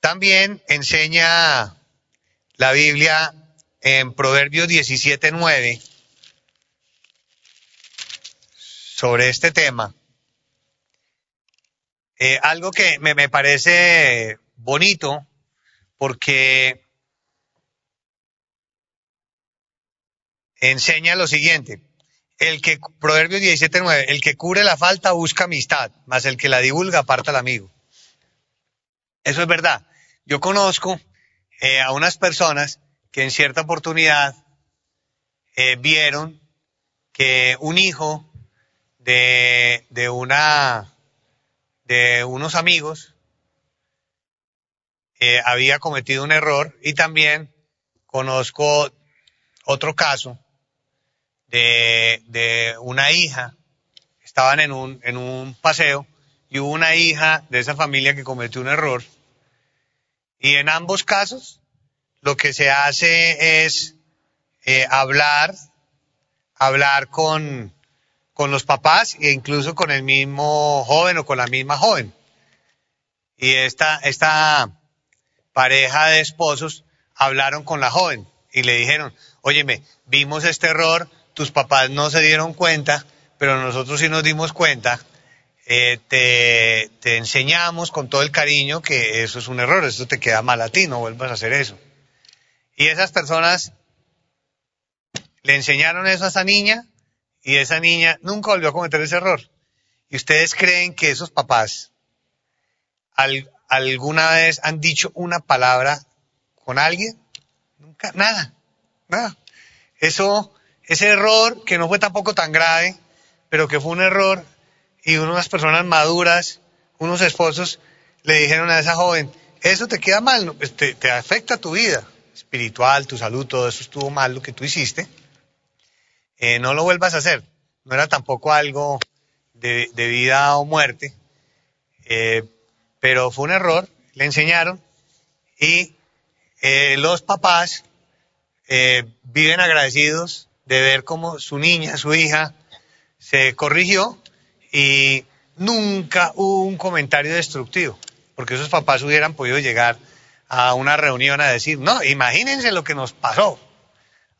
también 0.00 0.62
enseña 0.68 1.76
la 2.56 2.72
Biblia 2.72 3.34
en 3.80 4.14
Proverbios 4.14 4.68
17.9 4.68 5.82
sobre 8.96 9.28
este 9.28 9.52
tema. 9.52 9.94
Eh, 12.18 12.38
algo 12.42 12.70
que 12.70 12.98
me, 12.98 13.28
parece 13.28 14.38
bonito 14.56 15.26
porque 15.98 16.82
enseña 20.56 21.14
lo 21.14 21.26
siguiente. 21.26 21.82
El 22.38 22.62
que, 22.62 22.78
Proverbios 23.00 23.42
17.9, 23.42 24.06
el 24.08 24.20
que 24.22 24.36
cubre 24.36 24.64
la 24.64 24.78
falta 24.78 25.12
busca 25.12 25.44
amistad, 25.44 25.92
mas 26.06 26.24
el 26.24 26.38
que 26.38 26.48
la 26.48 26.60
divulga 26.60 27.00
aparta 27.00 27.32
al 27.32 27.36
amigo. 27.36 27.75
Eso 29.26 29.42
es 29.42 29.48
verdad. 29.48 29.84
Yo 30.24 30.38
conozco 30.38 31.00
eh, 31.60 31.80
a 31.80 31.90
unas 31.90 32.16
personas 32.16 32.78
que 33.10 33.24
en 33.24 33.32
cierta 33.32 33.62
oportunidad 33.62 34.36
eh, 35.56 35.74
vieron 35.74 36.40
que 37.12 37.56
un 37.58 37.76
hijo 37.76 38.32
de, 38.98 39.84
de, 39.90 40.08
una, 40.10 40.94
de 41.82 42.22
unos 42.22 42.54
amigos 42.54 43.16
eh, 45.18 45.40
había 45.44 45.80
cometido 45.80 46.22
un 46.22 46.30
error. 46.30 46.78
Y 46.80 46.94
también 46.94 47.52
conozco 48.06 48.92
otro 49.64 49.96
caso 49.96 50.38
de, 51.48 52.22
de 52.26 52.76
una 52.80 53.10
hija, 53.10 53.56
estaban 54.22 54.60
en 54.60 54.70
un, 54.70 55.00
en 55.02 55.16
un 55.16 55.56
paseo 55.56 56.06
y 56.48 56.60
hubo 56.60 56.70
una 56.70 56.94
hija 56.94 57.44
de 57.50 57.58
esa 57.58 57.74
familia 57.74 58.14
que 58.14 58.22
cometió 58.22 58.60
un 58.60 58.68
error 58.68 59.02
y 60.38 60.56
en 60.56 60.68
ambos 60.68 61.04
casos 61.04 61.60
lo 62.20 62.36
que 62.36 62.52
se 62.52 62.70
hace 62.70 63.64
es 63.64 63.94
eh, 64.64 64.86
hablar, 64.90 65.54
hablar 66.56 67.08
con, 67.08 67.72
con 68.34 68.50
los 68.50 68.64
papás 68.64 69.16
e 69.20 69.32
incluso 69.32 69.74
con 69.74 69.90
el 69.90 70.02
mismo 70.02 70.84
joven 70.84 71.18
o 71.18 71.26
con 71.26 71.38
la 71.38 71.46
misma 71.46 71.78
joven. 71.78 72.12
Y 73.36 73.52
esta, 73.52 73.98
esta 73.98 74.70
pareja 75.52 76.06
de 76.06 76.20
esposos 76.20 76.84
hablaron 77.14 77.64
con 77.64 77.80
la 77.80 77.90
joven 77.90 78.26
y 78.52 78.62
le 78.62 78.76
dijeron, 78.76 79.14
óyeme, 79.42 79.82
vimos 80.06 80.44
este 80.44 80.68
error, 80.68 81.08
tus 81.34 81.50
papás 81.50 81.90
no 81.90 82.10
se 82.10 82.20
dieron 82.20 82.54
cuenta, 82.54 83.04
pero 83.38 83.60
nosotros 83.60 84.00
sí 84.00 84.08
nos 84.08 84.22
dimos 84.22 84.52
cuenta, 84.52 84.98
eh, 85.68 85.98
te, 86.06 86.90
te 87.00 87.16
enseñamos 87.16 87.90
con 87.90 88.08
todo 88.08 88.22
el 88.22 88.30
cariño 88.30 88.82
que 88.82 89.24
eso 89.24 89.40
es 89.40 89.48
un 89.48 89.58
error, 89.58 89.84
eso 89.84 90.06
te 90.06 90.20
queda 90.20 90.40
mal 90.40 90.62
a 90.62 90.68
ti, 90.68 90.86
no 90.86 91.00
vuelvas 91.00 91.30
a 91.30 91.34
hacer 91.34 91.52
eso. 91.52 91.76
Y 92.76 92.86
esas 92.86 93.10
personas 93.10 93.72
le 95.42 95.56
enseñaron 95.56 96.06
eso 96.06 96.24
a 96.24 96.28
esa 96.28 96.44
niña 96.44 96.86
y 97.42 97.56
esa 97.56 97.80
niña 97.80 98.18
nunca 98.22 98.52
volvió 98.52 98.68
a 98.68 98.72
cometer 98.72 99.00
ese 99.00 99.16
error. 99.16 99.40
¿Y 100.08 100.16
ustedes 100.16 100.54
creen 100.54 100.94
que 100.94 101.10
esos 101.10 101.30
papás 101.30 101.90
alguna 103.68 104.30
vez 104.32 104.60
han 104.62 104.80
dicho 104.80 105.10
una 105.14 105.40
palabra 105.40 106.00
con 106.64 106.78
alguien? 106.78 107.18
Nunca, 107.78 108.12
nada, 108.14 108.54
nada. 109.08 109.36
Eso, 109.98 110.54
ese 110.84 111.08
error, 111.08 111.64
que 111.64 111.78
no 111.78 111.88
fue 111.88 111.98
tampoco 111.98 112.34
tan 112.34 112.52
grave, 112.52 112.96
pero 113.48 113.66
que 113.66 113.80
fue 113.80 113.92
un 113.92 114.02
error, 114.02 114.44
y 115.06 115.16
unas 115.18 115.48
personas 115.48 115.84
maduras, 115.84 116.60
unos 116.98 117.20
esposos, 117.20 117.78
le 118.24 118.40
dijeron 118.40 118.68
a 118.70 118.80
esa 118.80 118.96
joven, 118.96 119.30
eso 119.62 119.86
te 119.86 120.00
queda 120.00 120.20
mal, 120.20 120.52
pues 120.56 120.74
te, 120.74 120.96
afecta 121.12 121.58
tu 121.58 121.70
vida 121.70 122.04
espiritual, 122.34 123.06
tu 123.06 123.16
salud, 123.16 123.46
todo 123.46 123.68
eso 123.68 123.82
estuvo 123.82 124.10
mal 124.10 124.34
lo 124.34 124.42
que 124.42 124.52
tú 124.52 124.64
hiciste. 124.64 125.06
Eh, 126.38 126.58
no 126.58 126.74
lo 126.74 126.82
vuelvas 126.82 127.14
a 127.14 127.18
hacer. 127.18 127.44
No 127.84 127.94
era 127.94 128.08
tampoco 128.08 128.52
algo 128.52 128.98
de, 129.54 129.88
vida 129.94 130.56
o 130.56 130.64
muerte, 130.64 131.14
eh, 132.04 132.42
pero 132.98 133.30
fue 133.30 133.44
un 133.44 133.52
error, 133.52 133.88
le 134.14 134.24
enseñaron 134.24 134.82
y 135.60 135.94
eh, 136.62 136.96
los 136.98 137.22
papás 137.22 137.84
viven 139.22 139.60
agradecidos 139.60 140.48
de 140.64 140.80
ver 140.80 141.04
cómo 141.04 141.38
su 141.38 141.60
niña, 141.60 141.96
su 141.96 142.12
hija, 142.12 142.54
se 143.20 143.54
corrigió 143.54 144.20
y 144.72 145.24
nunca 145.56 146.32
hubo 146.34 146.64
un 146.64 146.76
comentario 146.76 147.34
destructivo, 147.34 147.98
porque 148.34 148.54
esos 148.54 148.68
papás 148.68 149.02
hubieran 149.02 149.34
podido 149.34 149.58
llegar 149.58 149.98
a 150.48 150.74
una 150.74 150.96
reunión 150.96 151.40
a 151.40 151.48
decir, 151.48 151.78
no, 151.78 152.02
imagínense 152.02 152.72
lo 152.72 152.84
que 152.84 152.94
nos 152.94 153.12
pasó. 153.12 153.58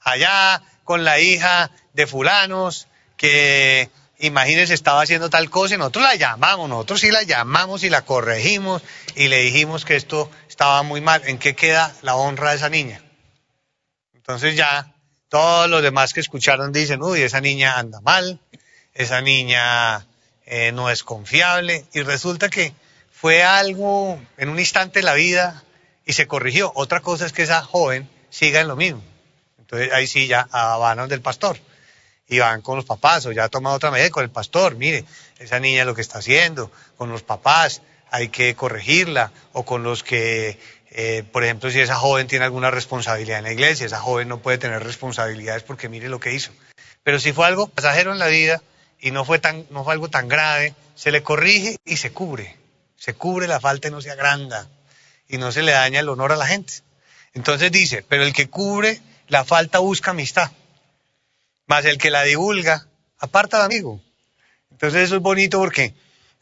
Allá 0.01 0.63
con 0.85 1.05
la 1.05 1.19
hija 1.19 1.71
de 1.95 2.07
fulanos, 2.07 2.87
que 3.17 3.91
imagínense 4.19 4.75
estaba 4.75 5.03
haciendo 5.03 5.31
tal 5.31 5.51
cosa 5.51 5.75
y 5.75 5.79
nosotros 5.79 6.05
la 6.05 6.15
llamamos, 6.15 6.69
nosotros 6.69 7.01
sí 7.01 7.11
la 7.11 7.23
llamamos 7.23 7.83
y 7.83 7.91
la 7.91 8.03
corregimos 8.03 8.83
y 9.15 9.29
le 9.29 9.39
dijimos 9.39 9.85
que 9.85 9.97
esto 9.97 10.31
estaba 10.49 10.83
muy 10.83 11.01
mal. 11.01 11.23
¿En 11.27 11.39
qué 11.39 11.57
queda 11.57 11.93
la 12.03 12.15
honra 12.15 12.51
de 12.51 12.57
esa 12.57 12.69
niña? 12.69 13.03
Entonces 14.15 14.55
ya 14.57 14.93
todos 15.29 15.69
los 15.69 15.83
demás 15.83 16.13
que 16.13 16.21
escucharon 16.21 16.73
dicen, 16.73 17.03
uy, 17.03 17.23
esa 17.23 17.41
niña 17.41 17.79
anda 17.79 18.01
mal, 18.01 18.39
esa 18.95 19.21
niña 19.21 20.07
eh, 20.47 20.73
no 20.73 20.91
es 20.91 21.03
confiable 21.03 21.85
y 21.93 22.03
resulta 22.03 22.49
que 22.49 22.73
fue 23.11 23.43
algo 23.43 24.21
en 24.37 24.49
un 24.49 24.59
instante 24.59 25.01
de 25.01 25.05
la 25.05 25.15
vida 25.15 25.65
y 26.05 26.13
se 26.13 26.27
corrigió. 26.27 26.71
Otra 26.75 27.01
cosa 27.01 27.27
es 27.27 27.33
que 27.33 27.43
esa 27.43 27.63
joven 27.63 28.09
siga 28.31 28.61
en 28.61 28.69
lo 28.69 28.77
mismo. 28.77 29.03
Entonces 29.59 29.93
ahí 29.93 30.07
sí 30.07 30.29
ya 30.29 30.49
manos 30.53 31.09
del 31.09 31.21
pastor. 31.21 31.59
Y 32.29 32.39
van 32.39 32.63
con 32.63 32.77
los 32.77 32.85
papás 32.85 33.27
o 33.27 33.33
ya 33.33 33.45
ha 33.45 33.49
tomado 33.49 33.77
otra 33.77 33.91
medida 33.91 34.11
con 34.11 34.23
el 34.23 34.31
pastor. 34.31 34.77
Mire, 34.77 35.05
esa 35.39 35.59
niña 35.61 35.85
lo 35.85 35.95
que 35.95 36.01
está 36.01 36.19
haciendo, 36.19 36.71
con 36.97 37.11
los 37.11 37.23
papás 37.23 37.83
hay 38.11 38.29
que 38.29 38.55
corregirla 38.55 39.33
o 39.53 39.65
con 39.65 39.83
los 39.83 40.03
que, 40.03 40.59
eh, 40.91 41.25
por 41.33 41.45
ejemplo, 41.45 41.71
si 41.71 41.81
esa 41.81 41.97
joven 41.97 42.27
tiene 42.27 42.45
alguna 42.45 42.71
responsabilidad 42.71 43.39
en 43.39 43.45
la 43.45 43.53
iglesia, 43.53 43.87
esa 43.87 44.01
joven 44.01 44.29
no 44.29 44.39
puede 44.39 44.59
tener 44.59 44.83
responsabilidades 44.83 45.63
porque 45.65 45.89
mire 45.89 46.09
lo 46.09 46.21
que 46.21 46.33
hizo. 46.33 46.53
Pero 47.03 47.19
si 47.19 47.33
fue 47.33 47.47
algo 47.47 47.69
pasajero 47.69 48.13
en 48.13 48.19
la 48.19 48.27
vida 48.27 48.63
y 49.01 49.11
no 49.11 49.25
fue, 49.25 49.39
tan, 49.39 49.67
algo 49.87 50.09
tan 50.09 50.29
grave, 50.29 50.75
se 50.95 51.11
le 51.11 51.23
corrige 51.23 51.77
y 51.85 51.97
se 51.97 52.13
cubre. 52.13 52.57
Se 52.97 53.15
cubre 53.15 53.47
la 53.47 53.61
falta 53.61 53.89
y 53.89 53.91
no 53.91 54.01
se 54.01 54.11
agranda 54.11 54.69
y 55.29 55.39
no 55.39 55.53
se 55.53 55.63
le 55.63 55.73
daña 55.73 56.01
el 56.01 56.09
honor 56.09 56.33
a 56.33 56.37
la 56.37 56.47
gente. 56.47 56.75
Entonces 57.35 57.71
dice, 57.71 58.05
pero 58.09 58.23
el 58.23 58.33
que 58.33 58.49
cubre 58.49 59.01
la 59.29 59.45
falta 59.45 59.81
busca 59.81 60.13
amistad, 60.13 60.51
más 61.67 61.85
el 61.85 61.99
que 61.99 62.11
la 62.11 62.23
divulga 62.23 62.87
aparta 63.19 63.59
de 63.59 63.65
amigo. 63.65 64.01
Entonces 64.71 65.03
eso 65.03 65.17
es 65.17 65.23
bonito 65.23 65.59
porque 65.59 65.95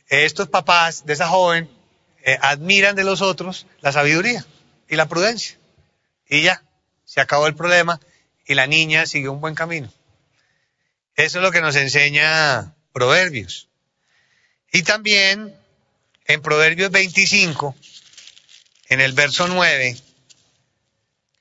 estos 0.08 0.48
papás 0.48 1.04
de 1.06 1.14
esa 1.14 1.28
joven 1.28 1.68
eh, 2.24 2.38
admiran 2.40 2.94
de 2.96 3.04
los 3.04 3.22
otros 3.22 3.66
la 3.80 3.92
sabiduría 3.92 4.44
y 4.88 4.96
la 4.96 5.08
prudencia. 5.08 5.58
Y 6.28 6.42
ya, 6.42 6.62
se 7.04 7.20
acabó 7.20 7.46
el 7.46 7.54
problema 7.54 8.00
y 8.46 8.54
la 8.54 8.66
niña 8.66 9.06
siguió 9.06 9.32
un 9.32 9.40
buen 9.40 9.54
camino. 9.54 9.92
Eso 11.16 11.38
es 11.38 11.42
lo 11.42 11.52
que 11.52 11.60
nos 11.60 11.76
enseña 11.76 12.74
Proverbios. 12.92 13.68
Y 14.72 14.82
también 14.82 15.54
en 16.26 16.42
Proverbios 16.42 16.90
25, 16.90 17.76
en 18.88 19.00
el 19.00 19.12
verso 19.12 19.46
9, 19.46 19.96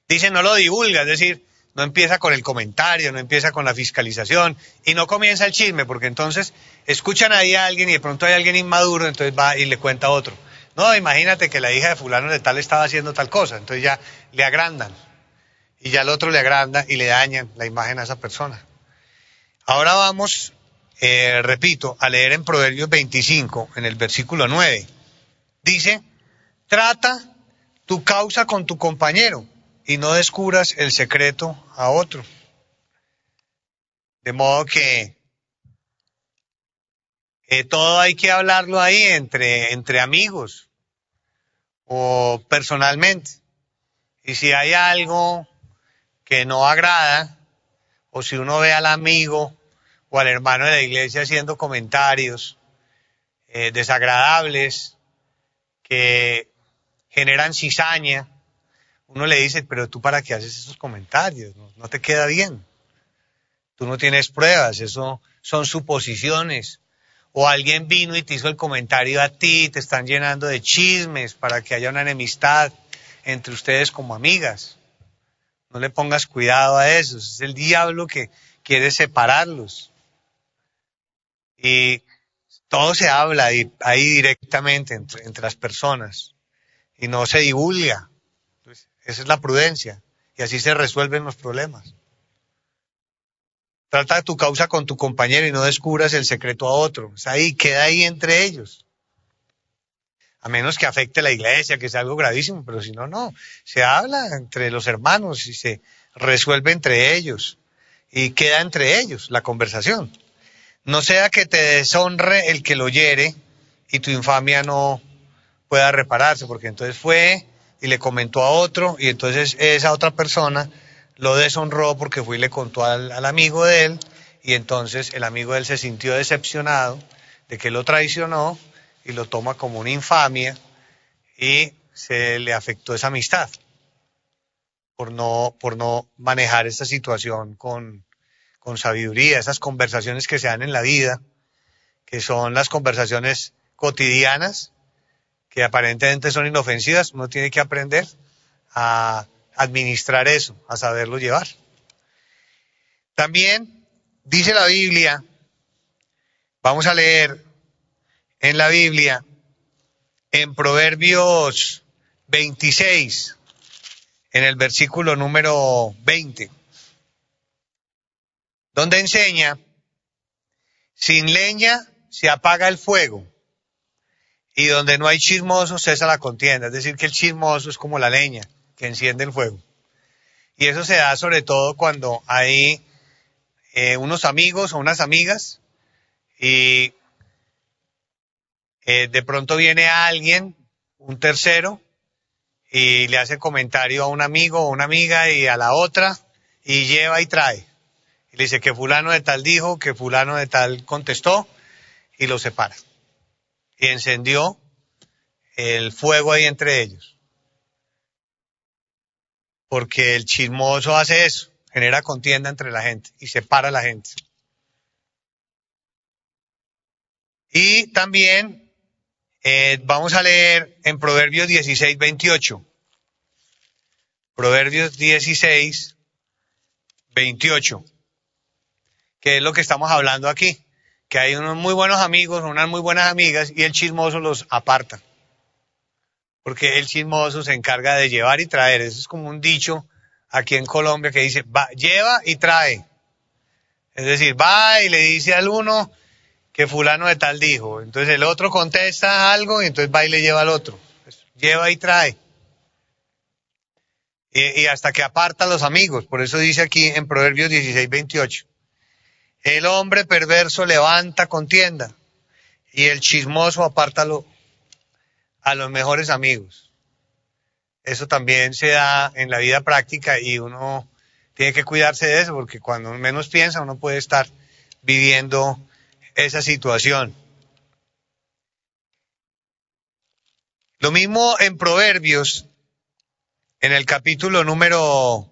dice 0.08 0.30
no 0.30 0.44
lo 0.44 0.54
divulga, 0.56 1.02
es 1.02 1.08
decir, 1.08 1.44
no 1.74 1.82
empieza 1.82 2.20
con 2.20 2.34
el 2.34 2.44
comentario, 2.44 3.12
no 3.12 3.18
empieza 3.18 3.52
con 3.52 3.66
la 3.66 3.74
fiscalización 3.74 4.58
y 4.86 4.94
no 4.94 5.08
comienza 5.08 5.46
el 5.46 5.52
chisme, 5.52 5.86
porque 5.86 6.06
entonces 6.06 6.54
escuchan 6.86 7.32
ahí 7.32 7.56
a 7.56 7.66
alguien 7.66 7.90
y 7.90 7.94
de 7.94 8.00
pronto 8.00 8.28
hay 8.28 8.34
alguien 8.34 8.56
inmaduro, 8.56 9.08
entonces 9.08 9.38
va 9.38 9.58
y 9.58 9.66
le 9.66 9.78
cuenta 9.78 10.08
a 10.08 10.12
otro. 10.12 10.36
No, 10.76 10.96
imagínate 10.96 11.50
que 11.50 11.60
la 11.60 11.72
hija 11.72 11.90
de 11.90 11.96
fulano 11.96 12.32
de 12.32 12.40
tal 12.40 12.58
estaba 12.58 12.84
haciendo 12.84 13.14
tal 13.14 13.30
cosa, 13.30 13.58
entonces 13.58 13.84
ya 13.84 14.00
le 14.32 14.44
agrandan 14.44 14.92
y 15.80 15.90
ya 15.90 16.02
el 16.02 16.10
otro 16.10 16.30
le 16.30 16.40
agranda 16.40 16.86
y 16.88 16.96
le 16.98 17.06
dañan 17.06 17.50
la 17.56 17.66
imagen 17.66 17.98
a 17.98 18.04
esa 18.04 18.18
persona. 18.18 18.64
Ahora 19.66 19.94
vamos, 19.94 20.54
eh, 21.00 21.42
repito, 21.42 21.96
a 22.00 22.10
leer 22.10 22.34
en 22.34 22.44
Proverbios 22.44 22.90
25, 22.90 23.70
en 23.76 23.86
el 23.86 23.96
versículo 23.96 24.48
9. 24.48 24.86
Dice, 25.62 26.02
trata 26.68 27.18
tu 27.86 28.04
causa 28.04 28.46
con 28.46 28.66
tu 28.66 28.78
compañero 28.78 29.46
y 29.86 29.98
no 29.98 30.14
descubras 30.14 30.76
el 30.78 30.92
secreto 30.92 31.56
a 31.76 31.90
otro. 31.90 32.26
De 34.22 34.34
modo 34.34 34.66
que 34.66 35.16
todo 37.70 38.00
hay 38.00 38.16
que 38.16 38.32
hablarlo 38.32 38.82
ahí 38.82 39.02
entre, 39.02 39.74
entre 39.74 40.00
amigos 40.00 40.70
o 41.86 42.44
personalmente. 42.50 43.32
Y 44.24 44.36
si 44.36 44.52
hay 44.52 44.74
algo 44.74 45.48
que 46.24 46.46
no 46.46 46.66
agrada, 46.66 47.38
o 48.14 48.22
si 48.22 48.38
uno 48.38 48.60
ve 48.60 48.72
al 48.72 48.86
amigo 48.86 49.54
o 50.10 50.20
al 50.20 50.28
hermano 50.28 50.66
de 50.66 50.72
la 50.72 50.82
iglesia 50.82 51.24
haciendo 51.24 51.58
comentarios 51.58 52.58
eh, 53.48 53.72
desagradables 53.72 54.98
que 55.82 56.48
generan 57.10 57.56
cizaña, 57.56 58.28
uno 59.08 59.26
le 59.26 59.38
dice, 59.38 59.64
pero 59.64 59.90
tú 59.90 60.00
para 60.00 60.22
qué 60.22 60.36
haces 60.36 60.58
esos 60.58 60.78
comentarios, 60.78 61.56
no, 61.56 61.90
te 61.90 62.00
queda 62.00 62.28
bien. 62.28 62.64
Tú 63.76 63.88
no 63.88 63.98
tienes 63.98 64.30
pruebas, 64.30 64.80
eso 64.80 65.20
son 65.42 65.66
suposiciones. 65.66 66.80
O 67.32 67.48
alguien 67.48 67.88
vino 67.88 68.16
y 68.16 68.22
te 68.22 68.36
hizo 68.36 68.48
el 68.48 68.56
comentario 68.56 69.22
a 69.22 69.30
ti, 69.30 69.70
te 69.70 69.80
están 69.80 70.06
llenando 70.06 70.46
de 70.46 70.62
chismes 70.62 71.34
para 71.34 71.64
que 71.64 71.74
haya 71.74 71.90
una 71.90 72.02
enemistad 72.02 72.72
entre 73.24 73.56
ustedes 73.56 73.90
como 73.92 74.14
amigas. 74.14 74.78
No 75.74 75.80
le 75.80 75.90
pongas 75.90 76.28
cuidado 76.28 76.78
a 76.78 76.90
eso, 76.92 77.18
es 77.18 77.42
el 77.42 77.56
diablo 77.56 78.06
que 78.06 78.30
quiere 78.62 78.92
separarlos. 78.92 79.92
Y 81.58 82.04
todo 82.68 82.94
se 82.94 83.10
habla 83.10 83.46
ahí, 83.46 84.04
directamente 84.04 84.94
entre, 84.94 85.42
las 85.42 85.56
personas 85.56 86.36
y 86.98 87.08
no 87.08 87.26
se 87.26 87.40
divulga. 87.40 88.10
Esa 89.04 89.22
es 89.24 89.28
la 89.28 89.42
prudencia. 89.42 90.04
Y 90.36 90.44
así 90.44 90.60
se 90.60 90.76
resuelven 90.76 91.24
los 91.24 91.36
problemas. 91.36 91.96
Trata 93.90 94.22
tu 94.22 94.38
causa 94.38 94.68
con 94.68 94.86
tu 94.86 94.96
compañero 94.96 95.48
y 95.48 95.52
no 95.52 95.64
descubras 95.64 96.14
el 96.14 96.26
secreto 96.26 96.68
a 96.68 96.74
otro. 96.74 97.14
Ahí, 97.26 97.56
queda 97.56 97.84
ahí 97.84 98.04
entre 98.04 98.44
ellos. 98.44 98.86
A 100.44 100.50
menos 100.50 100.78
que 100.78 100.86
afecte 100.86 101.22
la 101.22 101.32
iglesia, 101.32 101.78
que 101.78 101.88
sea 101.88 102.02
algo 102.02 102.18
gravísimo, 102.18 102.66
pero 102.66 102.82
si 102.82 102.92
no, 102.92 103.08
no. 103.08 103.34
Se 103.64 103.82
habla 103.84 104.28
entre 104.36 104.70
los 104.72 104.88
hermanos 104.88 105.48
y 105.48 105.54
se 105.54 105.82
resuelve 106.16 106.74
entre 106.74 107.16
ellos. 107.16 107.58
Y 108.12 108.32
queda 108.32 108.60
entre 108.60 109.00
ellos 109.00 109.32
la 109.32 109.42
conversación. 109.42 110.12
No 110.84 111.02
sea 111.02 111.30
que 111.30 111.46
te 111.46 111.58
deshonre 111.58 112.50
el 112.50 112.62
que 112.62 112.76
lo 112.76 112.84
oyere 112.84 113.34
y 113.90 114.00
tu 114.00 114.12
infamia 114.12 114.64
no 114.64 115.02
pueda 115.70 115.94
repararse, 115.94 116.46
porque 116.46 116.68
entonces 116.68 116.98
fue 116.98 117.48
y 117.82 117.88
le 117.88 118.00
comentó 118.00 118.44
a 118.44 118.50
otro 118.50 118.98
y 119.00 119.08
entonces 119.08 119.56
esa 119.60 119.94
otra 119.94 120.12
persona 120.12 120.70
lo 121.16 121.36
deshonró 121.36 121.96
porque 121.98 122.22
fue 122.22 122.38
y 122.38 122.40
le 122.40 122.50
contó 122.50 122.84
al, 122.84 123.26
amigo 123.26 123.66
de 123.66 123.86
él 123.86 124.00
y 124.42 124.56
entonces 124.56 125.14
el 125.14 125.24
amigo 125.24 125.54
de 125.54 125.60
él 125.60 125.66
se 125.66 125.78
sintió 125.78 126.14
decepcionado 126.14 127.00
de 127.48 127.58
que 127.58 127.72
lo 127.72 127.84
traicionó 127.86 128.58
y 129.06 129.12
lo 129.12 129.26
toma 129.26 129.56
como 129.56 129.80
una 129.80 129.90
infamia 129.90 130.58
y 131.38 131.74
se 131.94 132.40
le 132.40 132.54
afectó 132.54 132.96
esa 132.96 133.08
amistad 133.08 133.50
por 134.96 135.12
no, 135.12 135.56
por 135.60 135.78
no 135.78 136.10
manejar 136.18 136.68
esta 136.68 136.86
situación 136.86 137.56
con, 137.56 138.06
con 138.60 138.78
sabiduría, 138.78 139.40
esas 139.40 139.60
conversaciones 139.60 140.28
que 140.28 140.40
se 140.40 140.48
dan 140.48 140.62
en 140.62 140.72
la 140.72 140.82
vida, 140.82 141.22
que 142.06 142.22
son 142.22 142.54
las 142.54 142.70
conversaciones 142.70 143.54
cotidianas, 143.76 144.72
que 145.50 145.64
aparentemente 145.64 146.32
son 146.32 146.48
inofensivas, 146.48 147.12
uno 147.12 147.28
tiene 147.28 147.52
que 147.52 147.60
aprender 147.60 148.08
a 148.74 149.28
administrar 149.56 150.28
eso, 150.28 150.56
a 150.68 150.78
saberlo 150.78 151.18
llevar. 151.18 151.48
También 153.16 153.86
dice 154.24 154.54
la 154.54 154.66
Biblia, 154.66 155.24
vamos 156.62 156.88
a 156.88 156.94
leer 156.94 157.44
en 158.44 158.58
la 158.58 158.68
Biblia, 158.68 159.24
en 160.32 160.54
Proverbios 160.54 161.84
26, 162.28 163.38
en 164.34 164.44
el 164.44 164.58
versículo 164.58 165.16
número 165.16 165.96
20, 166.00 166.52
donde 168.74 169.00
enseña, 169.00 169.58
sin 170.94 171.34
leña 171.34 171.88
se 172.10 172.30
apaga 172.30 172.68
el 172.68 172.78
fuego 172.78 173.26
y 174.54 174.66
donde 174.66 174.98
no 174.98 175.08
hay 175.08 175.20
chismoso 175.20 175.80
cesa 175.80 176.06
la 176.06 176.18
contienda. 176.18 176.68
Es 176.68 176.74
decir, 176.74 176.98
que 176.98 177.06
el 177.06 177.14
chismoso 177.14 177.70
es 177.70 177.78
como 177.78 177.98
la 177.98 178.10
leña 178.10 178.42
que 178.76 178.88
enciende 178.88 179.24
el 179.24 179.32
fuego. 179.32 179.64
Y 180.58 180.68
eso 180.68 180.84
se 180.84 180.98
da 180.98 181.16
sobre 181.16 181.44
todo 181.44 181.78
cuando 181.78 182.22
hay 182.28 182.86
eh, 183.74 183.96
unos 183.96 184.26
amigos 184.26 184.74
o 184.74 184.80
unas 184.80 185.00
amigas 185.00 185.62
y 186.38 186.94
eh, 188.86 189.08
de 189.10 189.24
pronto 189.24 189.56
viene 189.56 189.88
alguien, 189.88 190.56
un 190.98 191.20
tercero, 191.20 191.82
y 192.72 193.08
le 193.08 193.20
hace 193.20 193.38
comentario 193.38 194.04
a 194.04 194.08
un 194.08 194.22
amigo 194.22 194.62
o 194.62 194.70
una 194.70 194.86
amiga 194.86 195.30
y 195.30 195.46
a 195.48 195.58
la 195.58 195.74
otra 195.74 196.18
y 196.64 196.86
lleva 196.86 197.22
y 197.22 197.28
trae. 197.28 197.66
Y 198.32 198.38
le 198.38 198.46
dice 198.46 198.60
que 198.60 198.74
fulano 198.74 199.12
de 199.12 199.22
tal 199.22 199.44
dijo, 199.44 199.78
que 199.78 199.94
fulano 199.94 200.36
de 200.36 200.48
tal 200.48 200.84
contestó 200.84 201.48
y 202.18 202.26
lo 202.26 202.40
separa. 202.40 202.76
Y 203.78 203.88
encendió 203.88 204.60
el 205.56 205.92
fuego 205.92 206.32
ahí 206.32 206.46
entre 206.46 206.82
ellos. 206.82 207.20
Porque 209.68 210.16
el 210.16 210.26
chismoso 210.26 210.98
hace 210.98 211.26
eso, 211.26 211.52
genera 211.72 212.02
contienda 212.02 212.50
entre 212.50 212.72
la 212.72 212.82
gente 212.82 213.12
y 213.20 213.28
separa 213.28 213.68
a 213.68 213.72
la 213.72 213.82
gente. 213.82 214.10
Y 217.52 217.92
también 217.94 218.63
eh, 219.44 219.80
vamos 219.84 220.14
a 220.14 220.24
leer 220.24 220.78
en 220.84 221.00
Proverbios 221.00 221.48
16, 221.48 221.98
28. 221.98 222.66
Proverbios 224.36 224.98
16, 224.98 225.96
28. 227.16 227.84
Que 229.20 229.38
es 229.38 229.44
lo 229.44 229.54
que 229.54 229.62
estamos 229.62 229.92
hablando 229.92 230.30
aquí 230.30 230.64
que 231.14 231.20
hay 231.20 231.36
unos 231.36 231.56
muy 231.56 231.76
buenos 231.76 232.00
amigos, 232.00 232.44
unas 232.44 232.68
muy 232.68 232.82
buenas 232.82 233.12
amigas 233.12 233.54
y 233.56 233.62
el 233.62 233.72
chismoso 233.72 234.20
los 234.20 234.48
aparta. 234.50 235.00
Porque 236.42 236.80
el 236.80 236.88
chismoso 236.88 237.44
se 237.44 237.54
encarga 237.54 237.94
de 237.98 238.10
llevar 238.10 238.42
y 238.42 238.48
traer. 238.48 238.82
Eso 238.82 238.98
es 238.98 239.08
como 239.08 239.30
un 239.30 239.40
dicho 239.40 239.88
aquí 240.28 240.56
en 240.56 240.66
Colombia 240.66 241.12
que 241.12 241.20
dice, 241.20 241.44
va, 241.44 241.70
lleva 241.76 242.22
y 242.26 242.38
trae. 242.38 242.84
Es 243.94 244.06
decir, 244.06 244.36
va 244.42 244.82
y 244.82 244.90
le 244.90 245.02
dice 245.02 245.36
al 245.36 245.50
uno 245.50 245.92
que 246.54 246.68
fulano 246.68 247.08
de 247.08 247.16
tal 247.16 247.40
dijo. 247.40 247.82
Entonces 247.82 248.14
el 248.14 248.24
otro 248.24 248.50
contesta 248.50 249.34
algo 249.34 249.62
y 249.62 249.66
entonces 249.66 249.94
va 249.94 250.06
y 250.06 250.10
le 250.10 250.22
lleva 250.22 250.42
al 250.42 250.50
otro. 250.50 250.80
lleva 251.36 251.70
y 251.72 251.78
trae. 251.78 252.16
Y, 254.32 254.62
y, 254.62 254.66
hasta 254.68 254.92
que 254.92 255.04
aparta 255.04 255.44
a 255.44 255.48
los 255.48 255.64
amigos. 255.64 256.06
Por 256.06 256.22
eso 256.22 256.38
dice 256.38 256.62
aquí 256.62 256.88
en 256.88 257.08
Proverbios 257.08 257.50
16, 257.50 257.90
28. 257.90 258.46
El 259.42 259.66
hombre 259.66 260.06
perverso 260.06 260.66
levanta 260.66 261.28
contienda 261.28 261.94
y 262.72 262.86
el 262.86 263.00
chismoso 263.02 263.64
apártalo 263.64 264.26
a 265.42 265.56
los 265.56 265.70
mejores 265.70 266.10
amigos. 266.10 266.72
Eso 267.84 268.08
también 268.08 268.54
se 268.54 268.70
da 268.70 269.12
en 269.16 269.30
la 269.30 269.40
vida 269.40 269.62
práctica 269.62 270.20
y 270.20 270.40
uno 270.40 270.88
tiene 271.34 271.54
que 271.54 271.66
cuidarse 271.66 272.08
de 272.08 272.22
eso 272.22 272.34
porque 272.34 272.60
cuando 272.60 272.94
menos 272.94 273.28
piensa 273.28 273.62
uno 273.62 273.78
puede 273.78 273.98
estar 273.98 274.28
viviendo 274.82 275.60
esa 276.16 276.42
situación. 276.42 277.16
Lo 280.80 280.92
mismo 280.92 281.36
en 281.40 281.58
Proverbios, 281.58 282.46
en 283.62 283.72
el 283.72 283.86
capítulo 283.86 284.44
número 284.44 285.32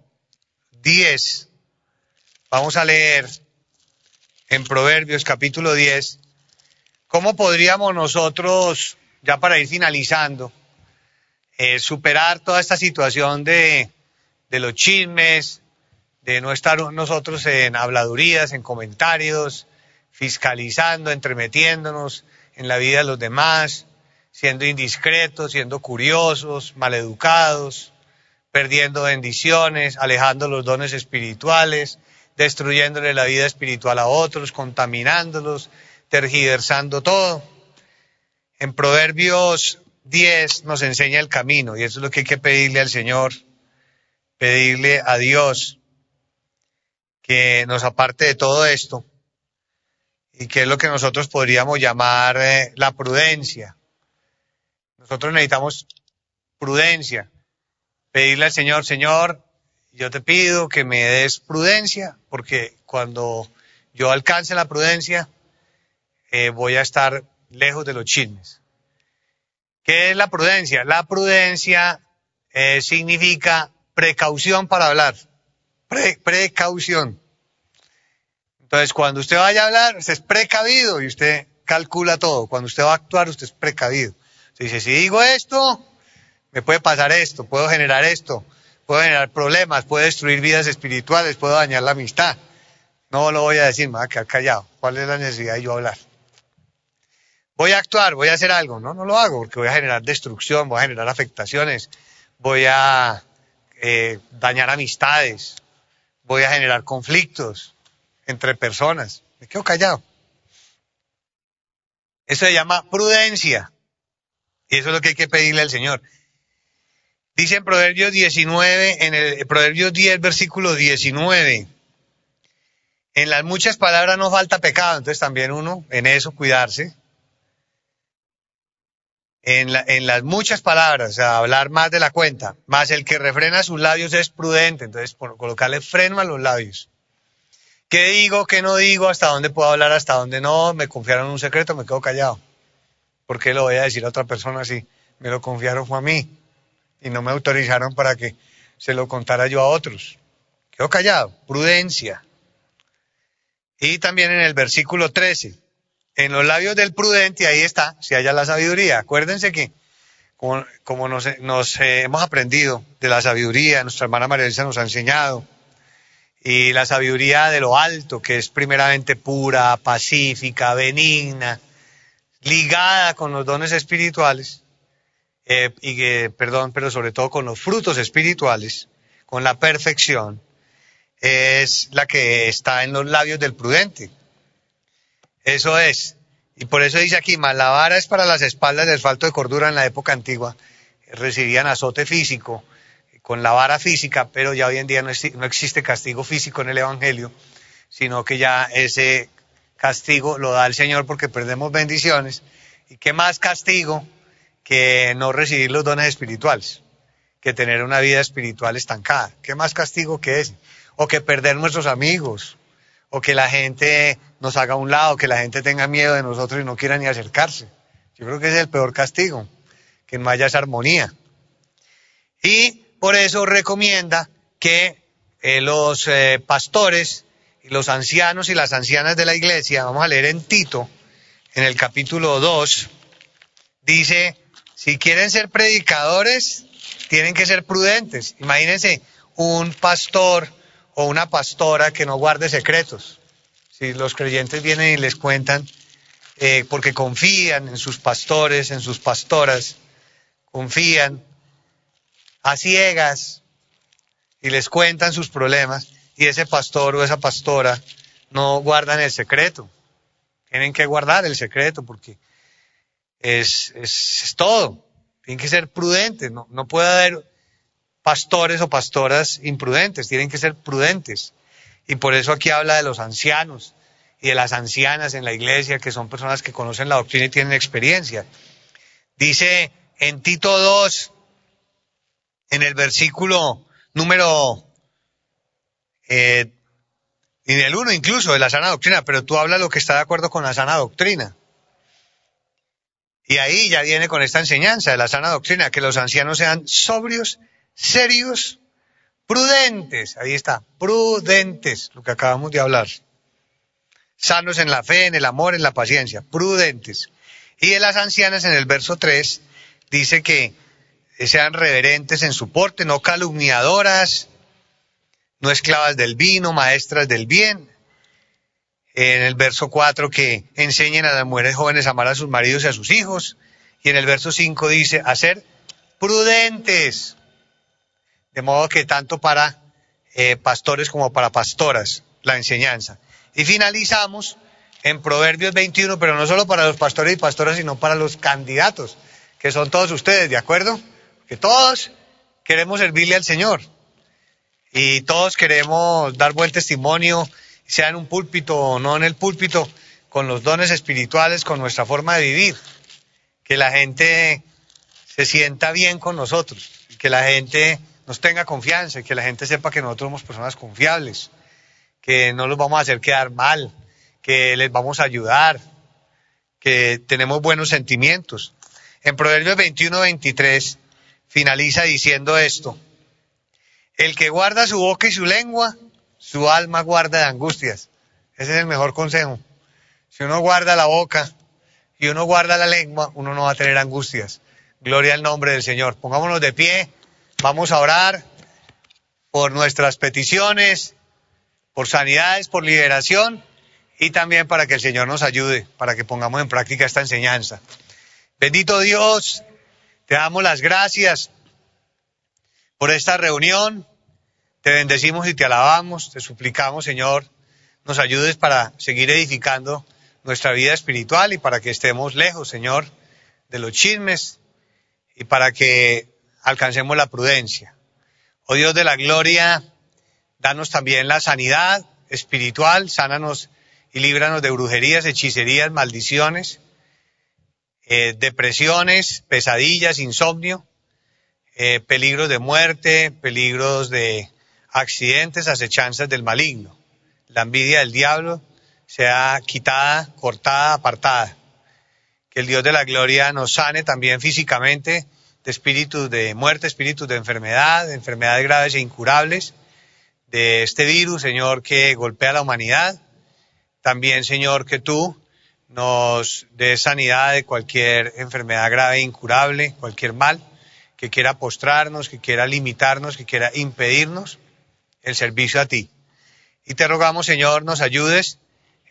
10. 0.71 1.49
Vamos 2.49 2.77
a 2.77 2.86
leer 2.86 3.27
en 4.51 4.63
Proverbios 4.65 5.23
capítulo 5.23 5.73
10, 5.73 6.19
¿cómo 7.07 7.38
podríamos 7.38 7.95
nosotros, 7.95 8.97
ya 9.21 9.39
para 9.39 9.57
ir 9.59 9.67
finalizando, 9.67 10.51
eh, 11.57 11.79
superar 11.79 12.41
toda 12.41 12.59
esta 12.59 12.75
situación 12.75 13.45
de, 13.45 13.89
de 14.49 14.59
los 14.59 14.73
chismes, 14.73 15.61
de 16.21 16.41
no 16.41 16.51
estar 16.51 16.79
nosotros 16.91 17.45
en 17.45 17.77
habladurías, 17.77 18.51
en 18.51 18.61
comentarios, 18.61 19.67
fiscalizando, 20.12 21.12
entremetiéndonos 21.12 22.26
en 22.55 22.68
la 22.68 22.78
vida 22.78 22.99
de 22.99 23.03
los 23.05 23.20
demás, 23.20 23.88
siendo 24.32 24.66
indiscretos, 24.66 25.53
siendo 25.53 25.80
curiosos, 25.80 26.74
maleducados, 26.76 27.93
perdiendo 28.51 29.03
bendiciones, 29.03 29.97
alejando 29.97 30.47
los 30.47 30.66
dones 30.66 30.93
espirituales, 30.93 31.99
destruyéndole 32.38 33.14
la 33.14 33.26
vida 33.26 33.45
espiritual 33.45 33.99
a 33.99 34.07
otros, 34.07 34.51
contaminándolos, 34.51 35.70
tergiversando 36.09 37.01
todo. 37.01 37.43
En 38.59 38.74
Proverbios 38.74 39.80
10 40.03 40.66
nos 40.66 40.82
enseña 40.82 41.20
el 41.20 41.30
camino 41.30 41.78
y 41.78 41.84
eso 41.84 41.99
es 41.99 42.03
lo 42.03 42.09
que 42.09 42.22
hay 42.22 42.26
que 42.26 42.38
pedirle 42.38 42.80
al 42.80 42.89
Señor, 42.89 43.34
pedirle 44.38 45.01
a 45.05 45.18
Dios 45.18 45.80
que 47.22 47.66
nos 47.68 47.84
aparte 47.84 48.26
de 48.26 48.36
todo 48.36 48.66
esto 48.66 49.05
y 50.41 50.47
que 50.47 50.63
es 50.63 50.67
lo 50.67 50.79
que 50.79 50.87
nosotros 50.87 51.27
podríamos 51.27 51.79
llamar 51.79 52.35
eh, 52.39 52.73
la 52.75 52.93
prudencia. 52.93 53.77
Nosotros 54.97 55.31
necesitamos 55.31 55.85
prudencia. 56.57 57.29
Pedirle 58.11 58.45
al 58.45 58.51
Señor, 58.51 58.83
Señor, 58.83 59.43
yo 59.91 60.09
te 60.09 60.19
pido 60.19 60.67
que 60.67 60.83
me 60.83 61.03
des 61.03 61.39
prudencia, 61.39 62.17
porque 62.27 62.75
cuando 62.87 63.47
yo 63.93 64.09
alcance 64.09 64.55
la 64.55 64.65
prudencia, 64.65 65.29
eh, 66.31 66.49
voy 66.49 66.75
a 66.75 66.81
estar 66.81 67.23
lejos 67.51 67.85
de 67.85 67.93
los 67.93 68.05
chismes. 68.05 68.61
¿Qué 69.83 70.09
es 70.09 70.17
la 70.17 70.31
prudencia? 70.31 70.83
La 70.85 71.03
prudencia 71.03 71.99
eh, 72.49 72.81
significa 72.81 73.69
precaución 73.93 74.67
para 74.67 74.87
hablar. 74.87 75.13
precaución. 75.87 77.20
Entonces, 78.72 78.93
cuando 78.93 79.19
usted 79.19 79.36
vaya 79.36 79.63
a 79.63 79.67
hablar, 79.67 79.97
usted 79.97 80.13
es 80.13 80.22
precavido 80.22 81.01
y 81.01 81.07
usted 81.07 81.45
calcula 81.65 82.15
todo. 82.15 82.47
Cuando 82.47 82.67
usted 82.67 82.84
va 82.84 82.93
a 82.93 82.95
actuar, 82.95 83.28
usted 83.28 83.43
es 83.43 83.51
precavido. 83.51 84.13
Usted 84.53 84.63
dice, 84.63 84.80
si 84.80 84.91
digo 84.91 85.22
esto, 85.22 85.86
me 86.51 86.61
puede 86.61 86.80
pasar 86.80 87.11
esto, 87.11 87.43
puedo 87.43 87.67
generar 87.67 88.05
esto, 88.05 88.45
puedo 88.86 89.01
generar 89.01 89.30
problemas, 89.32 89.84
puede 89.84 90.05
destruir 90.05 90.39
vidas 90.39 90.67
espirituales, 90.67 91.36
puedo 91.36 91.53
dañar 91.53 91.84
la 91.84 91.91
amistad. 91.91 92.38
No 93.09 93.34
lo 93.34 93.41
voy 93.41 93.57
a 93.57 93.65
decir, 93.65 93.89
me 93.89 93.97
voy 93.97 94.05
a 94.05 94.07
quedar 94.07 94.26
callado. 94.26 94.65
¿Cuál 94.80 94.95
es 94.95 95.05
la 95.05 95.17
necesidad 95.17 95.55
de 95.55 95.63
yo 95.63 95.74
hablar? 95.74 95.97
Voy 97.57 97.74
a 97.74 97.78
actuar, 97.78 98.15
voy 98.15 98.30
a 98.30 98.36
hacer 98.36 98.53
algo. 98.53 98.80
No, 98.80 98.93
no 98.93 99.03
lo 99.03 99.17
hago 99.17 99.39
porque 99.39 99.59
voy 99.59 99.67
a 99.67 99.74
generar 99.74 100.01
destrucción, 100.01 100.69
voy 100.69 100.80
a 100.80 100.84
generar 100.84 101.09
afectaciones, 101.09 101.89
voy 102.38 102.67
a 102.69 103.22
eh, 103.82 104.19
dañar 104.32 104.69
amistades, 104.69 105.57
voy 106.24 106.43
a 106.43 106.51
generar 106.51 106.86
conflictos 106.86 107.76
entre 108.32 108.55
personas. 108.55 109.23
Me 109.39 109.47
quedo 109.47 109.63
callado. 109.63 110.03
Eso 112.25 112.45
se 112.45 112.53
llama 112.53 112.89
prudencia. 112.89 113.71
Y 114.69 114.77
eso 114.77 114.89
es 114.89 114.93
lo 114.95 115.01
que 115.01 115.09
hay 115.09 115.15
que 115.15 115.27
pedirle 115.27 115.61
al 115.61 115.69
Señor. 115.69 116.01
Dice 117.36 117.55
en 117.55 117.65
Proverbios 117.65 118.11
19, 118.11 119.05
en 119.05 119.13
el 119.13 119.47
Proverbios 119.47 119.93
10, 119.93 120.19
versículo 120.19 120.75
19. 120.75 121.67
En 123.13 123.29
las 123.29 123.43
muchas 123.43 123.77
palabras 123.77 124.17
no 124.17 124.32
falta 124.32 124.59
pecado, 124.59 124.97
entonces 124.97 125.19
también 125.19 125.51
uno 125.51 125.86
en 125.89 126.07
eso 126.07 126.32
cuidarse. 126.32 126.95
En, 129.43 129.73
las 130.05 130.21
muchas 130.21 130.61
palabras, 130.61 131.09
o 131.09 131.13
sea, 131.13 131.38
hablar 131.38 131.71
más 131.71 131.89
de 131.89 131.99
la 131.99 132.11
cuenta, 132.11 132.55
más 132.67 132.91
el 132.91 133.03
que 133.03 133.17
refrena 133.17 133.63
sus 133.63 133.79
labios 133.79 134.13
es 134.13 134.29
prudente, 134.29 134.86
entonces 134.86 135.15
por 135.15 135.36
colocarle 135.36 135.82
freno 135.82 136.19
a 136.19 136.25
los 136.25 136.39
labios. 136.39 136.90
¿Qué 137.91 138.05
digo, 138.05 138.45
qué 138.45 138.61
no 138.61 138.77
digo, 138.77 139.09
hasta 139.09 139.27
dónde 139.27 139.49
puedo 139.49 139.69
hablar, 139.69 139.91
hasta 139.91 140.13
dónde 140.13 140.39
no? 140.39 140.73
Me 140.73 140.87
confiaron 140.87 141.29
un 141.29 141.39
secreto, 141.39 141.75
me 141.75 141.83
quedo 141.83 141.99
callado. 141.99 142.39
¿Por 143.25 143.37
qué 143.37 143.53
lo 143.53 143.63
voy 143.63 143.75
a 143.75 143.81
decir 143.81 144.05
a 144.05 144.07
otra 144.07 144.23
persona 144.23 144.61
así? 144.61 144.87
Me 145.19 145.27
lo 145.27 145.41
confiaron 145.41 145.85
fue 145.85 145.97
a 145.97 146.01
mí 146.01 146.25
y 147.01 147.09
no 147.09 147.21
me 147.21 147.31
autorizaron 147.31 147.93
para 147.93 148.15
que 148.15 148.37
se 148.77 148.93
lo 148.93 149.09
contara 149.09 149.47
yo 149.47 149.59
a 149.59 149.67
otros. 149.67 150.17
Quedo 150.69 150.89
callado, 150.89 151.35
prudencia. 151.45 152.23
Y 153.77 153.99
también 153.99 154.31
en 154.31 154.39
el 154.39 154.53
versículo 154.53 155.11
13, 155.11 155.53
en 156.15 156.31
los 156.31 156.45
labios 156.45 156.77
del 156.77 156.93
prudente, 156.93 157.45
ahí 157.45 157.59
está, 157.59 157.97
si 157.99 158.15
haya 158.15 158.31
la 158.31 158.45
sabiduría. 158.45 158.99
Acuérdense 158.99 159.51
que 159.51 159.73
como, 160.37 161.09
nos, 161.09 161.25
eh, 161.25 162.03
hemos 162.03 162.23
aprendido 162.23 162.85
de 163.01 163.09
la 163.09 163.21
sabiduría, 163.21 163.83
nuestra 163.83 164.05
hermana 164.05 164.29
María 164.29 164.45
Elisa 164.45 164.63
nos 164.63 164.77
ha 164.77 164.83
enseñado, 164.83 165.45
y 166.43 166.73
la 166.73 166.85
sabiduría 166.85 167.49
de 167.49 167.59
lo 167.59 167.77
alto, 167.77 168.21
que 168.21 168.37
es 168.37 168.49
primeramente 168.49 169.15
pura, 169.15 169.77
pacífica, 169.77 170.73
benigna, 170.73 171.59
ligada 172.41 173.13
con 173.13 173.31
los 173.31 173.45
dones 173.45 173.71
espirituales, 173.71 174.63
eh, 175.45 175.71
y 175.81 175.95
que, 175.95 176.31
perdón, 176.35 176.71
pero 176.71 176.89
sobre 176.89 177.11
todo 177.11 177.29
con 177.29 177.45
los 177.45 177.59
frutos 177.59 177.97
espirituales, 177.97 178.87
con 179.25 179.43
la 179.43 179.59
perfección, 179.59 180.41
es 181.19 181.89
la 181.91 182.07
que 182.07 182.47
está 182.47 182.83
en 182.83 182.93
los 182.93 183.05
labios 183.05 183.39
del 183.39 183.53
prudente. 183.53 184.09
Eso 185.43 185.77
es. 185.77 186.15
Y 186.55 186.65
por 186.65 186.81
eso 186.81 186.97
dice 186.97 187.17
aquí, 187.17 187.37
más 187.37 187.55
la 187.55 187.69
vara 187.69 187.97
es 187.97 188.07
para 188.07 188.25
las 188.25 188.41
espaldas 188.41 188.87
del 188.87 188.99
falto 188.99 189.27
de 189.27 189.31
cordura 189.31 189.69
en 189.69 189.75
la 189.75 189.85
época 189.85 190.13
antigua. 190.13 190.55
Recibían 191.11 191.67
azote 191.67 192.05
físico 192.05 192.63
con 193.22 193.43
la 193.43 193.51
vara 193.51 193.80
física, 193.80 194.30
pero 194.30 194.53
ya 194.53 194.67
hoy 194.67 194.78
en 194.78 194.88
día 194.88 195.01
no, 195.01 195.09
existe 195.45 195.84
castigo 195.84 196.24
físico 196.24 196.61
en 196.61 196.69
el 196.69 196.78
Evangelio, 196.78 197.32
sino 197.89 198.26
que 198.26 198.38
ya 198.38 198.63
ese 198.74 199.30
castigo 199.78 200.38
lo 200.38 200.51
da 200.51 200.65
el 200.65 200.74
Señor 200.74 201.05
porque 201.05 201.30
perdemos 201.30 201.72
bendiciones. 201.72 202.41
¿Y 202.89 202.97
qué 202.97 203.13
más 203.13 203.39
castigo 203.39 204.05
que 204.63 205.13
no 205.15 205.32
recibir 205.32 205.72
los 205.72 205.84
dones 205.84 206.07
espirituales? 206.07 206.82
Que 207.39 207.53
tener 207.53 207.84
una 207.84 207.99
vida 207.99 208.19
espiritual 208.19 208.76
estancada. 208.76 209.32
¿Qué 209.41 209.55
más 209.55 209.74
castigo 209.74 210.19
que 210.19 210.41
ese? 210.41 210.55
O 210.95 211.07
que 211.07 211.22
perder 211.22 211.55
nuestros 211.55 211.86
amigos, 211.86 212.57
o 213.09 213.22
que 213.22 213.36
la 213.36 213.49
gente 213.49 214.19
nos 214.39 214.57
haga 214.57 214.74
a 214.74 214.78
un 214.78 214.91
lado, 214.91 215.17
que 215.17 215.28
la 215.28 215.38
gente 215.38 215.61
tenga 215.61 215.88
miedo 215.88 216.15
de 216.15 216.24
nosotros 216.24 216.61
y 216.61 216.63
no 216.63 216.76
quiera 216.76 216.97
ni 216.97 217.07
acercarse. 217.07 217.67
Yo 218.15 218.26
creo 218.26 218.39
que 218.39 218.47
ese 218.47 218.57
es 218.57 218.61
el 218.63 218.69
peor 218.69 218.93
castigo, 218.93 219.47
que 220.05 220.17
no 220.17 220.30
haya 220.30 220.45
esa 220.45 220.59
armonía. 220.59 221.13
Y 222.43 222.86
por 223.01 223.17
eso 223.17 223.45
recomienda 223.45 224.29
que 224.59 225.01
eh, 225.41 225.59
los 225.59 226.07
eh, 226.07 226.39
pastores 226.45 227.25
los 227.63 227.89
ancianos 227.89 228.49
y 228.49 228.55
las 228.55 228.73
ancianas 228.73 229.15
de 229.15 229.25
la 229.25 229.35
iglesia, 229.35 229.85
vamos 229.85 230.03
a 230.03 230.07
leer 230.07 230.25
en 230.25 230.43
Tito, 230.43 230.89
en 231.53 231.63
el 231.63 231.75
capítulo 231.75 232.39
2, 232.39 232.89
dice, 233.81 234.37
si 234.75 234.97
quieren 234.97 235.31
ser 235.31 235.49
predicadores, 235.49 236.65
tienen 237.07 237.33
que 237.33 237.45
ser 237.45 237.63
prudentes. 237.63 238.35
Imagínense 238.39 239.01
un 239.35 239.73
pastor 239.73 240.47
o 240.95 241.05
una 241.05 241.29
pastora 241.29 241.91
que 241.91 242.05
no 242.05 242.17
guarde 242.17 242.49
secretos. 242.49 243.19
Si 243.71 243.93
los 243.93 244.13
creyentes 244.13 244.61
vienen 244.61 244.93
y 244.93 244.97
les 244.97 245.15
cuentan, 245.15 245.67
eh, 246.37 246.65
porque 246.69 246.93
confían 246.93 247.67
en 247.67 247.77
sus 247.77 247.97
pastores, 247.97 248.71
en 248.71 248.79
sus 248.79 248.99
pastoras, 248.99 249.77
confían, 250.51 251.23
a 252.43 252.57
ciegas 252.57 253.43
y 254.41 254.49
les 254.49 254.69
cuentan 254.69 255.13
sus 255.13 255.29
problemas 255.29 255.89
y 256.15 256.27
ese 256.27 256.45
pastor 256.45 256.95
o 256.95 257.03
esa 257.03 257.17
pastora 257.17 257.81
no 258.29 258.59
guardan 258.59 258.99
el 258.99 259.11
secreto. 259.11 259.69
Tienen 260.49 260.73
que 260.73 260.85
guardar 260.85 261.25
el 261.25 261.35
secreto 261.35 261.83
porque 261.83 262.17
es, 263.19 263.73
es, 263.75 264.33
todo. 264.35 264.85
Tienen 265.23 265.39
que 265.39 265.47
ser 265.47 265.69
prudentes. 265.69 266.31
No, 266.31 266.47
no 266.49 266.67
puede 266.67 266.89
haber 266.89 267.31
pastores 268.01 268.61
o 268.61 268.69
pastoras 268.69 269.39
imprudentes. 269.43 270.07
Tienen 270.07 270.29
que 270.29 270.37
ser 270.37 270.55
prudentes. 270.55 271.33
Y 271.87 271.95
por 271.95 272.13
eso 272.13 272.31
aquí 272.31 272.49
habla 272.49 272.75
de 272.75 272.83
los 272.83 272.99
ancianos 272.99 273.75
y 274.19 274.29
de 274.29 274.35
las 274.35 274.53
ancianas 274.53 275.13
en 275.13 275.25
la 275.25 275.33
iglesia, 275.33 275.79
que 275.79 275.91
son 275.91 276.09
personas 276.09 276.41
que 276.41 276.53
conocen 276.53 276.89
la 276.89 276.95
doctrina 276.95 277.25
y 277.25 277.29
tienen 277.29 277.53
experiencia. 277.53 278.25
Dice 279.17 279.71
en 279.99 280.21
Tito 280.21 280.57
2, 280.57 281.11
en 282.51 282.61
el 282.63 282.75
versículo 282.75 283.65
número, 283.93 284.63
eh, 286.07 286.51
en 287.45 287.59
el 287.59 287.75
uno 287.75 287.91
incluso 287.91 288.33
de 288.33 288.39
la 288.39 288.49
sana 288.49 288.67
doctrina, 288.67 289.03
pero 289.03 289.23
tú 289.23 289.37
hablas 289.37 289.59
lo 289.59 289.69
que 289.69 289.79
está 289.79 289.95
de 289.95 290.01
acuerdo 290.01 290.29
con 290.29 290.43
la 290.43 290.53
sana 290.53 290.75
doctrina. 290.75 291.35
Y 293.25 293.37
ahí 293.37 293.69
ya 293.69 293.81
viene 293.81 294.09
con 294.09 294.21
esta 294.21 294.39
enseñanza 294.39 294.91
de 294.91 294.97
la 294.97 295.07
sana 295.07 295.29
doctrina, 295.29 295.71
que 295.71 295.79
los 295.79 295.95
ancianos 295.95 296.37
sean 296.37 296.67
sobrios, 296.67 297.39
serios, 297.73 298.59
prudentes. 299.25 300.17
Ahí 300.17 300.33
está, 300.33 300.61
prudentes, 300.77 301.89
lo 301.93 302.03
que 302.03 302.11
acabamos 302.11 302.51
de 302.51 302.59
hablar. 302.59 302.89
Sanos 304.17 304.57
en 304.57 304.69
la 304.69 304.83
fe, 304.83 305.05
en 305.05 305.15
el 305.15 305.23
amor, 305.23 305.55
en 305.55 305.63
la 305.63 305.73
paciencia, 305.73 306.21
prudentes. 306.21 307.09
Y 307.61 307.69
de 307.69 307.79
las 307.79 307.95
ancianas 307.95 308.43
en 308.43 308.51
el 308.51 308.65
verso 308.65 308.97
3 308.97 309.41
dice 309.89 310.21
que 310.21 310.53
sean 311.28 311.53
reverentes 311.53 312.24
en 312.24 312.34
su 312.34 312.51
porte, 312.51 312.86
no 312.86 313.01
calumniadoras, 313.01 314.28
no 315.39 315.51
esclavas 315.51 315.97
del 315.97 316.15
vino, 316.15 316.53
maestras 316.53 317.07
del 317.07 317.26
bien. 317.26 317.69
En 318.93 319.22
el 319.22 319.36
verso 319.36 319.69
4 319.69 320.09
que 320.09 320.43
enseñen 320.55 321.05
a 321.05 321.13
las 321.13 321.26
mujeres 321.26 321.55
jóvenes 321.55 321.88
a 321.88 321.91
amar 321.91 322.07
a 322.07 322.15
sus 322.15 322.30
maridos 322.30 322.63
y 322.63 322.67
a 322.67 322.74
sus 322.74 322.91
hijos. 322.91 323.38
Y 323.84 323.89
en 323.89 323.95
el 323.95 324.05
verso 324.05 324.32
5 324.32 324.67
dice, 324.69 325.01
a 325.03 325.15
ser 325.15 325.43
prudentes. 325.99 327.15
De 328.34 328.41
modo 328.41 328.69
que 328.69 328.86
tanto 328.86 329.17
para 329.17 329.61
eh, 330.13 330.36
pastores 330.38 330.89
como 330.89 331.11
para 331.13 331.32
pastoras 331.32 332.03
la 332.24 332.38
enseñanza. 332.38 332.99
Y 333.34 333.45
finalizamos 333.45 334.38
en 334.84 335.01
Proverbios 335.01 335.53
21, 335.53 335.99
pero 335.99 336.15
no 336.15 336.28
solo 336.28 336.45
para 336.47 336.65
los 336.65 336.78
pastores 336.78 337.13
y 337.13 337.17
pastoras, 337.17 337.57
sino 337.57 337.78
para 337.78 337.95
los 337.95 338.17
candidatos, 338.17 338.97
que 339.39 339.51
son 339.51 339.69
todos 339.69 339.91
ustedes, 339.91 340.30
¿de 340.30 340.38
acuerdo? 340.38 340.80
Que 341.32 341.38
todos 341.38 341.91
queremos 342.43 342.82
servirle 342.82 343.15
al 343.15 343.23
Señor 343.23 343.61
y 344.73 344.99
todos 344.99 345.38
queremos 345.38 346.17
dar 346.17 346.34
buen 346.34 346.51
testimonio, 346.51 347.25
sea 347.65 347.88
en 347.88 347.95
un 347.95 348.05
púlpito 348.05 348.59
o 348.59 348.79
no 348.79 348.97
en 348.97 349.05
el 349.05 349.15
púlpito, 349.15 349.65
con 350.09 350.27
los 350.27 350.43
dones 350.43 350.71
espirituales, 350.71 351.45
con 351.45 351.59
nuestra 351.59 351.86
forma 351.86 352.17
de 352.17 352.23
vivir, 352.25 352.57
que 353.45 353.55
la 353.55 353.71
gente 353.71 354.43
se 355.05 355.25
sienta 355.25 355.71
bien 355.71 355.99
con 355.99 356.17
nosotros, 356.17 356.69
que 356.97 357.09
la 357.09 357.23
gente 357.23 357.79
nos 358.07 358.19
tenga 358.19 358.43
confianza, 358.43 359.01
que 359.01 359.15
la 359.15 359.23
gente 359.23 359.47
sepa 359.47 359.71
que 359.71 359.82
nosotros 359.82 360.07
somos 360.07 360.23
personas 360.23 360.57
confiables, 360.57 361.32
que 362.01 362.34
no 362.34 362.45
los 362.47 362.57
vamos 362.57 362.77
a 362.77 362.82
hacer 362.82 362.99
quedar 362.99 363.29
mal, 363.29 363.73
que 364.21 364.57
les 364.57 364.69
vamos 364.69 364.99
a 364.99 365.03
ayudar, 365.03 365.61
que 366.59 366.99
tenemos 367.07 367.41
buenos 367.41 367.69
sentimientos. 367.69 368.53
En 369.01 369.15
Proverbios 369.15 369.55
21, 369.55 369.97
23 369.97 370.77
finaliza 371.32 371.84
diciendo 371.84 372.38
esto. 372.38 372.77
El 373.95 374.17
que 374.17 374.27
guarda 374.27 374.67
su 374.67 374.79
boca 374.79 375.07
y 375.07 375.13
su 375.13 375.25
lengua, 375.25 375.77
su 376.17 376.49
alma 376.49 376.82
guarda 376.82 377.19
de 377.19 377.23
angustias. 377.23 377.89
Ese 378.36 378.51
es 378.51 378.57
el 378.57 378.65
mejor 378.65 378.93
consejo. 378.93 379.39
Si 380.09 380.23
uno 380.23 380.39
guarda 380.41 380.75
la 380.75 380.88
boca 380.88 381.32
y 381.97 382.09
uno 382.09 382.25
guarda 382.25 382.57
la 382.57 382.67
lengua, 382.67 383.11
uno 383.13 383.34
no 383.34 383.43
va 383.43 383.51
a 383.51 383.55
tener 383.55 383.77
angustias. 383.77 384.41
Gloria 384.82 385.13
al 385.13 385.23
nombre 385.23 385.53
del 385.53 385.63
Señor. 385.63 385.95
Pongámonos 385.95 386.41
de 386.41 386.51
pie, 386.51 386.89
vamos 387.41 387.71
a 387.71 387.79
orar 387.79 388.25
por 389.32 389.53
nuestras 389.53 389.95
peticiones, 389.95 390.95
por 391.73 391.88
sanidades, 391.88 392.49
por 392.49 392.65
liberación 392.65 393.41
y 393.97 394.09
también 394.09 394.47
para 394.47 394.67
que 394.67 394.73
el 394.73 394.82
Señor 394.82 395.07
nos 395.07 395.21
ayude, 395.21 395.65
para 395.77 395.95
que 395.95 396.03
pongamos 396.03 396.41
en 396.41 396.49
práctica 396.49 396.86
esta 396.86 396.99
enseñanza. 396.99 397.61
Bendito 398.38 398.82
Dios, 398.82 399.45
te 400.12 400.16
damos 400.16 400.43
las 400.43 400.59
gracias 400.59 401.30
por 402.78 402.91
esta 402.91 403.16
reunión. 403.16 403.88
Te 404.62 404.72
bendecimos 404.72 405.26
y 405.26 405.34
te 405.34 405.45
alabamos. 405.45 406.12
Te 406.12 406.20
suplicamos, 406.20 406.84
Señor, 406.84 407.32
nos 407.86 407.97
ayudes 407.97 408.36
para 408.36 408.74
seguir 408.78 409.09
edificando 409.09 409.86
nuestra 410.26 410.51
vida 410.51 410.74
espiritual 410.74 411.32
y 411.32 411.38
para 411.38 411.62
que 411.62 411.70
estemos 411.70 412.16
lejos, 412.16 412.49
Señor, 412.49 412.88
de 413.47 413.59
los 413.59 413.72
chismes 413.72 414.41
y 415.16 415.24
para 415.24 415.53
que 415.53 416.09
alcancemos 416.43 416.97
la 416.97 417.07
prudencia. 417.07 417.74
Oh 418.47 418.55
Dios 418.55 418.74
de 418.74 418.84
la 418.84 418.97
gloria, 418.97 419.64
danos 420.39 420.72
también 420.72 421.07
la 421.07 421.22
sanidad 421.22 421.86
espiritual, 422.09 422.89
sánanos 422.89 423.49
y 423.93 424.01
líbranos 424.01 424.41
de 424.41 424.51
brujerías, 424.51 425.05
hechicerías, 425.05 425.72
maldiciones 425.72 426.59
eh, 427.93 428.15
depresiones, 428.17 429.25
pesadillas, 429.27 429.99
insomnio, 429.99 430.65
eh, 431.57 431.81
peligros 431.81 432.29
de 432.29 432.39
muerte, 432.39 433.11
peligros 433.11 433.89
de 433.89 434.29
accidentes, 434.69 435.49
acechanzas 435.49 436.07
del 436.07 436.23
maligno. 436.23 436.73
La 437.27 437.41
envidia 437.41 437.79
del 437.79 437.91
diablo 437.91 438.41
sea 438.87 439.41
quitada, 439.45 440.07
cortada, 440.15 440.75
apartada. 440.75 441.35
Que 442.29 442.39
el 442.39 442.47
Dios 442.47 442.63
de 442.63 442.71
la 442.71 442.85
gloria 442.85 443.33
nos 443.33 443.51
sane 443.51 443.83
también 443.83 444.21
físicamente 444.21 445.05
de 445.43 445.51
espíritus 445.51 446.09
de 446.09 446.33
muerte, 446.33 446.67
espíritus 446.67 447.09
de 447.09 447.17
enfermedad, 447.17 447.87
de 447.87 447.95
enfermedades 447.95 448.45
graves 448.45 448.73
e 448.73 448.79
incurables, 448.79 449.53
de 450.27 450.63
este 450.63 450.85
virus, 450.85 451.21
Señor, 451.23 451.61
que 451.61 451.93
golpea 451.95 452.29
a 452.29 452.33
la 452.33 452.41
humanidad, 452.41 453.01
También, 453.81 454.23
Señor, 454.23 454.65
que 454.65 454.79
tú 454.79 455.20
nos 455.72 456.47
des 456.51 456.82
sanidad 456.82 457.34
de 457.34 457.43
cualquier 457.43 458.13
enfermedad 458.17 458.69
grave 458.69 458.97
e 458.97 459.01
incurable, 459.01 459.74
cualquier 459.80 460.13
mal 460.13 460.39
que 460.97 461.09
quiera 461.09 461.39
postrarnos, 461.39 462.09
que 462.09 462.19
quiera 462.19 462.45
limitarnos, 462.45 463.17
que 463.17 463.26
quiera 463.26 463.51
impedirnos 463.53 464.38
el 465.01 465.15
servicio 465.15 465.59
a 465.59 465.65
ti. 465.65 465.89
Y 466.65 466.76
te 466.76 466.88
rogamos, 466.88 467.26
Señor, 467.26 467.63
nos 467.63 467.82
ayudes 467.82 468.38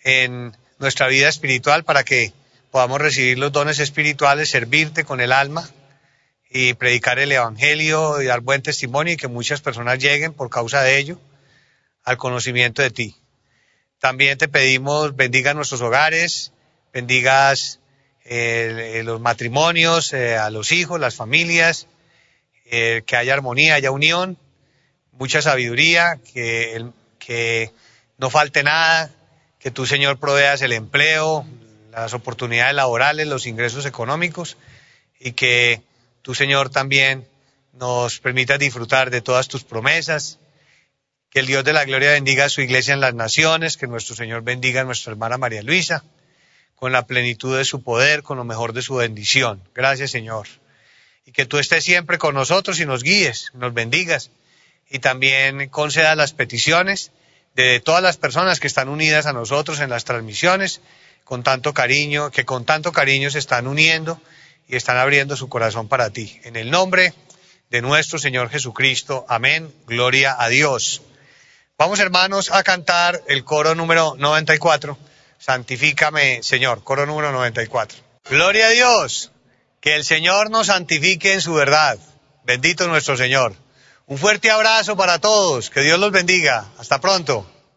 en 0.03 0.57
nuestra 0.78 1.07
vida 1.07 1.28
espiritual 1.28 1.85
para 1.85 2.03
que 2.03 2.33
podamos 2.70 3.01
recibir 3.01 3.39
los 3.39 3.53
dones 3.53 3.78
espirituales, 3.78 4.51
servirte 4.51 5.05
con 5.05 5.20
el 5.20 5.33
alma 5.33 5.68
y 6.51 6.74
predicar 6.74 7.18
el 7.18 7.31
Evangelio 7.31 8.20
y 8.20 8.26
dar 8.26 8.41
buen 8.41 8.62
testimonio 8.62 9.12
y 9.14 9.16
que 9.16 9.28
muchas 9.28 9.61
personas 9.61 9.99
lleguen 9.99 10.33
por 10.33 10.51
causa 10.51 10.83
de 10.83 10.99
ello 10.99 11.20
al 12.03 12.16
conocimiento 12.16 12.83
de 12.83 12.91
ti. 12.91 13.16
También 14.01 14.39
te 14.39 14.49
pedimos 14.49 15.14
bendiga 15.14 15.55
nuestros 15.55 15.83
hogares, 15.83 16.53
bendigas 16.93 17.80
eh, 18.24 19.03
los 19.05 19.20
matrimonios, 19.20 20.12
eh, 20.12 20.36
a 20.36 20.51
los 20.51 20.72
hijos, 20.72 21.01
las 21.01 21.14
familias, 21.14 21.86
eh, 22.66 23.03
que 23.07 23.16
haya 23.16 23.34
armonía, 23.34 23.74
haya 23.74 23.91
unión, 23.91 24.38
mucha 25.12 25.43
sabiduría, 25.43 26.20
que, 26.32 26.86
que 27.18 27.72
no 28.18 28.30
falte 28.30 28.62
nada, 28.62 29.11
que 29.59 29.70
tú, 29.70 29.86
Señor, 29.86 30.18
proveas 30.18 30.62
el 30.62 30.72
empleo, 30.72 31.45
las 31.91 32.14
oportunidades 32.14 32.74
laborales, 32.74 33.26
los 33.26 33.47
ingresos 33.47 33.84
económicos 33.86 34.57
y 35.18 35.32
que 35.32 35.82
tú, 36.22 36.34
Señor, 36.34 36.70
también 36.70 37.26
nos 37.72 38.20
permitas 38.20 38.59
disfrutar 38.59 39.11
de 39.11 39.20
todas 39.20 39.49
tus 39.49 39.64
promesas. 39.64 40.38
Que 41.30 41.41
el 41.41 41.47
Dios 41.47 41.64
de 41.64 41.72
la 41.72 41.84
gloria 41.84 42.12
bendiga 42.12 42.47
a 42.47 42.49
su 42.49 42.61
iglesia 42.61 42.95
en 42.95 43.01
las 43.01 43.14
naciones, 43.14 43.76
que 43.76 43.86
nuestro 43.86 44.16
Señor 44.16 44.43
bendiga 44.43 44.80
a 44.80 44.84
nuestra 44.84 45.12
hermana 45.12 45.38
María 45.38 45.62
Luisa, 45.62 46.05
con 46.81 46.93
la 46.93 47.07
plenitud 47.07 47.59
de 47.59 47.66
su 47.66 47.83
poder, 47.83 48.22
con 48.22 48.39
lo 48.39 48.45
mejor 48.45 48.72
de 48.72 48.81
su 48.81 48.95
bendición. 48.95 49.62
Gracias, 49.74 50.11
Señor. 50.11 50.49
Y 51.26 51.33
que 51.33 51.45
tú 51.45 51.59
estés 51.59 51.85
siempre 51.85 52.16
con 52.16 52.35
nosotros 52.35 52.81
y 52.81 52.87
nos 52.87 53.03
guíes, 53.03 53.51
nos 53.53 53.74
bendigas 53.74 54.31
y 54.89 54.99
también 54.99 55.68
conceda 55.68 56.16
las 56.16 56.33
peticiones 56.33 57.12
de 57.55 57.81
todas 57.81 58.03
las 58.03 58.16
personas 58.16 58.61
que 58.61 58.66
están 58.66 58.89
unidas 58.89 59.26
a 59.26 59.35
nosotros 59.35 59.81
en 59.81 59.91
las 59.91 60.07
transmisiones 60.07 60.81
con 61.24 61.43
tanto 61.43 61.74
cariño, 61.74 62.31
que 62.31 62.47
con 62.47 62.64
tanto 62.64 62.93
cariño 62.93 63.31
se 63.31 63.39
están 63.41 63.66
uniendo 63.66 64.18
y 64.66 64.76
están 64.76 64.97
abriendo 64.97 65.37
su 65.37 65.51
corazón 65.51 65.87
para 65.87 66.09
ti. 66.09 66.41
En 66.45 66.57
el 66.57 66.70
nombre 66.70 67.12
de 67.68 67.83
nuestro 67.83 68.18
Señor 68.18 68.49
Jesucristo. 68.49 69.26
Amén. 69.28 69.70
Gloria 69.87 70.35
a 70.39 70.49
Dios. 70.49 71.03
Vamos 71.76 72.01
hermanos 72.01 72.51
a 72.51 72.62
cantar 72.62 73.22
el 73.28 73.45
coro 73.45 73.74
número 73.74 74.14
94. 74.16 75.09
Santifícame, 75.41 76.43
Señor. 76.43 76.84
Coro 76.84 77.07
número 77.07 77.32
94. 77.32 77.99
Gloria 78.28 78.66
a 78.66 78.70
Dios. 78.70 79.32
Que 79.80 79.97
el 79.97 80.05
Señor 80.05 80.51
nos 80.51 80.66
santifique 80.66 81.32
en 81.32 81.41
su 81.41 81.55
verdad. 81.55 81.99
Bendito 82.45 82.86
nuestro 82.86 83.16
Señor. 83.16 83.55
Un 84.07 84.18
fuerte 84.18 84.51
abrazo 84.51 84.97
para 84.97 85.18
todos. 85.18 85.70
Que 85.70 85.80
Dios 85.80 85.99
los 85.99 86.12
bendiga. 86.12 86.66
Hasta 86.78 87.01
pronto. 87.01 87.51